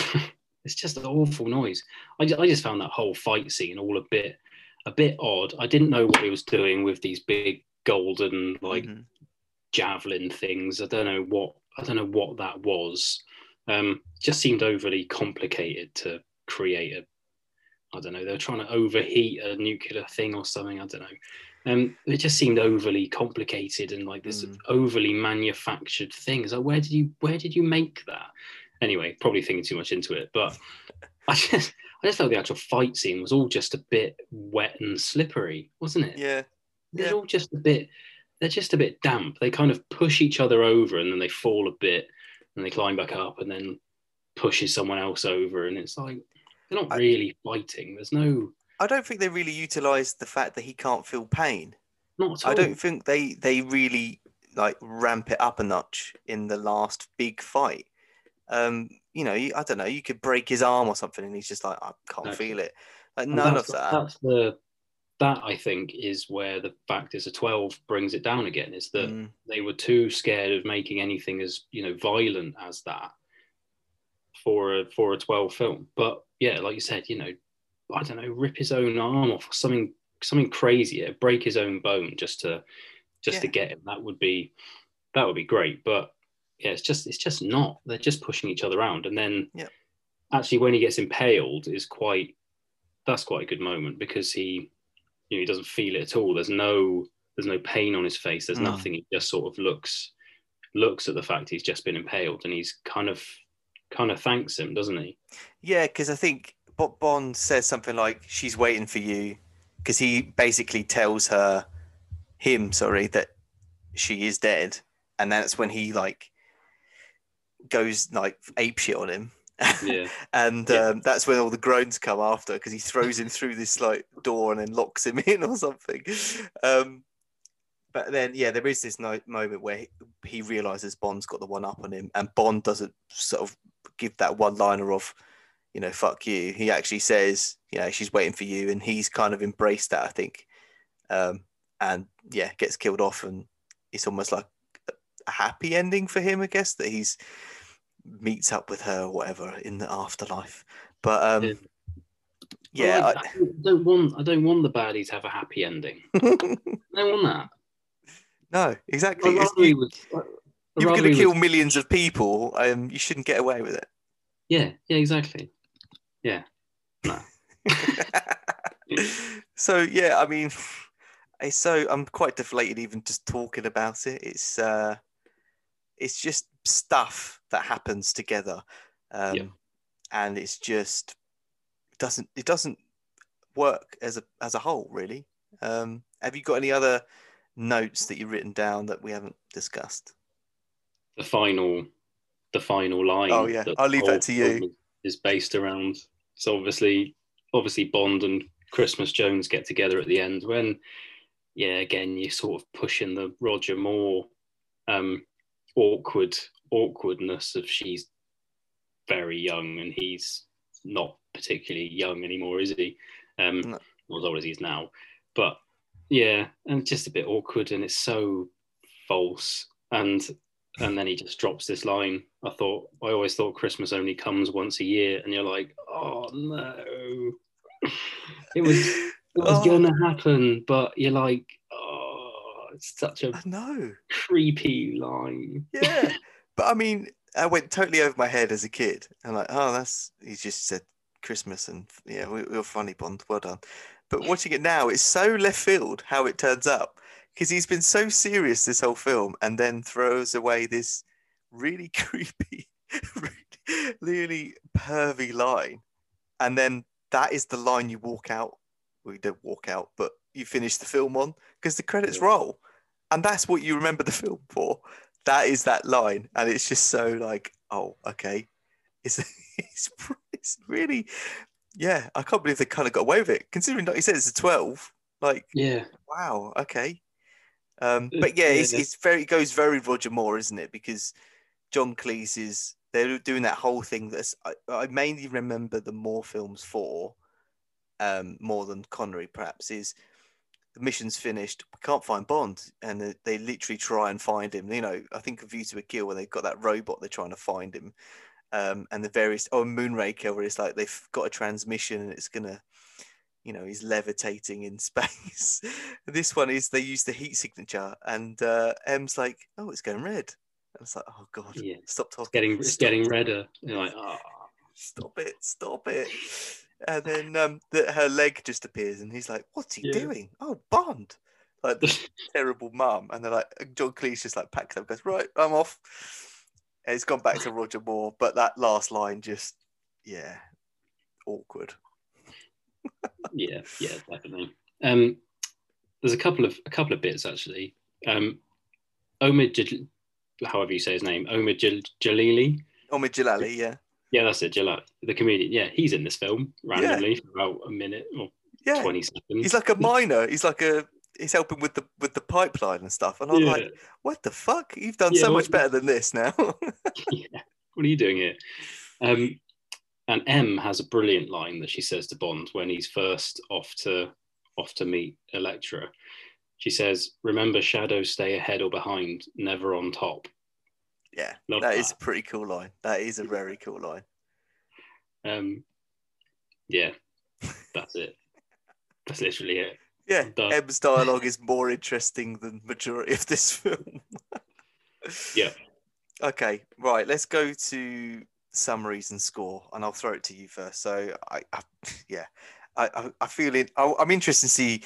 it's 0.64 0.74
just 0.74 0.96
an 0.96 1.06
awful 1.06 1.46
noise. 1.46 1.82
I, 2.20 2.26
ju- 2.26 2.36
I 2.38 2.46
just 2.46 2.62
found 2.62 2.80
that 2.80 2.90
whole 2.90 3.14
fight 3.14 3.50
scene 3.50 3.78
all 3.78 3.98
a 3.98 4.04
bit 4.10 4.36
a 4.86 4.90
bit 4.90 5.16
odd. 5.18 5.54
I 5.58 5.66
didn't 5.66 5.90
know 5.90 6.06
what 6.06 6.22
he 6.22 6.30
was 6.30 6.42
doing 6.42 6.84
with 6.84 7.00
these 7.02 7.20
big 7.20 7.64
golden 7.84 8.56
like 8.62 8.84
Mhm. 8.84 9.04
javelin 9.72 10.30
things. 10.30 10.80
I 10.80 10.86
don't 10.86 11.06
know 11.06 11.22
what 11.22 11.54
I 11.78 11.82
don't 11.84 11.96
know 11.96 12.06
what 12.06 12.36
that 12.38 12.60
was. 12.60 13.22
Um, 13.68 14.00
just 14.20 14.40
seemed 14.40 14.62
overly 14.62 15.04
complicated 15.04 15.94
to 15.96 16.20
create 16.54 16.92
a. 16.94 17.06
I 17.96 18.00
don't 18.00 18.12
know. 18.12 18.24
They 18.24 18.30
were 18.30 18.38
trying 18.38 18.58
to 18.64 18.70
overheat 18.70 19.42
a 19.42 19.56
nuclear 19.56 20.04
thing 20.10 20.34
or 20.34 20.44
something. 20.44 20.78
I 20.80 20.86
don't 20.86 21.00
know. 21.00 21.72
Um, 21.72 21.96
it 22.06 22.18
just 22.18 22.38
seemed 22.38 22.58
overly 22.58 23.06
complicated 23.08 23.92
and 23.92 24.06
like 24.06 24.22
this 24.22 24.44
Mm. 24.44 24.56
overly 24.68 25.12
manufactured 25.12 26.12
thing. 26.12 26.44
It's 26.44 26.52
like, 26.52 26.62
where 26.64 26.80
did 26.80 26.90
you 26.92 27.10
where 27.20 27.36
did 27.38 27.54
you 27.54 27.62
make 27.62 28.04
that? 28.06 28.28
Anyway, 28.80 29.16
probably 29.20 29.42
thinking 29.42 29.64
too 29.64 29.76
much 29.76 29.92
into 29.92 30.14
it, 30.14 30.30
but 30.32 30.56
I 31.28 31.34
just 31.34 31.74
I 32.02 32.06
just 32.06 32.18
thought 32.18 32.30
the 32.30 32.38
actual 32.38 32.56
fight 32.56 32.96
scene 32.96 33.20
was 33.20 33.32
all 33.32 33.48
just 33.48 33.74
a 33.74 33.84
bit 33.90 34.16
wet 34.30 34.76
and 34.80 34.98
slippery, 35.00 35.70
wasn't 35.80 36.06
it? 36.06 36.16
Yeah, 36.18 36.42
they're 36.92 37.06
Yeah. 37.08 37.12
all 37.12 37.26
just 37.26 37.52
a 37.52 37.58
bit 37.58 37.88
they're 38.40 38.48
just 38.48 38.72
a 38.72 38.78
bit 38.78 38.98
damp 39.02 39.36
they 39.38 39.50
kind 39.50 39.70
of 39.70 39.86
push 39.90 40.22
each 40.22 40.40
other 40.40 40.62
over 40.62 40.98
and 40.98 41.12
then 41.12 41.18
they 41.18 41.28
fall 41.28 41.68
a 41.68 41.72
bit 41.78 42.08
and 42.56 42.64
they 42.64 42.70
climb 42.70 42.96
back 42.96 43.12
up 43.12 43.38
and 43.40 43.50
then 43.50 43.78
pushes 44.34 44.72
someone 44.74 44.96
else 44.98 45.26
over 45.26 45.66
and 45.66 45.76
it's 45.76 45.98
like 45.98 46.18
they're 46.70 46.80
not 46.80 46.92
I- 46.92 46.96
really 46.96 47.36
fighting 47.44 47.94
there's 47.96 48.12
no 48.12 48.52
I 48.78 48.86
don't 48.86 49.04
think 49.06 49.20
they 49.20 49.28
really 49.28 49.52
utilized 49.52 50.18
the 50.20 50.26
fact 50.26 50.54
that 50.54 50.64
he 50.64 50.72
can't 50.72 51.06
feel 51.06 51.26
pain. 51.26 51.76
not 52.18 52.32
at 52.32 52.44
all 52.46 52.50
I 52.50 52.54
don't 52.54 52.74
think 52.80 53.04
they 53.04 53.34
they 53.34 53.60
really 53.60 54.20
like 54.56 54.76
ramp 54.80 55.30
it 55.30 55.40
up 55.40 55.60
a 55.60 55.62
notch 55.62 56.14
in 56.26 56.46
the 56.48 56.56
last 56.56 57.08
big 57.18 57.40
fight. 57.42 57.86
Um, 58.48 58.88
you 59.12 59.22
know, 59.22 59.32
I 59.34 59.62
don't 59.66 59.78
know. 59.78 59.84
You 59.84 60.02
could 60.02 60.20
break 60.20 60.48
his 60.48 60.62
arm 60.62 60.88
or 60.88 60.96
something, 60.96 61.24
and 61.24 61.34
he's 61.34 61.46
just 61.46 61.62
like, 61.62 61.78
I 61.82 61.92
can't 62.08 62.26
No. 62.26 62.32
feel 62.32 62.58
it. 62.58 62.72
Like 63.16 63.26
And 63.28 63.36
none 63.36 63.56
of 63.56 63.66
that. 63.68 63.92
that's 63.92 64.18
the 64.18 64.58
that 65.20 65.38
i 65.44 65.54
think 65.54 65.92
is 65.94 66.30
where 66.30 66.60
the 66.62 66.72
fact 66.88 67.14
is 67.14 67.26
a 67.26 67.30
12 67.30 67.78
brings 67.86 68.14
it 68.14 68.22
down 68.24 68.46
again 68.46 68.72
is 68.72 68.90
that 68.92 69.10
Mm, 69.10 69.28
they 69.46 69.60
were 69.60 69.74
too 69.74 70.08
scared 70.08 70.50
of 70.52 70.64
making 70.64 70.98
anything 71.02 71.42
as 71.42 71.66
you 71.70 71.82
know 71.82 71.94
violent 72.00 72.54
as 72.58 72.80
that 72.84 73.10
for 74.42 74.80
a 74.80 74.90
for 74.96 75.12
a 75.12 75.18
12 75.18 75.52
film 75.54 75.86
but 75.96 76.24
yeah 76.40 76.58
like 76.58 76.74
you 76.74 76.80
said 76.80 77.04
you 77.08 77.16
know 77.16 77.32
i 77.94 78.02
don't 78.02 78.16
know 78.16 78.28
rip 78.28 78.56
his 78.56 78.72
own 78.72 78.98
arm 78.98 79.30
off 79.30 79.48
or 79.48 79.52
something 79.52 79.92
something 80.22 80.50
crazier 80.50 81.14
break 81.20 81.42
his 81.42 81.56
own 81.56 81.80
bone 81.80 82.12
just 82.18 82.40
to 82.40 82.62
just 83.22 83.40
to 83.42 83.48
get 83.48 83.68
him. 83.68 83.80
That 83.84 84.02
would 84.02 84.18
be 84.18 84.52
that 85.14 85.26
would 85.26 85.34
be 85.36 85.44
great 85.44 85.84
but 85.84 86.12
yeah 86.58 86.70
it's 86.70 86.82
just 86.82 87.06
it's 87.06 87.18
just 87.18 87.42
not. 87.42 87.80
They're 87.86 87.98
just 87.98 88.22
pushing 88.22 88.48
each 88.50 88.64
other 88.64 88.78
around 88.78 89.06
and 89.06 89.16
then 89.16 89.50
Yeah. 89.54 89.68
actually 90.32 90.58
when 90.58 90.74
he 90.74 90.80
gets 90.80 90.98
impaled 90.98 91.68
is 91.68 91.84
quite 91.86 92.34
that's 93.06 93.24
quite 93.24 93.42
a 93.42 93.46
good 93.46 93.60
moment 93.60 93.98
because 93.98 94.32
he 94.32 94.70
you 95.28 95.36
know 95.36 95.40
he 95.40 95.44
doesn't 95.46 95.66
feel 95.66 95.96
it 95.96 96.02
at 96.02 96.16
all. 96.16 96.34
There's 96.34 96.48
no 96.50 97.06
there's 97.36 97.46
no 97.46 97.58
pain 97.60 97.94
on 97.94 98.04
his 98.04 98.16
face. 98.16 98.46
There's 98.46 98.58
Mm. 98.58 98.64
nothing. 98.72 98.94
He 98.94 99.06
just 99.12 99.28
sort 99.28 99.46
of 99.52 99.58
looks 99.58 100.12
looks 100.74 101.08
at 101.08 101.14
the 101.14 101.22
fact 101.22 101.48
he's 101.50 101.62
just 101.62 101.84
been 101.84 101.96
impaled 101.96 102.42
and 102.44 102.52
he's 102.52 102.78
kind 102.84 103.08
of 103.08 103.22
kind 103.90 104.10
of 104.10 104.20
thanks 104.20 104.58
him 104.58 104.74
doesn't 104.74 104.96
he 104.98 105.16
yeah, 105.62 105.86
because 105.86 106.08
I 106.10 106.14
think 106.14 106.54
Bob 106.76 106.98
Bond 107.00 107.36
says 107.36 107.66
something 107.66 107.94
like, 107.94 108.22
"She's 108.26 108.56
waiting 108.56 108.86
for 108.86 108.98
you," 108.98 109.36
because 109.76 109.98
he 109.98 110.22
basically 110.22 110.82
tells 110.82 111.28
her, 111.28 111.66
him, 112.38 112.72
sorry, 112.72 113.08
that 113.08 113.28
she 113.94 114.26
is 114.26 114.38
dead, 114.38 114.78
and 115.18 115.30
that's 115.30 115.58
when 115.58 115.68
he 115.68 115.92
like 115.92 116.30
goes 117.68 118.10
like 118.12 118.38
ape 118.56 118.78
shit 118.78 118.96
on 118.96 119.10
him. 119.10 119.30
yeah 119.84 120.06
and 120.32 120.66
Yeah. 120.70 120.86
um, 120.86 121.00
that's 121.02 121.26
when 121.26 121.38
all 121.38 121.50
the 121.50 121.58
groans 121.58 121.98
come 121.98 122.20
after 122.20 122.54
because 122.54 122.72
he 122.72 122.78
throws 122.78 123.18
him 123.20 123.28
through 123.28 123.56
this 123.56 123.78
like 123.80 124.06
door 124.22 124.52
and 124.52 124.60
then 124.62 124.72
locks 124.72 125.06
him 125.06 125.18
in 125.26 125.44
or 125.44 125.56
something. 125.58 126.02
Um, 126.62 127.02
but 127.92 128.12
then, 128.12 128.32
yeah, 128.34 128.50
there 128.50 128.66
is 128.66 128.82
this 128.82 128.98
no- 129.00 129.20
moment 129.26 129.62
where 129.62 129.78
he, 129.78 129.88
he 130.24 130.42
realizes 130.42 130.94
Bond's 130.94 131.26
got 131.26 131.40
the 131.40 131.46
one 131.46 131.64
up 131.64 131.80
on 131.82 131.92
him, 131.92 132.10
and 132.14 132.28
Bond 132.34 132.62
doesn't 132.62 132.92
sort 133.08 133.42
of 133.42 133.56
give 133.98 134.16
that 134.18 134.38
one 134.38 134.54
liner 134.56 134.92
of, 134.92 135.14
you 135.74 135.80
know, 135.80 135.90
fuck 135.90 136.26
you. 136.26 136.52
He 136.52 136.70
actually 136.70 136.98
says, 137.00 137.56
you 137.72 137.78
know, 137.80 137.90
she's 137.90 138.12
waiting 138.12 138.32
for 138.32 138.44
you, 138.44 138.70
and 138.70 138.82
he's 138.82 139.08
kind 139.08 139.34
of 139.34 139.42
embraced 139.42 139.90
that, 139.90 140.04
I 140.04 140.08
think. 140.08 140.46
Um, 141.10 141.40
and 141.80 142.06
yeah, 142.30 142.50
gets 142.58 142.76
killed 142.76 143.00
off, 143.00 143.24
and 143.24 143.44
it's 143.92 144.06
almost 144.06 144.32
like 144.32 144.46
a 145.26 145.30
happy 145.30 145.74
ending 145.74 146.06
for 146.06 146.20
him, 146.20 146.40
I 146.40 146.46
guess, 146.46 146.74
that 146.74 146.88
he's 146.88 147.16
meets 148.18 148.50
up 148.52 148.70
with 148.70 148.80
her 148.82 149.02
or 149.02 149.12
whatever 149.12 149.54
in 149.64 149.78
the 149.78 149.90
afterlife. 149.90 150.64
But 151.02 151.22
um, 151.22 151.44
Yeah. 151.44 151.54
yeah, 152.72 153.06
I, 153.06 153.10
I 153.20 153.22
don't 153.62 153.84
want 153.84 154.14
I 154.18 154.22
don't 154.22 154.44
want 154.44 154.62
the 154.62 154.70
baddies 154.70 155.08
to 155.08 155.14
have 155.14 155.24
a 155.24 155.28
happy 155.28 155.64
ending. 155.64 156.00
I- 156.14 156.18
I 156.22 157.02
don't 157.02 157.12
want 157.12 157.24
that. 157.24 157.48
No, 158.52 158.76
exactly. 158.88 159.32
You, 159.32 159.76
was, 159.76 159.90
you're 160.78 160.90
going 160.90 161.04
to 161.04 161.14
kill 161.14 161.30
was- 161.30 161.40
millions 161.40 161.76
of 161.76 161.88
people. 161.88 162.54
Um, 162.56 162.90
you 162.90 162.98
shouldn't 162.98 163.26
get 163.26 163.40
away 163.40 163.62
with 163.62 163.74
it. 163.74 163.86
Yeah, 164.48 164.70
yeah, 164.88 164.96
exactly. 164.96 165.50
Yeah. 166.22 166.42
No. 167.04 167.18
so 169.56 169.78
yeah, 169.78 170.16
I 170.18 170.26
mean, 170.26 170.50
it's 171.40 171.56
so 171.56 171.86
I'm 171.88 172.04
quite 172.06 172.36
deflated 172.36 172.78
even 172.78 173.02
just 173.04 173.24
talking 173.26 173.66
about 173.66 174.06
it. 174.06 174.22
It's 174.22 174.58
uh, 174.58 174.96
it's 175.96 176.20
just 176.20 176.48
stuff 176.64 177.40
that 177.50 177.62
happens 177.62 178.12
together, 178.12 178.62
um, 179.12 179.36
Yeah. 179.36 179.44
and 180.12 180.36
it's 180.36 180.58
just 180.58 181.14
doesn't 181.98 182.28
it 182.34 182.44
doesn't 182.44 182.78
work 183.54 183.96
as 184.02 184.16
a 184.16 184.22
as 184.40 184.54
a 184.54 184.58
whole 184.58 184.88
really. 184.90 185.26
Um, 185.62 186.02
have 186.22 186.34
you 186.36 186.42
got 186.42 186.54
any 186.54 186.72
other 186.72 187.02
notes 187.60 188.06
that 188.06 188.18
you've 188.18 188.32
written 188.32 188.52
down 188.52 188.86
that 188.86 189.02
we 189.02 189.12
haven't 189.12 189.36
discussed? 189.52 190.14
The 191.16 191.24
final, 191.24 191.86
the 192.52 192.60
final 192.60 193.06
line. 193.06 193.30
Oh, 193.30 193.46
yeah. 193.46 193.64
I'll 193.78 193.88
leave 193.88 194.06
that 194.06 194.22
to 194.22 194.32
you. 194.32 194.74
Is 195.04 195.16
based 195.16 195.54
around. 195.54 195.96
So 196.34 196.56
obviously, 196.56 197.14
obviously 197.54 197.84
Bond 197.84 198.22
and 198.22 198.44
Christmas 198.70 199.12
Jones 199.12 199.48
get 199.48 199.64
together 199.64 200.00
at 200.00 200.06
the 200.06 200.20
end 200.20 200.42
when, 200.44 200.78
yeah, 201.54 201.78
again 201.78 202.16
you're 202.16 202.30
sort 202.30 202.60
of 202.60 202.72
pushing 202.72 203.14
the 203.14 203.34
Roger 203.40 203.76
Moore, 203.76 204.26
um, 204.88 205.22
awkward 205.76 206.36
awkwardness 206.70 207.56
of 207.56 207.68
she's 207.68 208.06
very 209.08 209.38
young 209.38 209.80
and 209.80 209.92
he's 209.96 210.44
not 210.84 211.16
particularly 211.34 211.88
young 211.88 212.24
anymore, 212.24 212.60
is 212.60 212.70
he? 212.70 212.96
Um, 213.38 213.60
No. 213.62 213.78
not 214.08 214.18
as 214.18 214.24
old 214.24 214.38
as 214.38 214.44
he 214.44 214.50
is 214.50 214.60
now, 214.60 214.90
but 215.34 215.58
yeah, 216.10 216.48
and 216.66 216.84
just 216.86 217.06
a 217.06 217.10
bit 217.10 217.26
awkward, 217.26 217.72
and 217.72 217.82
it's 217.84 217.96
so 217.96 218.48
false. 219.08 219.66
And 219.92 220.20
and 220.78 220.96
then 220.96 221.06
he 221.06 221.16
just 221.16 221.38
drops 221.40 221.66
this 221.66 221.84
line. 221.84 222.22
I 222.44 222.50
thought 222.50 222.88
I 223.02 223.08
always 223.08 223.34
thought 223.34 223.54
Christmas 223.54 223.92
only 223.92 224.14
comes 224.14 224.50
once 224.50 224.80
a 224.80 224.84
year, 224.84 225.20
and 225.24 225.32
you're 225.32 225.42
like, 225.42 225.74
oh 225.88 226.28
no, 226.32 227.32
it 228.54 228.62
was 228.62 228.76
it 228.86 229.12
was 229.36 229.58
Oh. 229.60 229.64
gonna 229.64 229.92
happen, 230.06 230.64
but 230.66 230.92
you're 230.96 231.10
like, 231.12 231.46
oh, 231.72 232.66
it's 232.74 232.98
such 232.98 233.22
a 233.24 233.32
no 233.44 233.92
creepy 234.10 234.98
line. 234.98 235.66
Yeah. 235.72 236.12
but 236.56 236.66
I 236.66 236.74
mean, 236.74 237.08
I 237.36 237.46
went 237.46 237.70
totally 237.70 238.02
over 238.02 238.14
my 238.16 238.26
head 238.28 238.50
as 238.52 238.64
a 238.64 238.68
kid. 238.68 239.06
I'm 239.24 239.34
like, 239.34 239.46
oh, 239.50 239.72
that's, 239.72 240.10
he 240.20 240.34
just 240.34 240.66
said 240.66 240.82
Christmas 241.22 241.68
and 241.68 241.86
yeah, 242.06 242.28
we, 242.28 242.42
we 242.42 242.56
were 242.56 242.62
funny, 242.64 242.94
Bond. 242.94 243.22
Well 243.28 243.40
done. 243.40 243.58
But 244.10 244.26
watching 244.26 244.52
it 244.52 244.60
now, 244.62 244.88
it's 244.88 245.02
so 245.02 245.36
left 245.36 245.58
field 245.58 246.02
how 246.06 246.26
it 246.26 246.38
turns 246.38 246.66
up 246.66 246.98
because 247.34 247.48
he's 247.50 247.66
been 247.66 247.82
so 247.82 248.08
serious 248.08 248.64
this 248.64 248.80
whole 248.80 248.94
film 248.96 249.34
and 249.40 249.58
then 249.58 249.82
throws 249.82 250.34
away 250.34 250.66
this 250.66 251.04
really 251.50 251.88
creepy, 251.96 252.68
really, 254.00 254.54
pervy 254.76 255.32
line. 255.32 255.80
And 256.40 256.58
then 256.58 256.84
that 257.12 257.32
is 257.32 257.46
the 257.46 257.56
line 257.56 257.88
you 257.90 257.98
walk 257.98 258.30
out. 258.30 258.56
Well, 259.04 259.14
you 259.14 259.20
don't 259.20 259.42
walk 259.44 259.68
out, 259.68 259.90
but 259.96 260.12
you 260.34 260.44
finish 260.44 260.76
the 260.76 260.86
film 260.86 261.16
on 261.16 261.34
because 261.60 261.76
the 261.76 261.82
credits 261.82 262.18
Yeah. 262.18 262.26
roll. 262.26 262.58
And 263.10 263.22
that's 263.24 263.48
what 263.48 263.62
you 263.62 263.76
remember 263.76 264.02
the 264.04 264.12
film 264.12 264.40
for 264.50 264.80
that 265.26 265.46
is 265.46 265.64
that 265.64 265.84
line, 265.84 266.28
and 266.34 266.48
it's 266.48 266.68
just 266.68 266.84
so 266.84 267.08
like, 267.08 267.52
oh, 267.70 267.96
okay, 268.06 268.48
it's 269.04 269.18
it's, 269.58 269.90
it's 270.32 270.58
really, 270.66 271.06
yeah, 271.80 272.10
I 272.14 272.22
can't 272.22 272.42
believe 272.42 272.58
they 272.58 272.66
kind 272.66 272.86
of 272.86 272.92
got 272.92 273.00
away 273.00 273.20
with 273.20 273.30
it, 273.30 273.50
considering 273.50 273.86
like 273.86 273.96
you 273.96 274.02
said 274.02 274.14
it's 274.14 274.28
a 274.28 274.34
twelve. 274.34 274.92
Like, 275.22 275.46
Yeah, 275.54 275.84
wow, 276.06 276.52
okay, 276.58 277.00
um, 277.80 278.10
but 278.20 278.36
yeah, 278.36 278.48
it's, 278.48 278.74
it's 278.74 278.96
very 278.96 279.22
it 279.22 279.28
goes 279.28 279.52
very 279.52 279.80
Roger 279.80 280.10
Moore, 280.10 280.36
isn't 280.36 280.58
it? 280.58 280.72
Because 280.72 281.14
John 281.72 281.96
Cleese 281.96 282.36
is 282.36 282.76
they're 282.92 283.18
doing 283.18 283.42
that 283.42 283.54
whole 283.54 283.80
thing. 283.80 284.10
That's 284.10 284.34
I, 284.44 284.52
I 284.68 284.86
mainly 284.88 285.26
remember 285.26 285.80
the 285.80 285.92
Moore 285.92 286.22
films 286.22 286.62
for, 286.62 287.14
um, 287.98 288.36
more 288.40 288.66
than 288.66 288.84
Connery 288.90 289.26
perhaps 289.26 289.70
is 289.70 289.94
the 290.74 290.80
mission's 290.80 291.16
finished. 291.16 291.64
We 291.72 291.80
can't 291.82 292.04
find 292.04 292.26
Bond, 292.26 292.62
and 292.82 293.00
they, 293.00 293.14
they 293.24 293.38
literally 293.38 293.78
try 293.78 294.10
and 294.10 294.20
find 294.20 294.54
him. 294.54 294.70
You 294.70 294.82
know, 294.82 295.02
I 295.12 295.18
think 295.20 295.42
of 295.42 295.50
View 295.50 295.64
to 295.64 295.78
a 295.78 295.82
Kill 295.82 296.06
where 296.06 296.14
they've 296.14 296.28
got 296.28 296.42
that 296.42 296.62
robot, 296.62 297.00
they're 297.00 297.08
trying 297.08 297.30
to 297.30 297.36
find 297.36 297.74
him, 297.74 297.94
um, 298.52 298.86
and 298.90 299.04
the 299.04 299.08
various 299.08 299.48
oh 299.52 299.64
Moonraker 299.64 300.34
where 300.34 300.44
it's 300.44 300.58
like 300.58 300.74
they've 300.74 301.08
got 301.12 301.26
a 301.26 301.30
transmission 301.30 302.00
and 302.00 302.12
it's 302.12 302.28
gonna, 302.28 302.60
you 303.44 303.52
know, 303.52 303.64
he's 303.64 303.82
levitating 303.82 304.64
in 304.64 304.78
space. 304.90 305.60
this 306.06 306.34
one 306.36 306.50
is 306.50 306.68
they 306.68 306.80
use 306.80 307.04
the 307.04 307.12
heat 307.12 307.36
signature, 307.36 307.94
and 308.06 308.40
uh, 308.42 308.74
M's 308.86 309.16
like, 309.18 309.38
oh, 309.58 309.70
it's 309.70 309.82
going 309.82 310.02
red. 310.02 310.32
And 310.74 310.82
it's 310.82 310.94
like, 310.94 311.04
oh 311.08 311.26
god, 311.32 311.56
Yeah. 311.56 311.76
stop 311.86 312.10
talking. 312.10 312.22
it's 312.22 312.30
getting 312.30 312.52
it's 312.58 312.70
Stop 312.72 312.86
getting 312.86 313.08
redder. 313.08 313.48
You're 313.62 313.76
like, 313.78 313.92
oh, 313.96 314.16
stop 314.74 315.18
it, 315.18 315.34
stop 315.40 315.88
it. 315.88 316.08
And 316.88 317.04
then 317.04 317.36
um, 317.36 317.60
the, 317.72 317.90
her 317.92 318.08
leg 318.08 318.40
just 318.44 318.64
appears, 318.64 319.00
and 319.00 319.12
he's 319.12 319.28
like, 319.28 319.44
"What's 319.52 319.74
he 319.74 319.82
Yeah. 319.84 319.92
doing? 319.92 320.30
Oh, 320.40 320.60
Bond!" 320.70 321.16
Like 321.62 321.80
the 321.80 322.08
terrible 322.34 322.70
mum. 322.72 323.08
And 323.12 323.22
they're 323.22 323.32
like, 323.32 323.74
John 323.74 323.92
Cleese 323.92 324.22
just 324.22 324.36
like 324.36 324.50
packs 324.50 324.76
up, 324.76 324.86
goes, 324.86 325.04
"Right, 325.04 325.28
I'm 325.36 325.52
off." 325.52 325.78
It's 326.86 327.04
gone 327.04 327.20
back 327.20 327.38
to 327.40 327.52
Roger 327.52 327.80
Moore, 327.80 328.14
but 328.18 328.34
that 328.36 328.56
last 328.56 328.90
line 328.90 329.20
just, 329.20 329.54
yeah, 330.04 330.36
awkward. 331.26 331.74
yeah, 333.32 333.60
yeah, 333.80 333.94
definitely. 334.08 334.52
Um, 334.82 335.16
there's 336.02 336.14
a 336.14 336.18
couple 336.18 336.44
of 336.44 336.56
a 336.66 336.70
couple 336.70 336.94
of 336.94 337.00
bits 337.00 337.26
actually. 337.26 337.74
Um, 338.06 338.38
Omid, 339.20 339.86
however 340.44 340.72
you 340.72 340.78
say 340.78 340.94
his 340.94 341.02
name, 341.02 341.26
Omid 341.26 341.58
Jal- 341.58 341.82
Djalili. 342.00 342.64
Omid 342.90 343.10
Jalali, 343.10 343.56
yeah, 343.56 343.74
Yeah, 344.10 344.24
that's 344.24 344.42
it. 344.42 344.54
Jalali, 344.54 344.82
the 345.02 345.14
comedian. 345.14 345.52
Yeah, 345.52 345.68
he's 345.72 345.92
in 345.92 346.02
this 346.02 346.16
film 346.16 346.54
randomly 346.64 347.16
for 347.16 347.30
about 347.34 347.60
a 347.66 347.70
minute 347.70 348.06
or 348.18 348.30
yeah. 348.64 348.82
twenty 348.82 349.02
seconds. 349.02 349.42
He's 349.42 349.54
like 349.54 349.68
a 349.68 349.76
minor. 349.76 350.26
He's 350.26 350.44
like 350.44 350.62
a. 350.62 350.86
He's 351.18 351.32
helping 351.32 351.60
with 351.60 351.74
the 351.74 351.84
with 351.98 352.14
the 352.14 352.20
pipeline 352.20 352.80
and 352.80 352.92
stuff. 352.92 353.20
And 353.20 353.30
I'm 353.30 353.42
yeah, 353.42 353.50
like, 353.52 353.74
what 354.02 354.22
the 354.22 354.30
fuck? 354.30 354.74
You've 354.76 354.96
done 354.96 355.12
Yeah, 355.14 355.22
so 355.22 355.32
much 355.32 355.50
better 355.50 355.68
than 355.68 355.86
this 355.86 356.14
now. 356.14 356.32
yeah. 357.10 357.26
What 357.74 357.86
are 357.86 357.88
you 357.88 357.96
doing 357.96 358.16
here? 358.16 358.34
Um, 359.00 359.40
and 360.08 360.22
M 360.26 360.58
has 360.58 360.80
a 360.80 360.86
brilliant 360.88 361.30
line 361.30 361.60
that 361.60 361.70
she 361.70 361.80
says 361.80 362.08
to 362.08 362.16
Bond 362.16 362.50
when 362.52 362.68
he's 362.68 362.88
first 362.88 363.40
off 363.48 363.72
to 363.78 364.10
off 364.58 364.74
to 364.74 364.84
meet 364.84 365.16
Elektra. 365.32 365.88
She 366.58 366.68
says, 366.68 367.12
"Remember, 367.22 367.62
shadows 367.62 368.10
stay 368.10 368.36
ahead 368.36 368.60
or 368.60 368.70
behind, 368.70 369.24
never 369.36 369.74
on 369.76 369.92
top." 369.92 370.26
yeah, 371.16 371.36
Love 371.48 371.62
that 371.62 371.70
that. 371.72 371.78
is 371.78 371.92
a 371.92 371.96
pretty 371.96 372.22
cool 372.22 372.46
line. 372.46 372.70
That 372.82 373.00
is 373.00 373.18
a 373.18 373.24
very 373.24 373.56
cool 373.56 373.80
line. 373.80 374.02
Um, 375.24 375.64
yeah, 376.68 376.90
that's 377.74 377.94
it. 377.94 378.16
That's 379.06 379.20
literally 379.20 379.58
it. 379.60 379.78
Yeah, 380.06 380.24
Done. 380.34 380.52
M's 380.52 380.80
dialogue 380.80 381.24
is 381.24 381.38
more 381.40 381.70
interesting 381.70 382.34
than 382.38 382.60
majority 382.64 383.14
of 383.14 383.26
this 383.26 383.52
film. 383.52 384.00
Yeah. 385.34 385.52
Okay, 386.22 386.62
right. 386.78 387.08
Let's 387.08 387.24
go 387.24 387.54
to 387.54 388.22
summaries 388.52 389.10
and 389.10 389.20
score, 389.20 389.62
and 389.72 389.82
I'll 389.82 389.92
throw 389.92 390.12
it 390.12 390.22
to 390.24 390.34
you 390.34 390.46
first. 390.46 390.82
So, 390.82 391.16
I, 391.30 391.40
I 391.54 391.60
yeah, 392.08 392.26
I, 392.76 392.90
I, 392.94 393.10
I 393.22 393.26
feel 393.26 393.54
it. 393.54 393.70
I, 393.78 393.94
I'm 393.98 394.10
interested 394.10 394.46
to 394.46 394.52
see, 394.52 394.82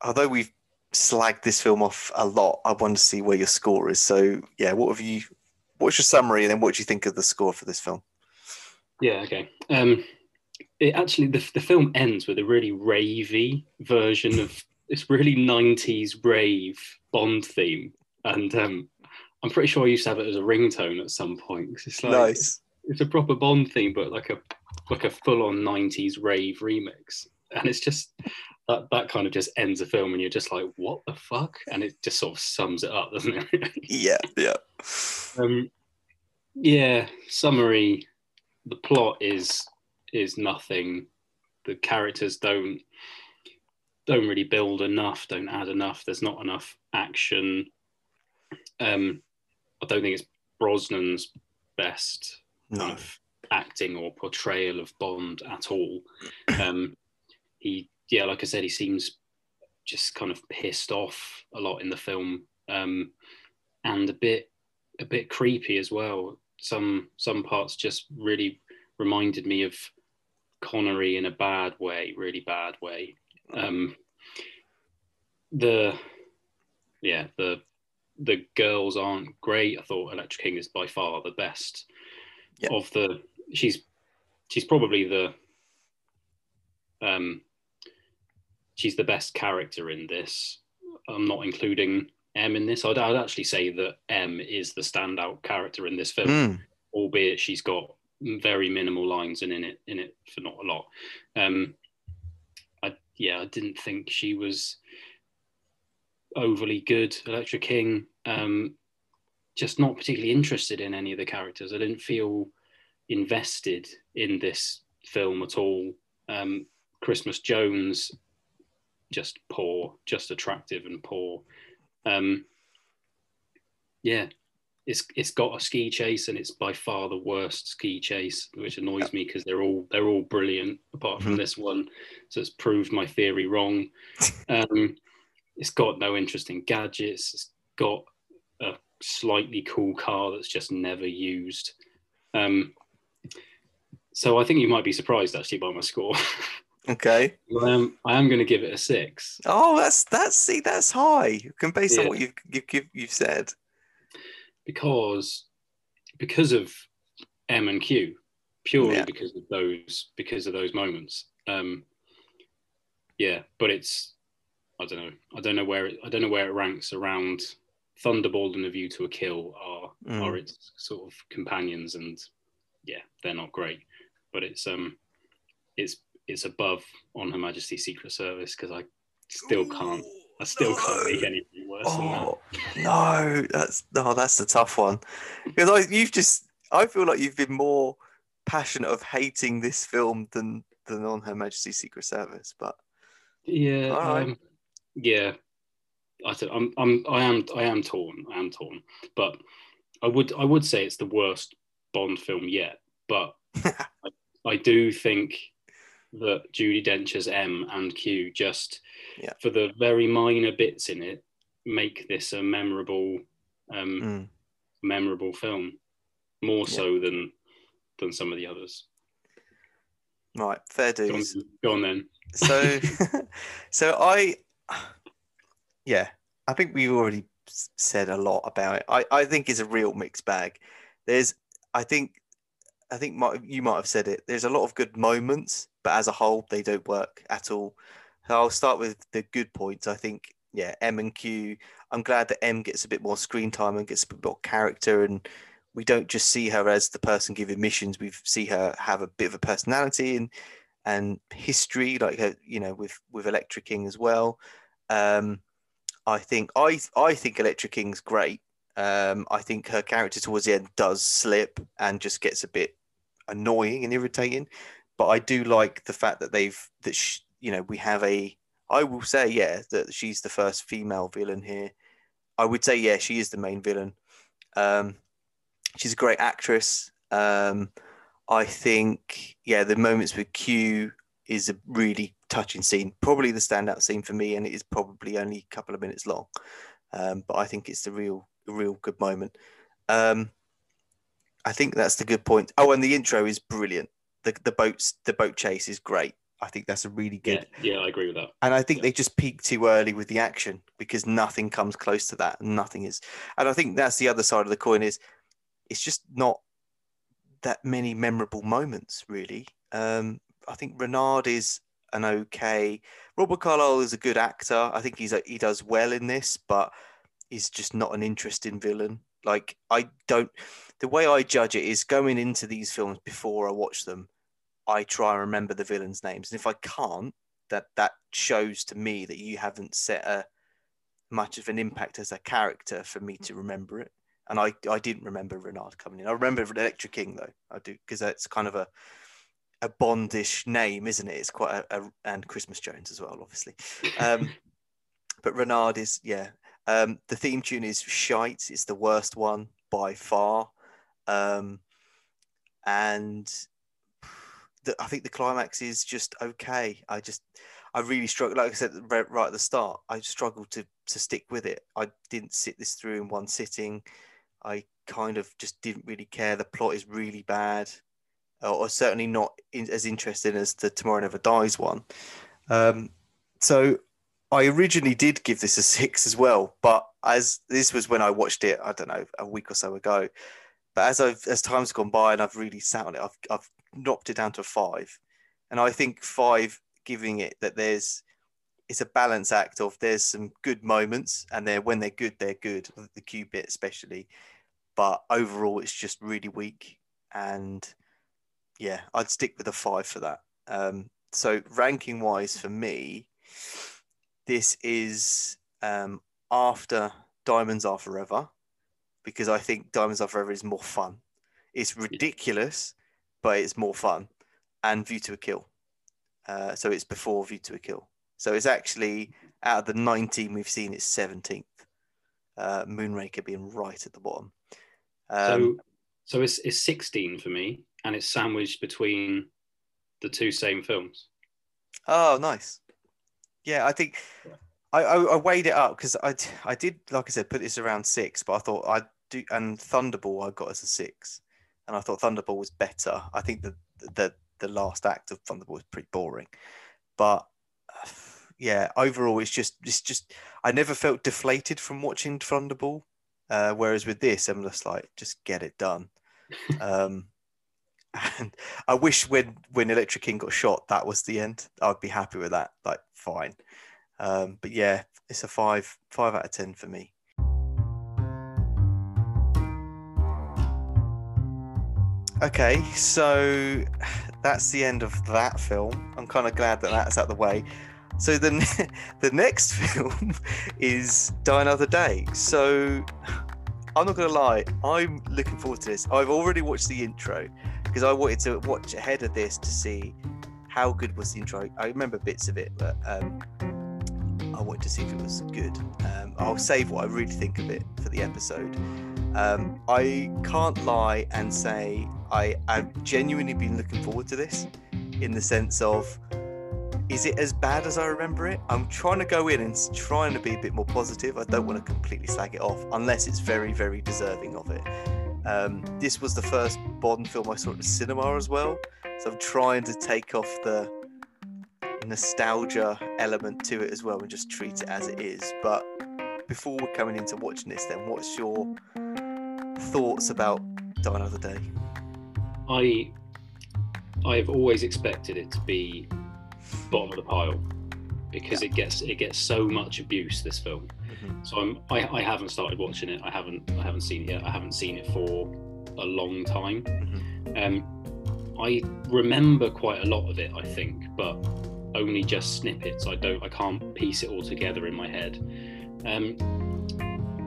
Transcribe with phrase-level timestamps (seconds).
[0.00, 0.52] although we've
[0.92, 3.98] slagged this film off a lot, I want to see where your score is.
[3.98, 5.22] So, yeah, what have you?
[5.78, 8.02] What's your summary, and then what do you think of the score for this film?
[9.00, 9.22] Yeah.
[9.22, 9.50] Okay.
[9.70, 10.04] Um,
[10.82, 16.24] it actually the the film ends with a really ravey version of this really '90s
[16.24, 16.76] rave
[17.12, 17.92] Bond theme,
[18.24, 18.88] and um,
[19.44, 21.70] I'm pretty sure I used to have it as a ringtone at some point.
[21.86, 22.60] it's like nice.
[22.84, 24.38] it's a proper Bond theme, but like a
[24.90, 28.12] like a full on '90s rave remix, and it's just
[28.66, 31.58] that that kind of just ends the film, and you're just like, what the fuck?
[31.70, 33.70] And it just sort of sums it up, doesn't it?
[33.84, 34.56] Yeah, yeah.
[35.38, 35.70] um,
[36.56, 37.06] yeah.
[37.28, 38.08] Summary:
[38.66, 39.64] the plot is
[40.12, 41.06] is nothing.
[41.64, 42.80] The characters don't
[44.06, 46.04] don't really build enough, don't add enough.
[46.04, 47.66] There's not enough action.
[48.80, 49.22] Um,
[49.82, 50.28] I don't think it's
[50.60, 51.32] Brosnan's
[51.76, 52.42] best
[52.74, 53.18] kind of
[53.50, 56.00] acting or portrayal of Bond at all.
[56.60, 56.96] Um,
[57.58, 59.18] he, yeah, like I said, he seems
[59.84, 63.12] just kind of pissed off a lot in the film, um,
[63.84, 64.50] and a bit,
[65.00, 66.38] a bit creepy as well.
[66.58, 68.60] Some some parts just really
[68.98, 69.74] reminded me of
[70.62, 73.16] Connery in a bad way, really bad way.
[73.52, 73.94] Um,
[75.52, 75.92] the
[77.02, 77.60] yeah the
[78.18, 79.78] the girls aren't great.
[79.78, 81.86] I thought Elektra King is by far the best
[82.58, 82.70] Yeah.
[82.72, 83.20] of the.
[83.52, 83.82] She's
[84.50, 85.34] she's probably the
[87.02, 87.40] um
[88.76, 90.58] she's the best character in this.
[91.08, 92.84] I'm not including M in this.
[92.84, 96.58] I'd, I'd actually say that M is the standout character in this film, Mm.
[96.94, 97.94] albeit she's got
[98.42, 100.86] very minimal lines and in it in it for not a lot.
[101.36, 101.74] Um,
[102.82, 104.76] I yeah, I didn't think she was
[106.36, 107.16] overly good.
[107.26, 108.74] Elektra King, um,
[109.56, 111.72] just not particularly interested in any of the characters.
[111.72, 112.48] I didn't feel
[113.08, 115.92] invested in this film at all.
[116.28, 116.66] Um,
[117.02, 118.10] Christmas Jones,
[119.12, 121.42] just poor, just attractive and poor.
[122.06, 122.44] Um,
[124.02, 124.26] yeah,
[124.86, 128.78] it's it's got a ski chase and it's by far the worst ski chase, which
[128.78, 131.36] annoys me because they're all they're all brilliant apart from Mhm.
[131.38, 131.88] this one.
[132.28, 133.88] So it's proved my theory wrong.
[134.48, 134.96] Um,
[135.56, 137.32] it's got no interesting gadgets.
[137.32, 138.04] It's got
[138.60, 138.72] a
[139.02, 141.72] slightly cool car that's just never used.
[142.34, 142.74] Um,
[144.14, 146.14] so I think you might be surprised actually by my score.
[146.88, 147.36] Okay.
[147.62, 151.28] um, I am going to give it a six Oh, that's that's see, that's high.
[151.28, 153.52] You can based on what you've, you've, you've said.
[154.66, 155.46] Because
[156.18, 156.72] because of
[157.48, 158.16] M and Q,
[158.64, 159.04] purely Yeah.
[159.04, 161.26] because of those because of those moments.
[161.48, 161.84] Um,
[163.18, 164.14] yeah, but it's
[164.80, 165.12] I don't know.
[165.36, 167.42] I don't know where it, I don't know where it ranks around
[168.04, 170.20] Thunderball and A View to a Kill are Mm.
[170.22, 172.18] are its sort of companions, and
[172.84, 173.80] yeah, they're not great.
[174.32, 174.96] But it's um,
[175.76, 176.82] it's it's above
[177.14, 178.82] On Her Majesty's Secret Service because I
[179.28, 180.04] still can't
[180.42, 182.22] I still can't make anything worse than that.
[182.22, 182.38] Oh
[182.76, 184.98] no, that's no, that's the tough one
[185.44, 187.96] because I, you've just I feel like you've been more
[188.44, 192.74] passionate of hating this film than than on Her Majesty's Secret Service, but
[193.44, 194.22] Yeah, All right.
[194.24, 194.38] um,
[194.96, 195.32] yeah.
[196.24, 198.24] I don't, I'm, I'm, I am, I am torn.
[198.32, 198.82] I am torn.
[199.16, 199.36] But
[200.02, 201.54] I would, I would say it's the worst
[201.92, 202.78] Bond film yet.
[203.08, 203.34] But
[203.64, 204.10] I,
[204.46, 205.34] I do think
[206.14, 208.80] that Judi Dench's M and Q just
[209.18, 209.32] Yeah.
[209.40, 211.24] for the very minor bits in it
[211.64, 213.18] make this a memorable,
[213.70, 214.28] um, mm,
[214.82, 215.78] memorable film
[216.42, 216.74] more Yeah.
[216.76, 217.32] so than
[217.98, 218.86] than some of the others.
[220.36, 221.36] right, fair Go on, dues.
[221.62, 222.08] go on then.
[222.34, 222.80] So,
[223.70, 224.36] so I,
[225.84, 226.08] yeah,
[226.48, 228.84] I think we've already said a lot about it.
[228.88, 230.58] I, I think it's a real mixed bag.
[231.06, 231.34] There's,
[231.74, 232.21] I think,
[232.92, 234.22] I think you might have said it.
[234.26, 237.74] There's a lot of good moments, but as a whole, they don't work at all.
[238.28, 239.86] So I'll start with the good points.
[239.86, 241.56] I think, yeah, M and Q.
[241.90, 244.38] I'm glad that M gets a bit more screen time and gets a bit more
[244.42, 245.26] character, and
[245.74, 247.98] we don't just see her as the person giving missions.
[247.98, 250.30] We see her have a bit of a personality and
[250.84, 254.38] and history, like her, you know, with with Elektra King as well.
[254.90, 255.40] Um,
[256.06, 258.42] I think I I think Elektra King's great.
[258.76, 262.76] Um, I think her character towards the end does slip and just gets a bit
[263.28, 264.48] annoying and irritating.
[264.98, 268.36] But I do like the fact that they've that sh you know we have a.
[268.70, 271.72] I will say yeah that she's the first female villain here.
[272.38, 273.94] I would say yeah she is the main villain.
[274.56, 274.96] Um,
[275.76, 276.90] she's a great actress.
[277.10, 277.70] Um,
[278.28, 280.92] I think, yeah, the moments with Q
[281.28, 282.92] is a really touching scene.
[283.00, 286.06] Probably the standout scene for me, and it is probably only a couple of minutes
[286.06, 286.26] long.
[286.92, 289.36] Um, but I think it's the real, real good moment.
[289.88, 290.30] Um,
[291.44, 292.52] I think that's the good point.
[292.56, 293.88] Oh, and the intro is brilliant.
[294.24, 296.14] The the boats, the boat chase is great.
[296.40, 297.46] I think that's a really good.
[297.62, 298.30] Yeah, yeah, I agree with that.
[298.42, 298.82] And I think Yeah.
[298.82, 302.42] they just peak too early with the action because nothing comes close to that.
[302.42, 303.00] Nothing is.
[303.38, 304.98] And I think that's the other side of the coin is
[305.70, 306.40] it's just not
[307.42, 309.46] that many memorable moments, really.
[309.70, 311.60] Um, I think Renard is
[311.92, 312.80] an okay.
[313.16, 314.70] Robert Carlyle is a good actor.
[314.74, 316.72] I think he's a, he does well in this, but
[317.30, 319.00] he's just not an interesting villain.
[319.24, 320.30] Like I don't.
[320.80, 324.08] The way I judge it is going into these films before I watch them.
[324.66, 327.14] I try and remember the villains' names, and if I can't,
[327.50, 330.24] that that shows to me that you haven't set a
[331.10, 333.92] much of an impact as a character for me to remember it.
[334.28, 336.06] And I, I didn't remember Renard coming in.
[336.06, 337.32] I remember Elektra King though.
[337.50, 338.66] I do because that's kind of a
[339.60, 341.16] a Bondish name, isn't it?
[341.16, 343.54] It's quite a, a and Christmas Jones as well, obviously.
[343.98, 344.30] Um,
[345.22, 346.28] but Renard is yeah.
[346.66, 348.44] Um, the theme tune is shite.
[348.50, 350.48] It's the worst one by far,
[351.06, 351.58] um,
[352.66, 353.32] and
[354.64, 356.82] the, I think the climax is just okay.
[356.88, 357.22] I just
[357.74, 358.38] I really struggled.
[358.38, 361.64] Like I said right, at the start, I struggled to to stick with it.
[361.76, 363.82] I didn't sit this through in one sitting.
[364.44, 366.36] I kind of just didn't really care.
[366.36, 367.70] The plot is really bad,
[368.42, 371.84] or certainly not in, as interesting as the Tomorrow Never Dies one.
[372.50, 372.90] Um,
[373.40, 373.78] so
[374.32, 378.10] I originally did give this a six as well, but as this was when I
[378.10, 380.08] watched it, I don't know, a week or so ago.
[380.74, 383.48] But as I've as time's gone by and I've really sat on it, I've I've
[383.74, 384.98] knocked it down to five,
[385.50, 388.02] and I think five giving it that there's
[388.68, 392.34] it's a balance act of there's some good moments and they're when they're good they're
[392.34, 394.08] good the Q bit especially.
[394.76, 396.78] But overall it's just really weak.
[397.14, 397.68] And
[398.58, 400.20] yeah I'd stick with a five for that.
[400.48, 403.06] Um, so ranking wise for me
[404.26, 406.00] this is um,
[406.30, 406.92] after
[407.24, 408.28] Diamonds Are Forever
[409.04, 410.98] because I think Diamonds Are Forever is more fun
[411.54, 412.74] it's ridiculous
[413.22, 414.08] but it's more fun
[414.64, 415.48] and View to a Kill
[416.26, 417.88] uh, so it's before View to a Kill.
[418.16, 419.10] So it's actually
[419.42, 421.44] out of the 19 we've seen, it's 17th.
[422.36, 424.32] Uh, Moonraker being right at the bottom.
[425.10, 425.58] Um,
[426.06, 429.26] so, so it's, it's 16 for me, and it's sandwiched between
[430.00, 431.08] the two same films.
[431.88, 432.60] Oh, nice.
[433.44, 433.96] Yeah, I think
[434.72, 436.14] I, I, I weighed it up because I,
[436.44, 439.58] I did, like I said, put this around six, but I thought I'd do, and
[439.58, 441.20] Thunderball I got as a six,
[441.66, 443.02] and I thought Thunderball was better.
[443.12, 443.54] I think that
[443.94, 446.26] the the last act of Thunderball was pretty boring.
[446.96, 447.26] But
[448.38, 450.12] yeah, overall, it's just it's just
[450.44, 452.82] I never felt deflated from watching Thunderball.
[453.30, 455.88] Uh, whereas with this, I'm just like, just get it done.
[456.60, 457.06] um,
[458.18, 458.34] and
[458.68, 461.48] I wish when when Elektra King got shot, that was the end.
[461.60, 462.50] I'd be happy with that.
[462.64, 463.34] Like, fine.
[463.98, 466.92] Um, but yeah, it's a five five out of ten for me.
[472.22, 473.64] Okay, so
[474.22, 475.92] that's the end of that film.
[475.96, 477.44] I'm kind of glad that that's out the way.
[477.98, 478.30] So the
[479.00, 480.14] the next film
[480.58, 482.06] is Die Another Day.
[482.12, 482.84] So
[483.74, 485.86] I'm not gonna lie, I'm looking forward to this.
[485.90, 487.28] I've already watched the intro
[487.72, 489.94] because I wanted to watch ahead of this to see
[490.48, 491.48] how good was the intro.
[491.56, 493.18] I remember bits of it, but um,
[494.34, 495.56] I wanted to see if it was good.
[495.96, 498.54] Um, I'll save what I really think of it for the episode.
[499.14, 504.46] Um, I can't lie and say I, I've genuinely been looking forward to this
[505.00, 505.98] in the sense of
[506.90, 508.38] is it as bad as I remember it?
[508.50, 511.16] I'm trying to go in and trying to be a bit more positive.
[511.16, 514.60] I don't want to completely slag it off unless it's very, very deserving of it.
[515.24, 518.58] Um, this was the first Bond film I saw at the cinema as well,
[518.98, 520.70] so I'm trying to take off the
[521.86, 525.32] nostalgia element to it as well and just treat it as it is.
[525.42, 525.64] But
[526.28, 528.54] before we're coming into watching this, then what's your
[529.58, 530.40] thoughts about
[530.82, 531.38] Die Another Day?
[532.48, 532.90] I
[534.04, 535.88] I've always expected it to be
[536.70, 537.40] bottom of the pile
[538.12, 538.48] because yeah.
[538.48, 540.68] it gets it gets so much abuse this film.
[540.88, 541.24] Mm-hmm.
[541.24, 543.00] So I'm I, I haven't started watching it.
[543.02, 544.24] I haven't I haven't seen it yet.
[544.24, 545.32] I haven't seen it for
[545.78, 546.62] a long time.
[546.62, 547.36] Mm-hmm.
[547.36, 551.14] Um, I remember quite a lot of it, I think, but
[551.74, 552.86] only just snippets.
[552.86, 555.18] I don't I can't piece it all together in my head.
[555.84, 556.16] Um,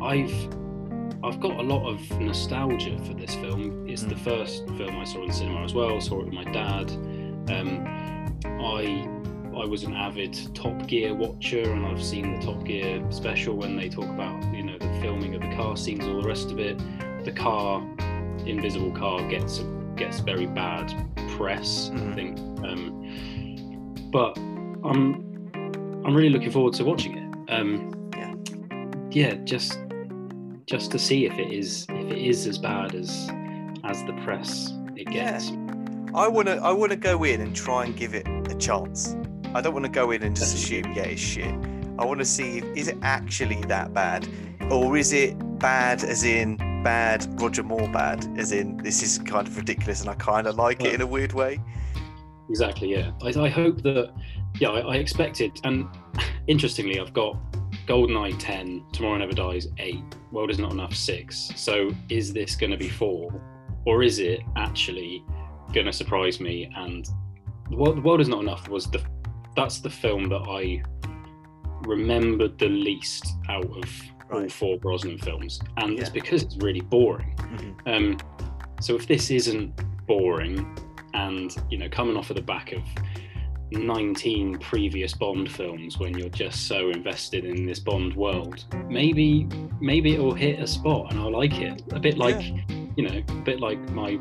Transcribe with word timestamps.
I've 0.02 0.34
I've 1.24 1.40
got 1.40 1.58
a 1.60 1.64
lot 1.64 1.88
of 1.88 2.20
nostalgia 2.20 2.98
for 3.00 3.14
this 3.16 3.34
film. 3.36 3.90
It's 3.90 4.04
mm. 4.04 4.10
the 4.10 4.18
first 4.18 4.68
film 4.78 4.96
I 4.98 5.04
saw 5.06 5.24
in 5.24 5.32
cinema 5.32 5.64
as 5.64 5.74
well. 5.74 5.96
I 5.96 6.00
saw 6.00 6.20
it 6.20 6.26
with 6.26 6.34
my 6.34 6.44
dad. 6.44 6.92
Um, 7.50 7.88
I 8.46 9.08
I 9.58 9.66
was 9.66 9.84
an 9.84 9.94
avid 9.94 10.38
Top 10.54 10.86
Gear 10.86 11.14
watcher, 11.14 11.72
and 11.72 11.86
I've 11.86 12.04
seen 12.04 12.40
the 12.40 12.46
Top 12.46 12.64
Gear 12.66 13.02
special 13.10 13.56
when 13.56 13.78
they 13.78 13.88
talk 13.88 14.06
about 14.06 14.44
you 14.54 14.64
know 14.64 14.78
the 14.78 15.00
filming 15.02 15.34
of 15.34 15.42
the 15.42 15.56
car 15.56 15.78
scenes, 15.78 16.06
all 16.06 16.22
the 16.22 16.28
rest 16.28 16.52
of 16.52 16.60
it. 16.60 16.78
The 17.24 17.32
car, 17.32 17.82
Invisible 18.46 18.92
Car, 18.92 19.28
gets 19.30 19.64
gets 19.96 20.20
very 20.20 20.46
bad 20.46 20.94
press, 21.38 21.90
mm. 21.90 22.12
I 22.12 22.16
think. 22.16 22.38
Um, 22.66 24.10
but 24.12 24.38
I'm 24.38 25.24
I'm 26.06 26.14
really 26.14 26.30
looking 26.30 26.52
forward 26.52 26.74
to 26.74 26.84
watching 26.84 27.18
it. 27.18 27.52
Um, 27.52 28.12
yeah, 28.14 28.34
yeah, 29.12 29.36
just 29.46 29.80
just 30.66 30.92
to 30.92 31.00
see 31.00 31.26
if 31.26 31.34
it 31.40 31.52
is 31.52 31.86
if 31.90 32.12
it 32.12 32.18
is 32.18 32.46
as 32.46 32.58
bad 32.58 32.94
as 32.94 33.30
as 33.86 34.04
the 34.04 34.20
press 34.26 34.74
it 34.98 35.08
gets. 35.08 35.50
Yeah. 35.50 35.62
I 36.14 36.28
want 36.28 36.48
to 36.48 36.56
I 36.58 36.72
want 36.72 36.92
to 36.92 36.98
go 36.98 37.24
in 37.24 37.42
and 37.42 37.56
try 37.56 37.86
and 37.86 37.96
give 37.96 38.14
it 38.14 38.28
a 38.28 38.56
chance. 38.56 39.16
I 39.56 39.62
don't 39.62 39.74
want 39.74 39.86
to 39.86 39.92
go 39.92 40.12
in 40.12 40.22
and 40.22 40.36
just 40.36 40.54
assume 40.54 40.92
yeah 40.94 41.04
it's 41.04 41.22
shit. 41.22 41.56
I 41.98 42.04
want 42.04 42.20
to 42.20 42.26
see 42.26 42.58
if, 42.58 42.66
is 42.76 42.88
it 42.90 42.98
actually 43.04 43.62
that 43.68 43.94
bad, 43.94 44.28
or 44.70 44.98
is 44.98 45.14
it 45.14 45.38
bad 45.60 46.04
as 46.04 46.26
in 46.26 46.58
bad 46.84 47.26
Roger 47.42 47.64
Moore 47.64 47.88
bad 47.88 48.28
as 48.38 48.52
in 48.52 48.76
this 48.78 49.02
is 49.02 49.18
kind 49.20 49.48
of 49.48 49.56
ridiculous 49.56 50.02
and 50.02 50.10
I 50.10 50.16
kind 50.16 50.46
of 50.46 50.58
like 50.58 50.84
it 50.84 50.94
in 50.94 51.00
a 51.00 51.08
weird 51.08 51.32
way. 51.32 51.62
Exactly. 52.50 52.92
Yeah. 52.92 53.12
I, 53.24 53.30
I 53.30 53.50
hope 53.50 53.82
that. 53.84 54.14
Yeah, 54.60 54.72
I, 54.72 54.80
I 54.80 54.96
expected, 54.96 55.60
and 55.64 55.88
interestingly, 56.48 57.00
I've 57.00 57.14
got 57.14 57.38
GoldenEye 57.88 58.36
10, 58.38 58.84
Tomorrow 58.92 59.18
Never 59.20 59.34
Dies 59.34 59.68
8, 59.78 60.02
World 60.34 60.52
is 60.52 60.60
Not 60.60 60.74
Enough 60.74 60.94
6. 60.94 61.52
So 61.56 61.92
is 62.10 62.34
this 62.34 62.56
going 62.56 62.72
to 62.72 62.78
be 62.78 62.90
4? 62.90 63.42
Or 63.86 64.04
is 64.04 64.20
it 64.20 64.42
actually 64.58 65.24
going 65.74 65.86
to 65.86 65.94
surprise 65.94 66.42
me? 66.42 66.70
And 66.76 67.08
the 67.70 67.78
world, 67.78 67.98
the 67.98 68.02
world, 68.02 68.22
is 68.22 68.28
Not 68.28 68.42
Enough 68.42 68.70
was 68.70 68.86
the 68.92 69.02
that's 69.56 69.80
the 69.80 69.90
film 69.90 70.30
that 70.30 70.42
I 70.48 70.84
remembered 71.88 72.58
the 72.58 72.70
least 72.70 73.26
out 73.50 73.66
of 73.66 74.02
right. 74.30 74.44
all 74.44 74.50
four 74.50 74.78
Brosnan 74.78 75.18
films. 75.20 75.60
And 75.78 75.94
yeah. 75.94 76.02
it's 76.02 76.10
because 76.10 76.44
it's 76.44 76.58
really 76.58 76.82
boring. 76.82 77.36
Mm-hmm. 77.38 77.90
Um, 77.90 78.18
so 78.82 78.96
if 78.96 79.08
this 79.08 79.32
isn't 79.32 79.74
boring 80.08 80.78
and 81.14 81.56
you 81.70 81.78
know, 81.78 81.90
coming 81.90 82.18
off 82.18 82.30
of 82.30 82.36
the 82.36 82.42
back 82.42 82.74
of 82.74 82.82
19 83.72 84.60
previous 84.60 85.14
Bond 85.14 85.52
films 85.52 85.98
when 85.98 86.18
you're 86.18 86.30
just 86.30 86.68
so 86.68 86.90
invested 86.90 87.46
in 87.46 87.66
this 87.66 87.80
Bond 87.80 88.16
world, 88.16 88.66
maybe 88.88 89.48
maybe 89.80 90.14
it'll 90.14 90.34
hit 90.34 90.60
a 90.60 90.68
spot 90.68 91.12
and 91.12 91.20
I'll 91.20 91.32
like 91.32 91.60
it. 91.60 91.82
A 91.92 92.00
bit 92.00 92.18
like 92.18 92.42
you 92.96 93.10
know, 93.10 93.24
a 93.28 93.42
bit 93.42 93.60
like 93.60 93.80
my 93.92 94.20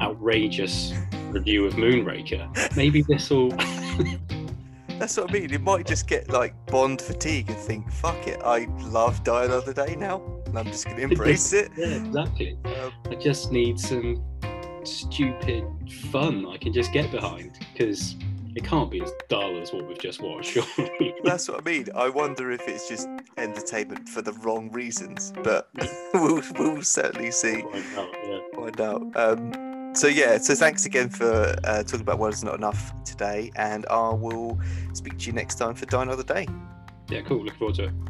outrageous 0.00 0.92
review 1.28 1.66
of 1.66 1.74
Moonraker. 1.74 2.76
Maybe 2.76 3.02
this 3.02 3.30
will 3.30 3.50
That's 5.00 5.16
what 5.16 5.30
I 5.30 5.32
mean. 5.32 5.50
It 5.50 5.62
might 5.62 5.86
just 5.86 6.06
get 6.06 6.28
like 6.28 6.54
Bond 6.66 7.00
fatigue 7.00 7.48
and 7.48 7.58
think, 7.58 7.90
fuck 7.90 8.26
it, 8.26 8.38
I 8.44 8.66
love 8.80 9.24
Die 9.24 9.44
Another 9.46 9.72
Day 9.72 9.96
now. 9.96 10.22
And 10.44 10.58
I'm 10.58 10.66
just 10.66 10.84
gonna 10.84 10.98
embrace 11.00 11.54
it. 11.54 11.70
Yeah, 11.74 11.86
exactly. 11.86 12.58
Um, 12.66 12.92
I 13.10 13.14
just 13.14 13.50
need 13.50 13.80
some 13.80 14.22
stupid 14.84 15.64
fun 16.10 16.46
I 16.46 16.58
can 16.58 16.74
just 16.74 16.92
get 16.92 17.10
behind 17.10 17.58
because 17.72 18.14
it 18.54 18.62
can't 18.62 18.90
be 18.90 19.00
as 19.02 19.10
dull 19.30 19.58
as 19.58 19.72
what 19.72 19.88
we've 19.88 19.98
just 19.98 20.20
watched. 20.20 20.58
That's 21.24 21.48
what 21.48 21.60
I 21.60 21.64
mean. 21.64 21.86
I 21.94 22.10
wonder 22.10 22.50
if 22.50 22.68
it's 22.68 22.86
just 22.86 23.08
entertainment 23.38 24.06
for 24.06 24.20
the 24.20 24.32
wrong 24.34 24.70
reasons, 24.70 25.32
but 25.42 25.70
we'll, 26.14 26.42
we'll 26.58 26.82
certainly 26.82 27.30
see. 27.30 27.62
Find 27.62 27.84
out, 27.96 28.14
yeah. 28.22 28.38
Find 28.54 28.80
out. 28.82 29.16
Um, 29.16 29.69
so 29.94 30.06
yeah, 30.06 30.38
so 30.38 30.54
thanks 30.54 30.86
again 30.86 31.08
for 31.08 31.56
uh, 31.64 31.82
talking 31.82 32.00
about 32.02 32.18
what 32.18 32.32
is 32.32 32.44
not 32.44 32.54
enough 32.54 32.92
today, 33.04 33.50
and 33.56 33.86
I 33.90 34.10
will 34.10 34.58
speak 34.92 35.18
to 35.18 35.26
you 35.26 35.32
next 35.32 35.56
time 35.56 35.74
for 35.74 35.86
Die 35.86 36.02
Another 36.02 36.22
Day. 36.22 36.46
yeah, 37.08 37.22
cool. 37.22 37.44
Look 37.44 37.56
forward 37.56 37.76
to 37.76 37.84
it. 37.84 38.09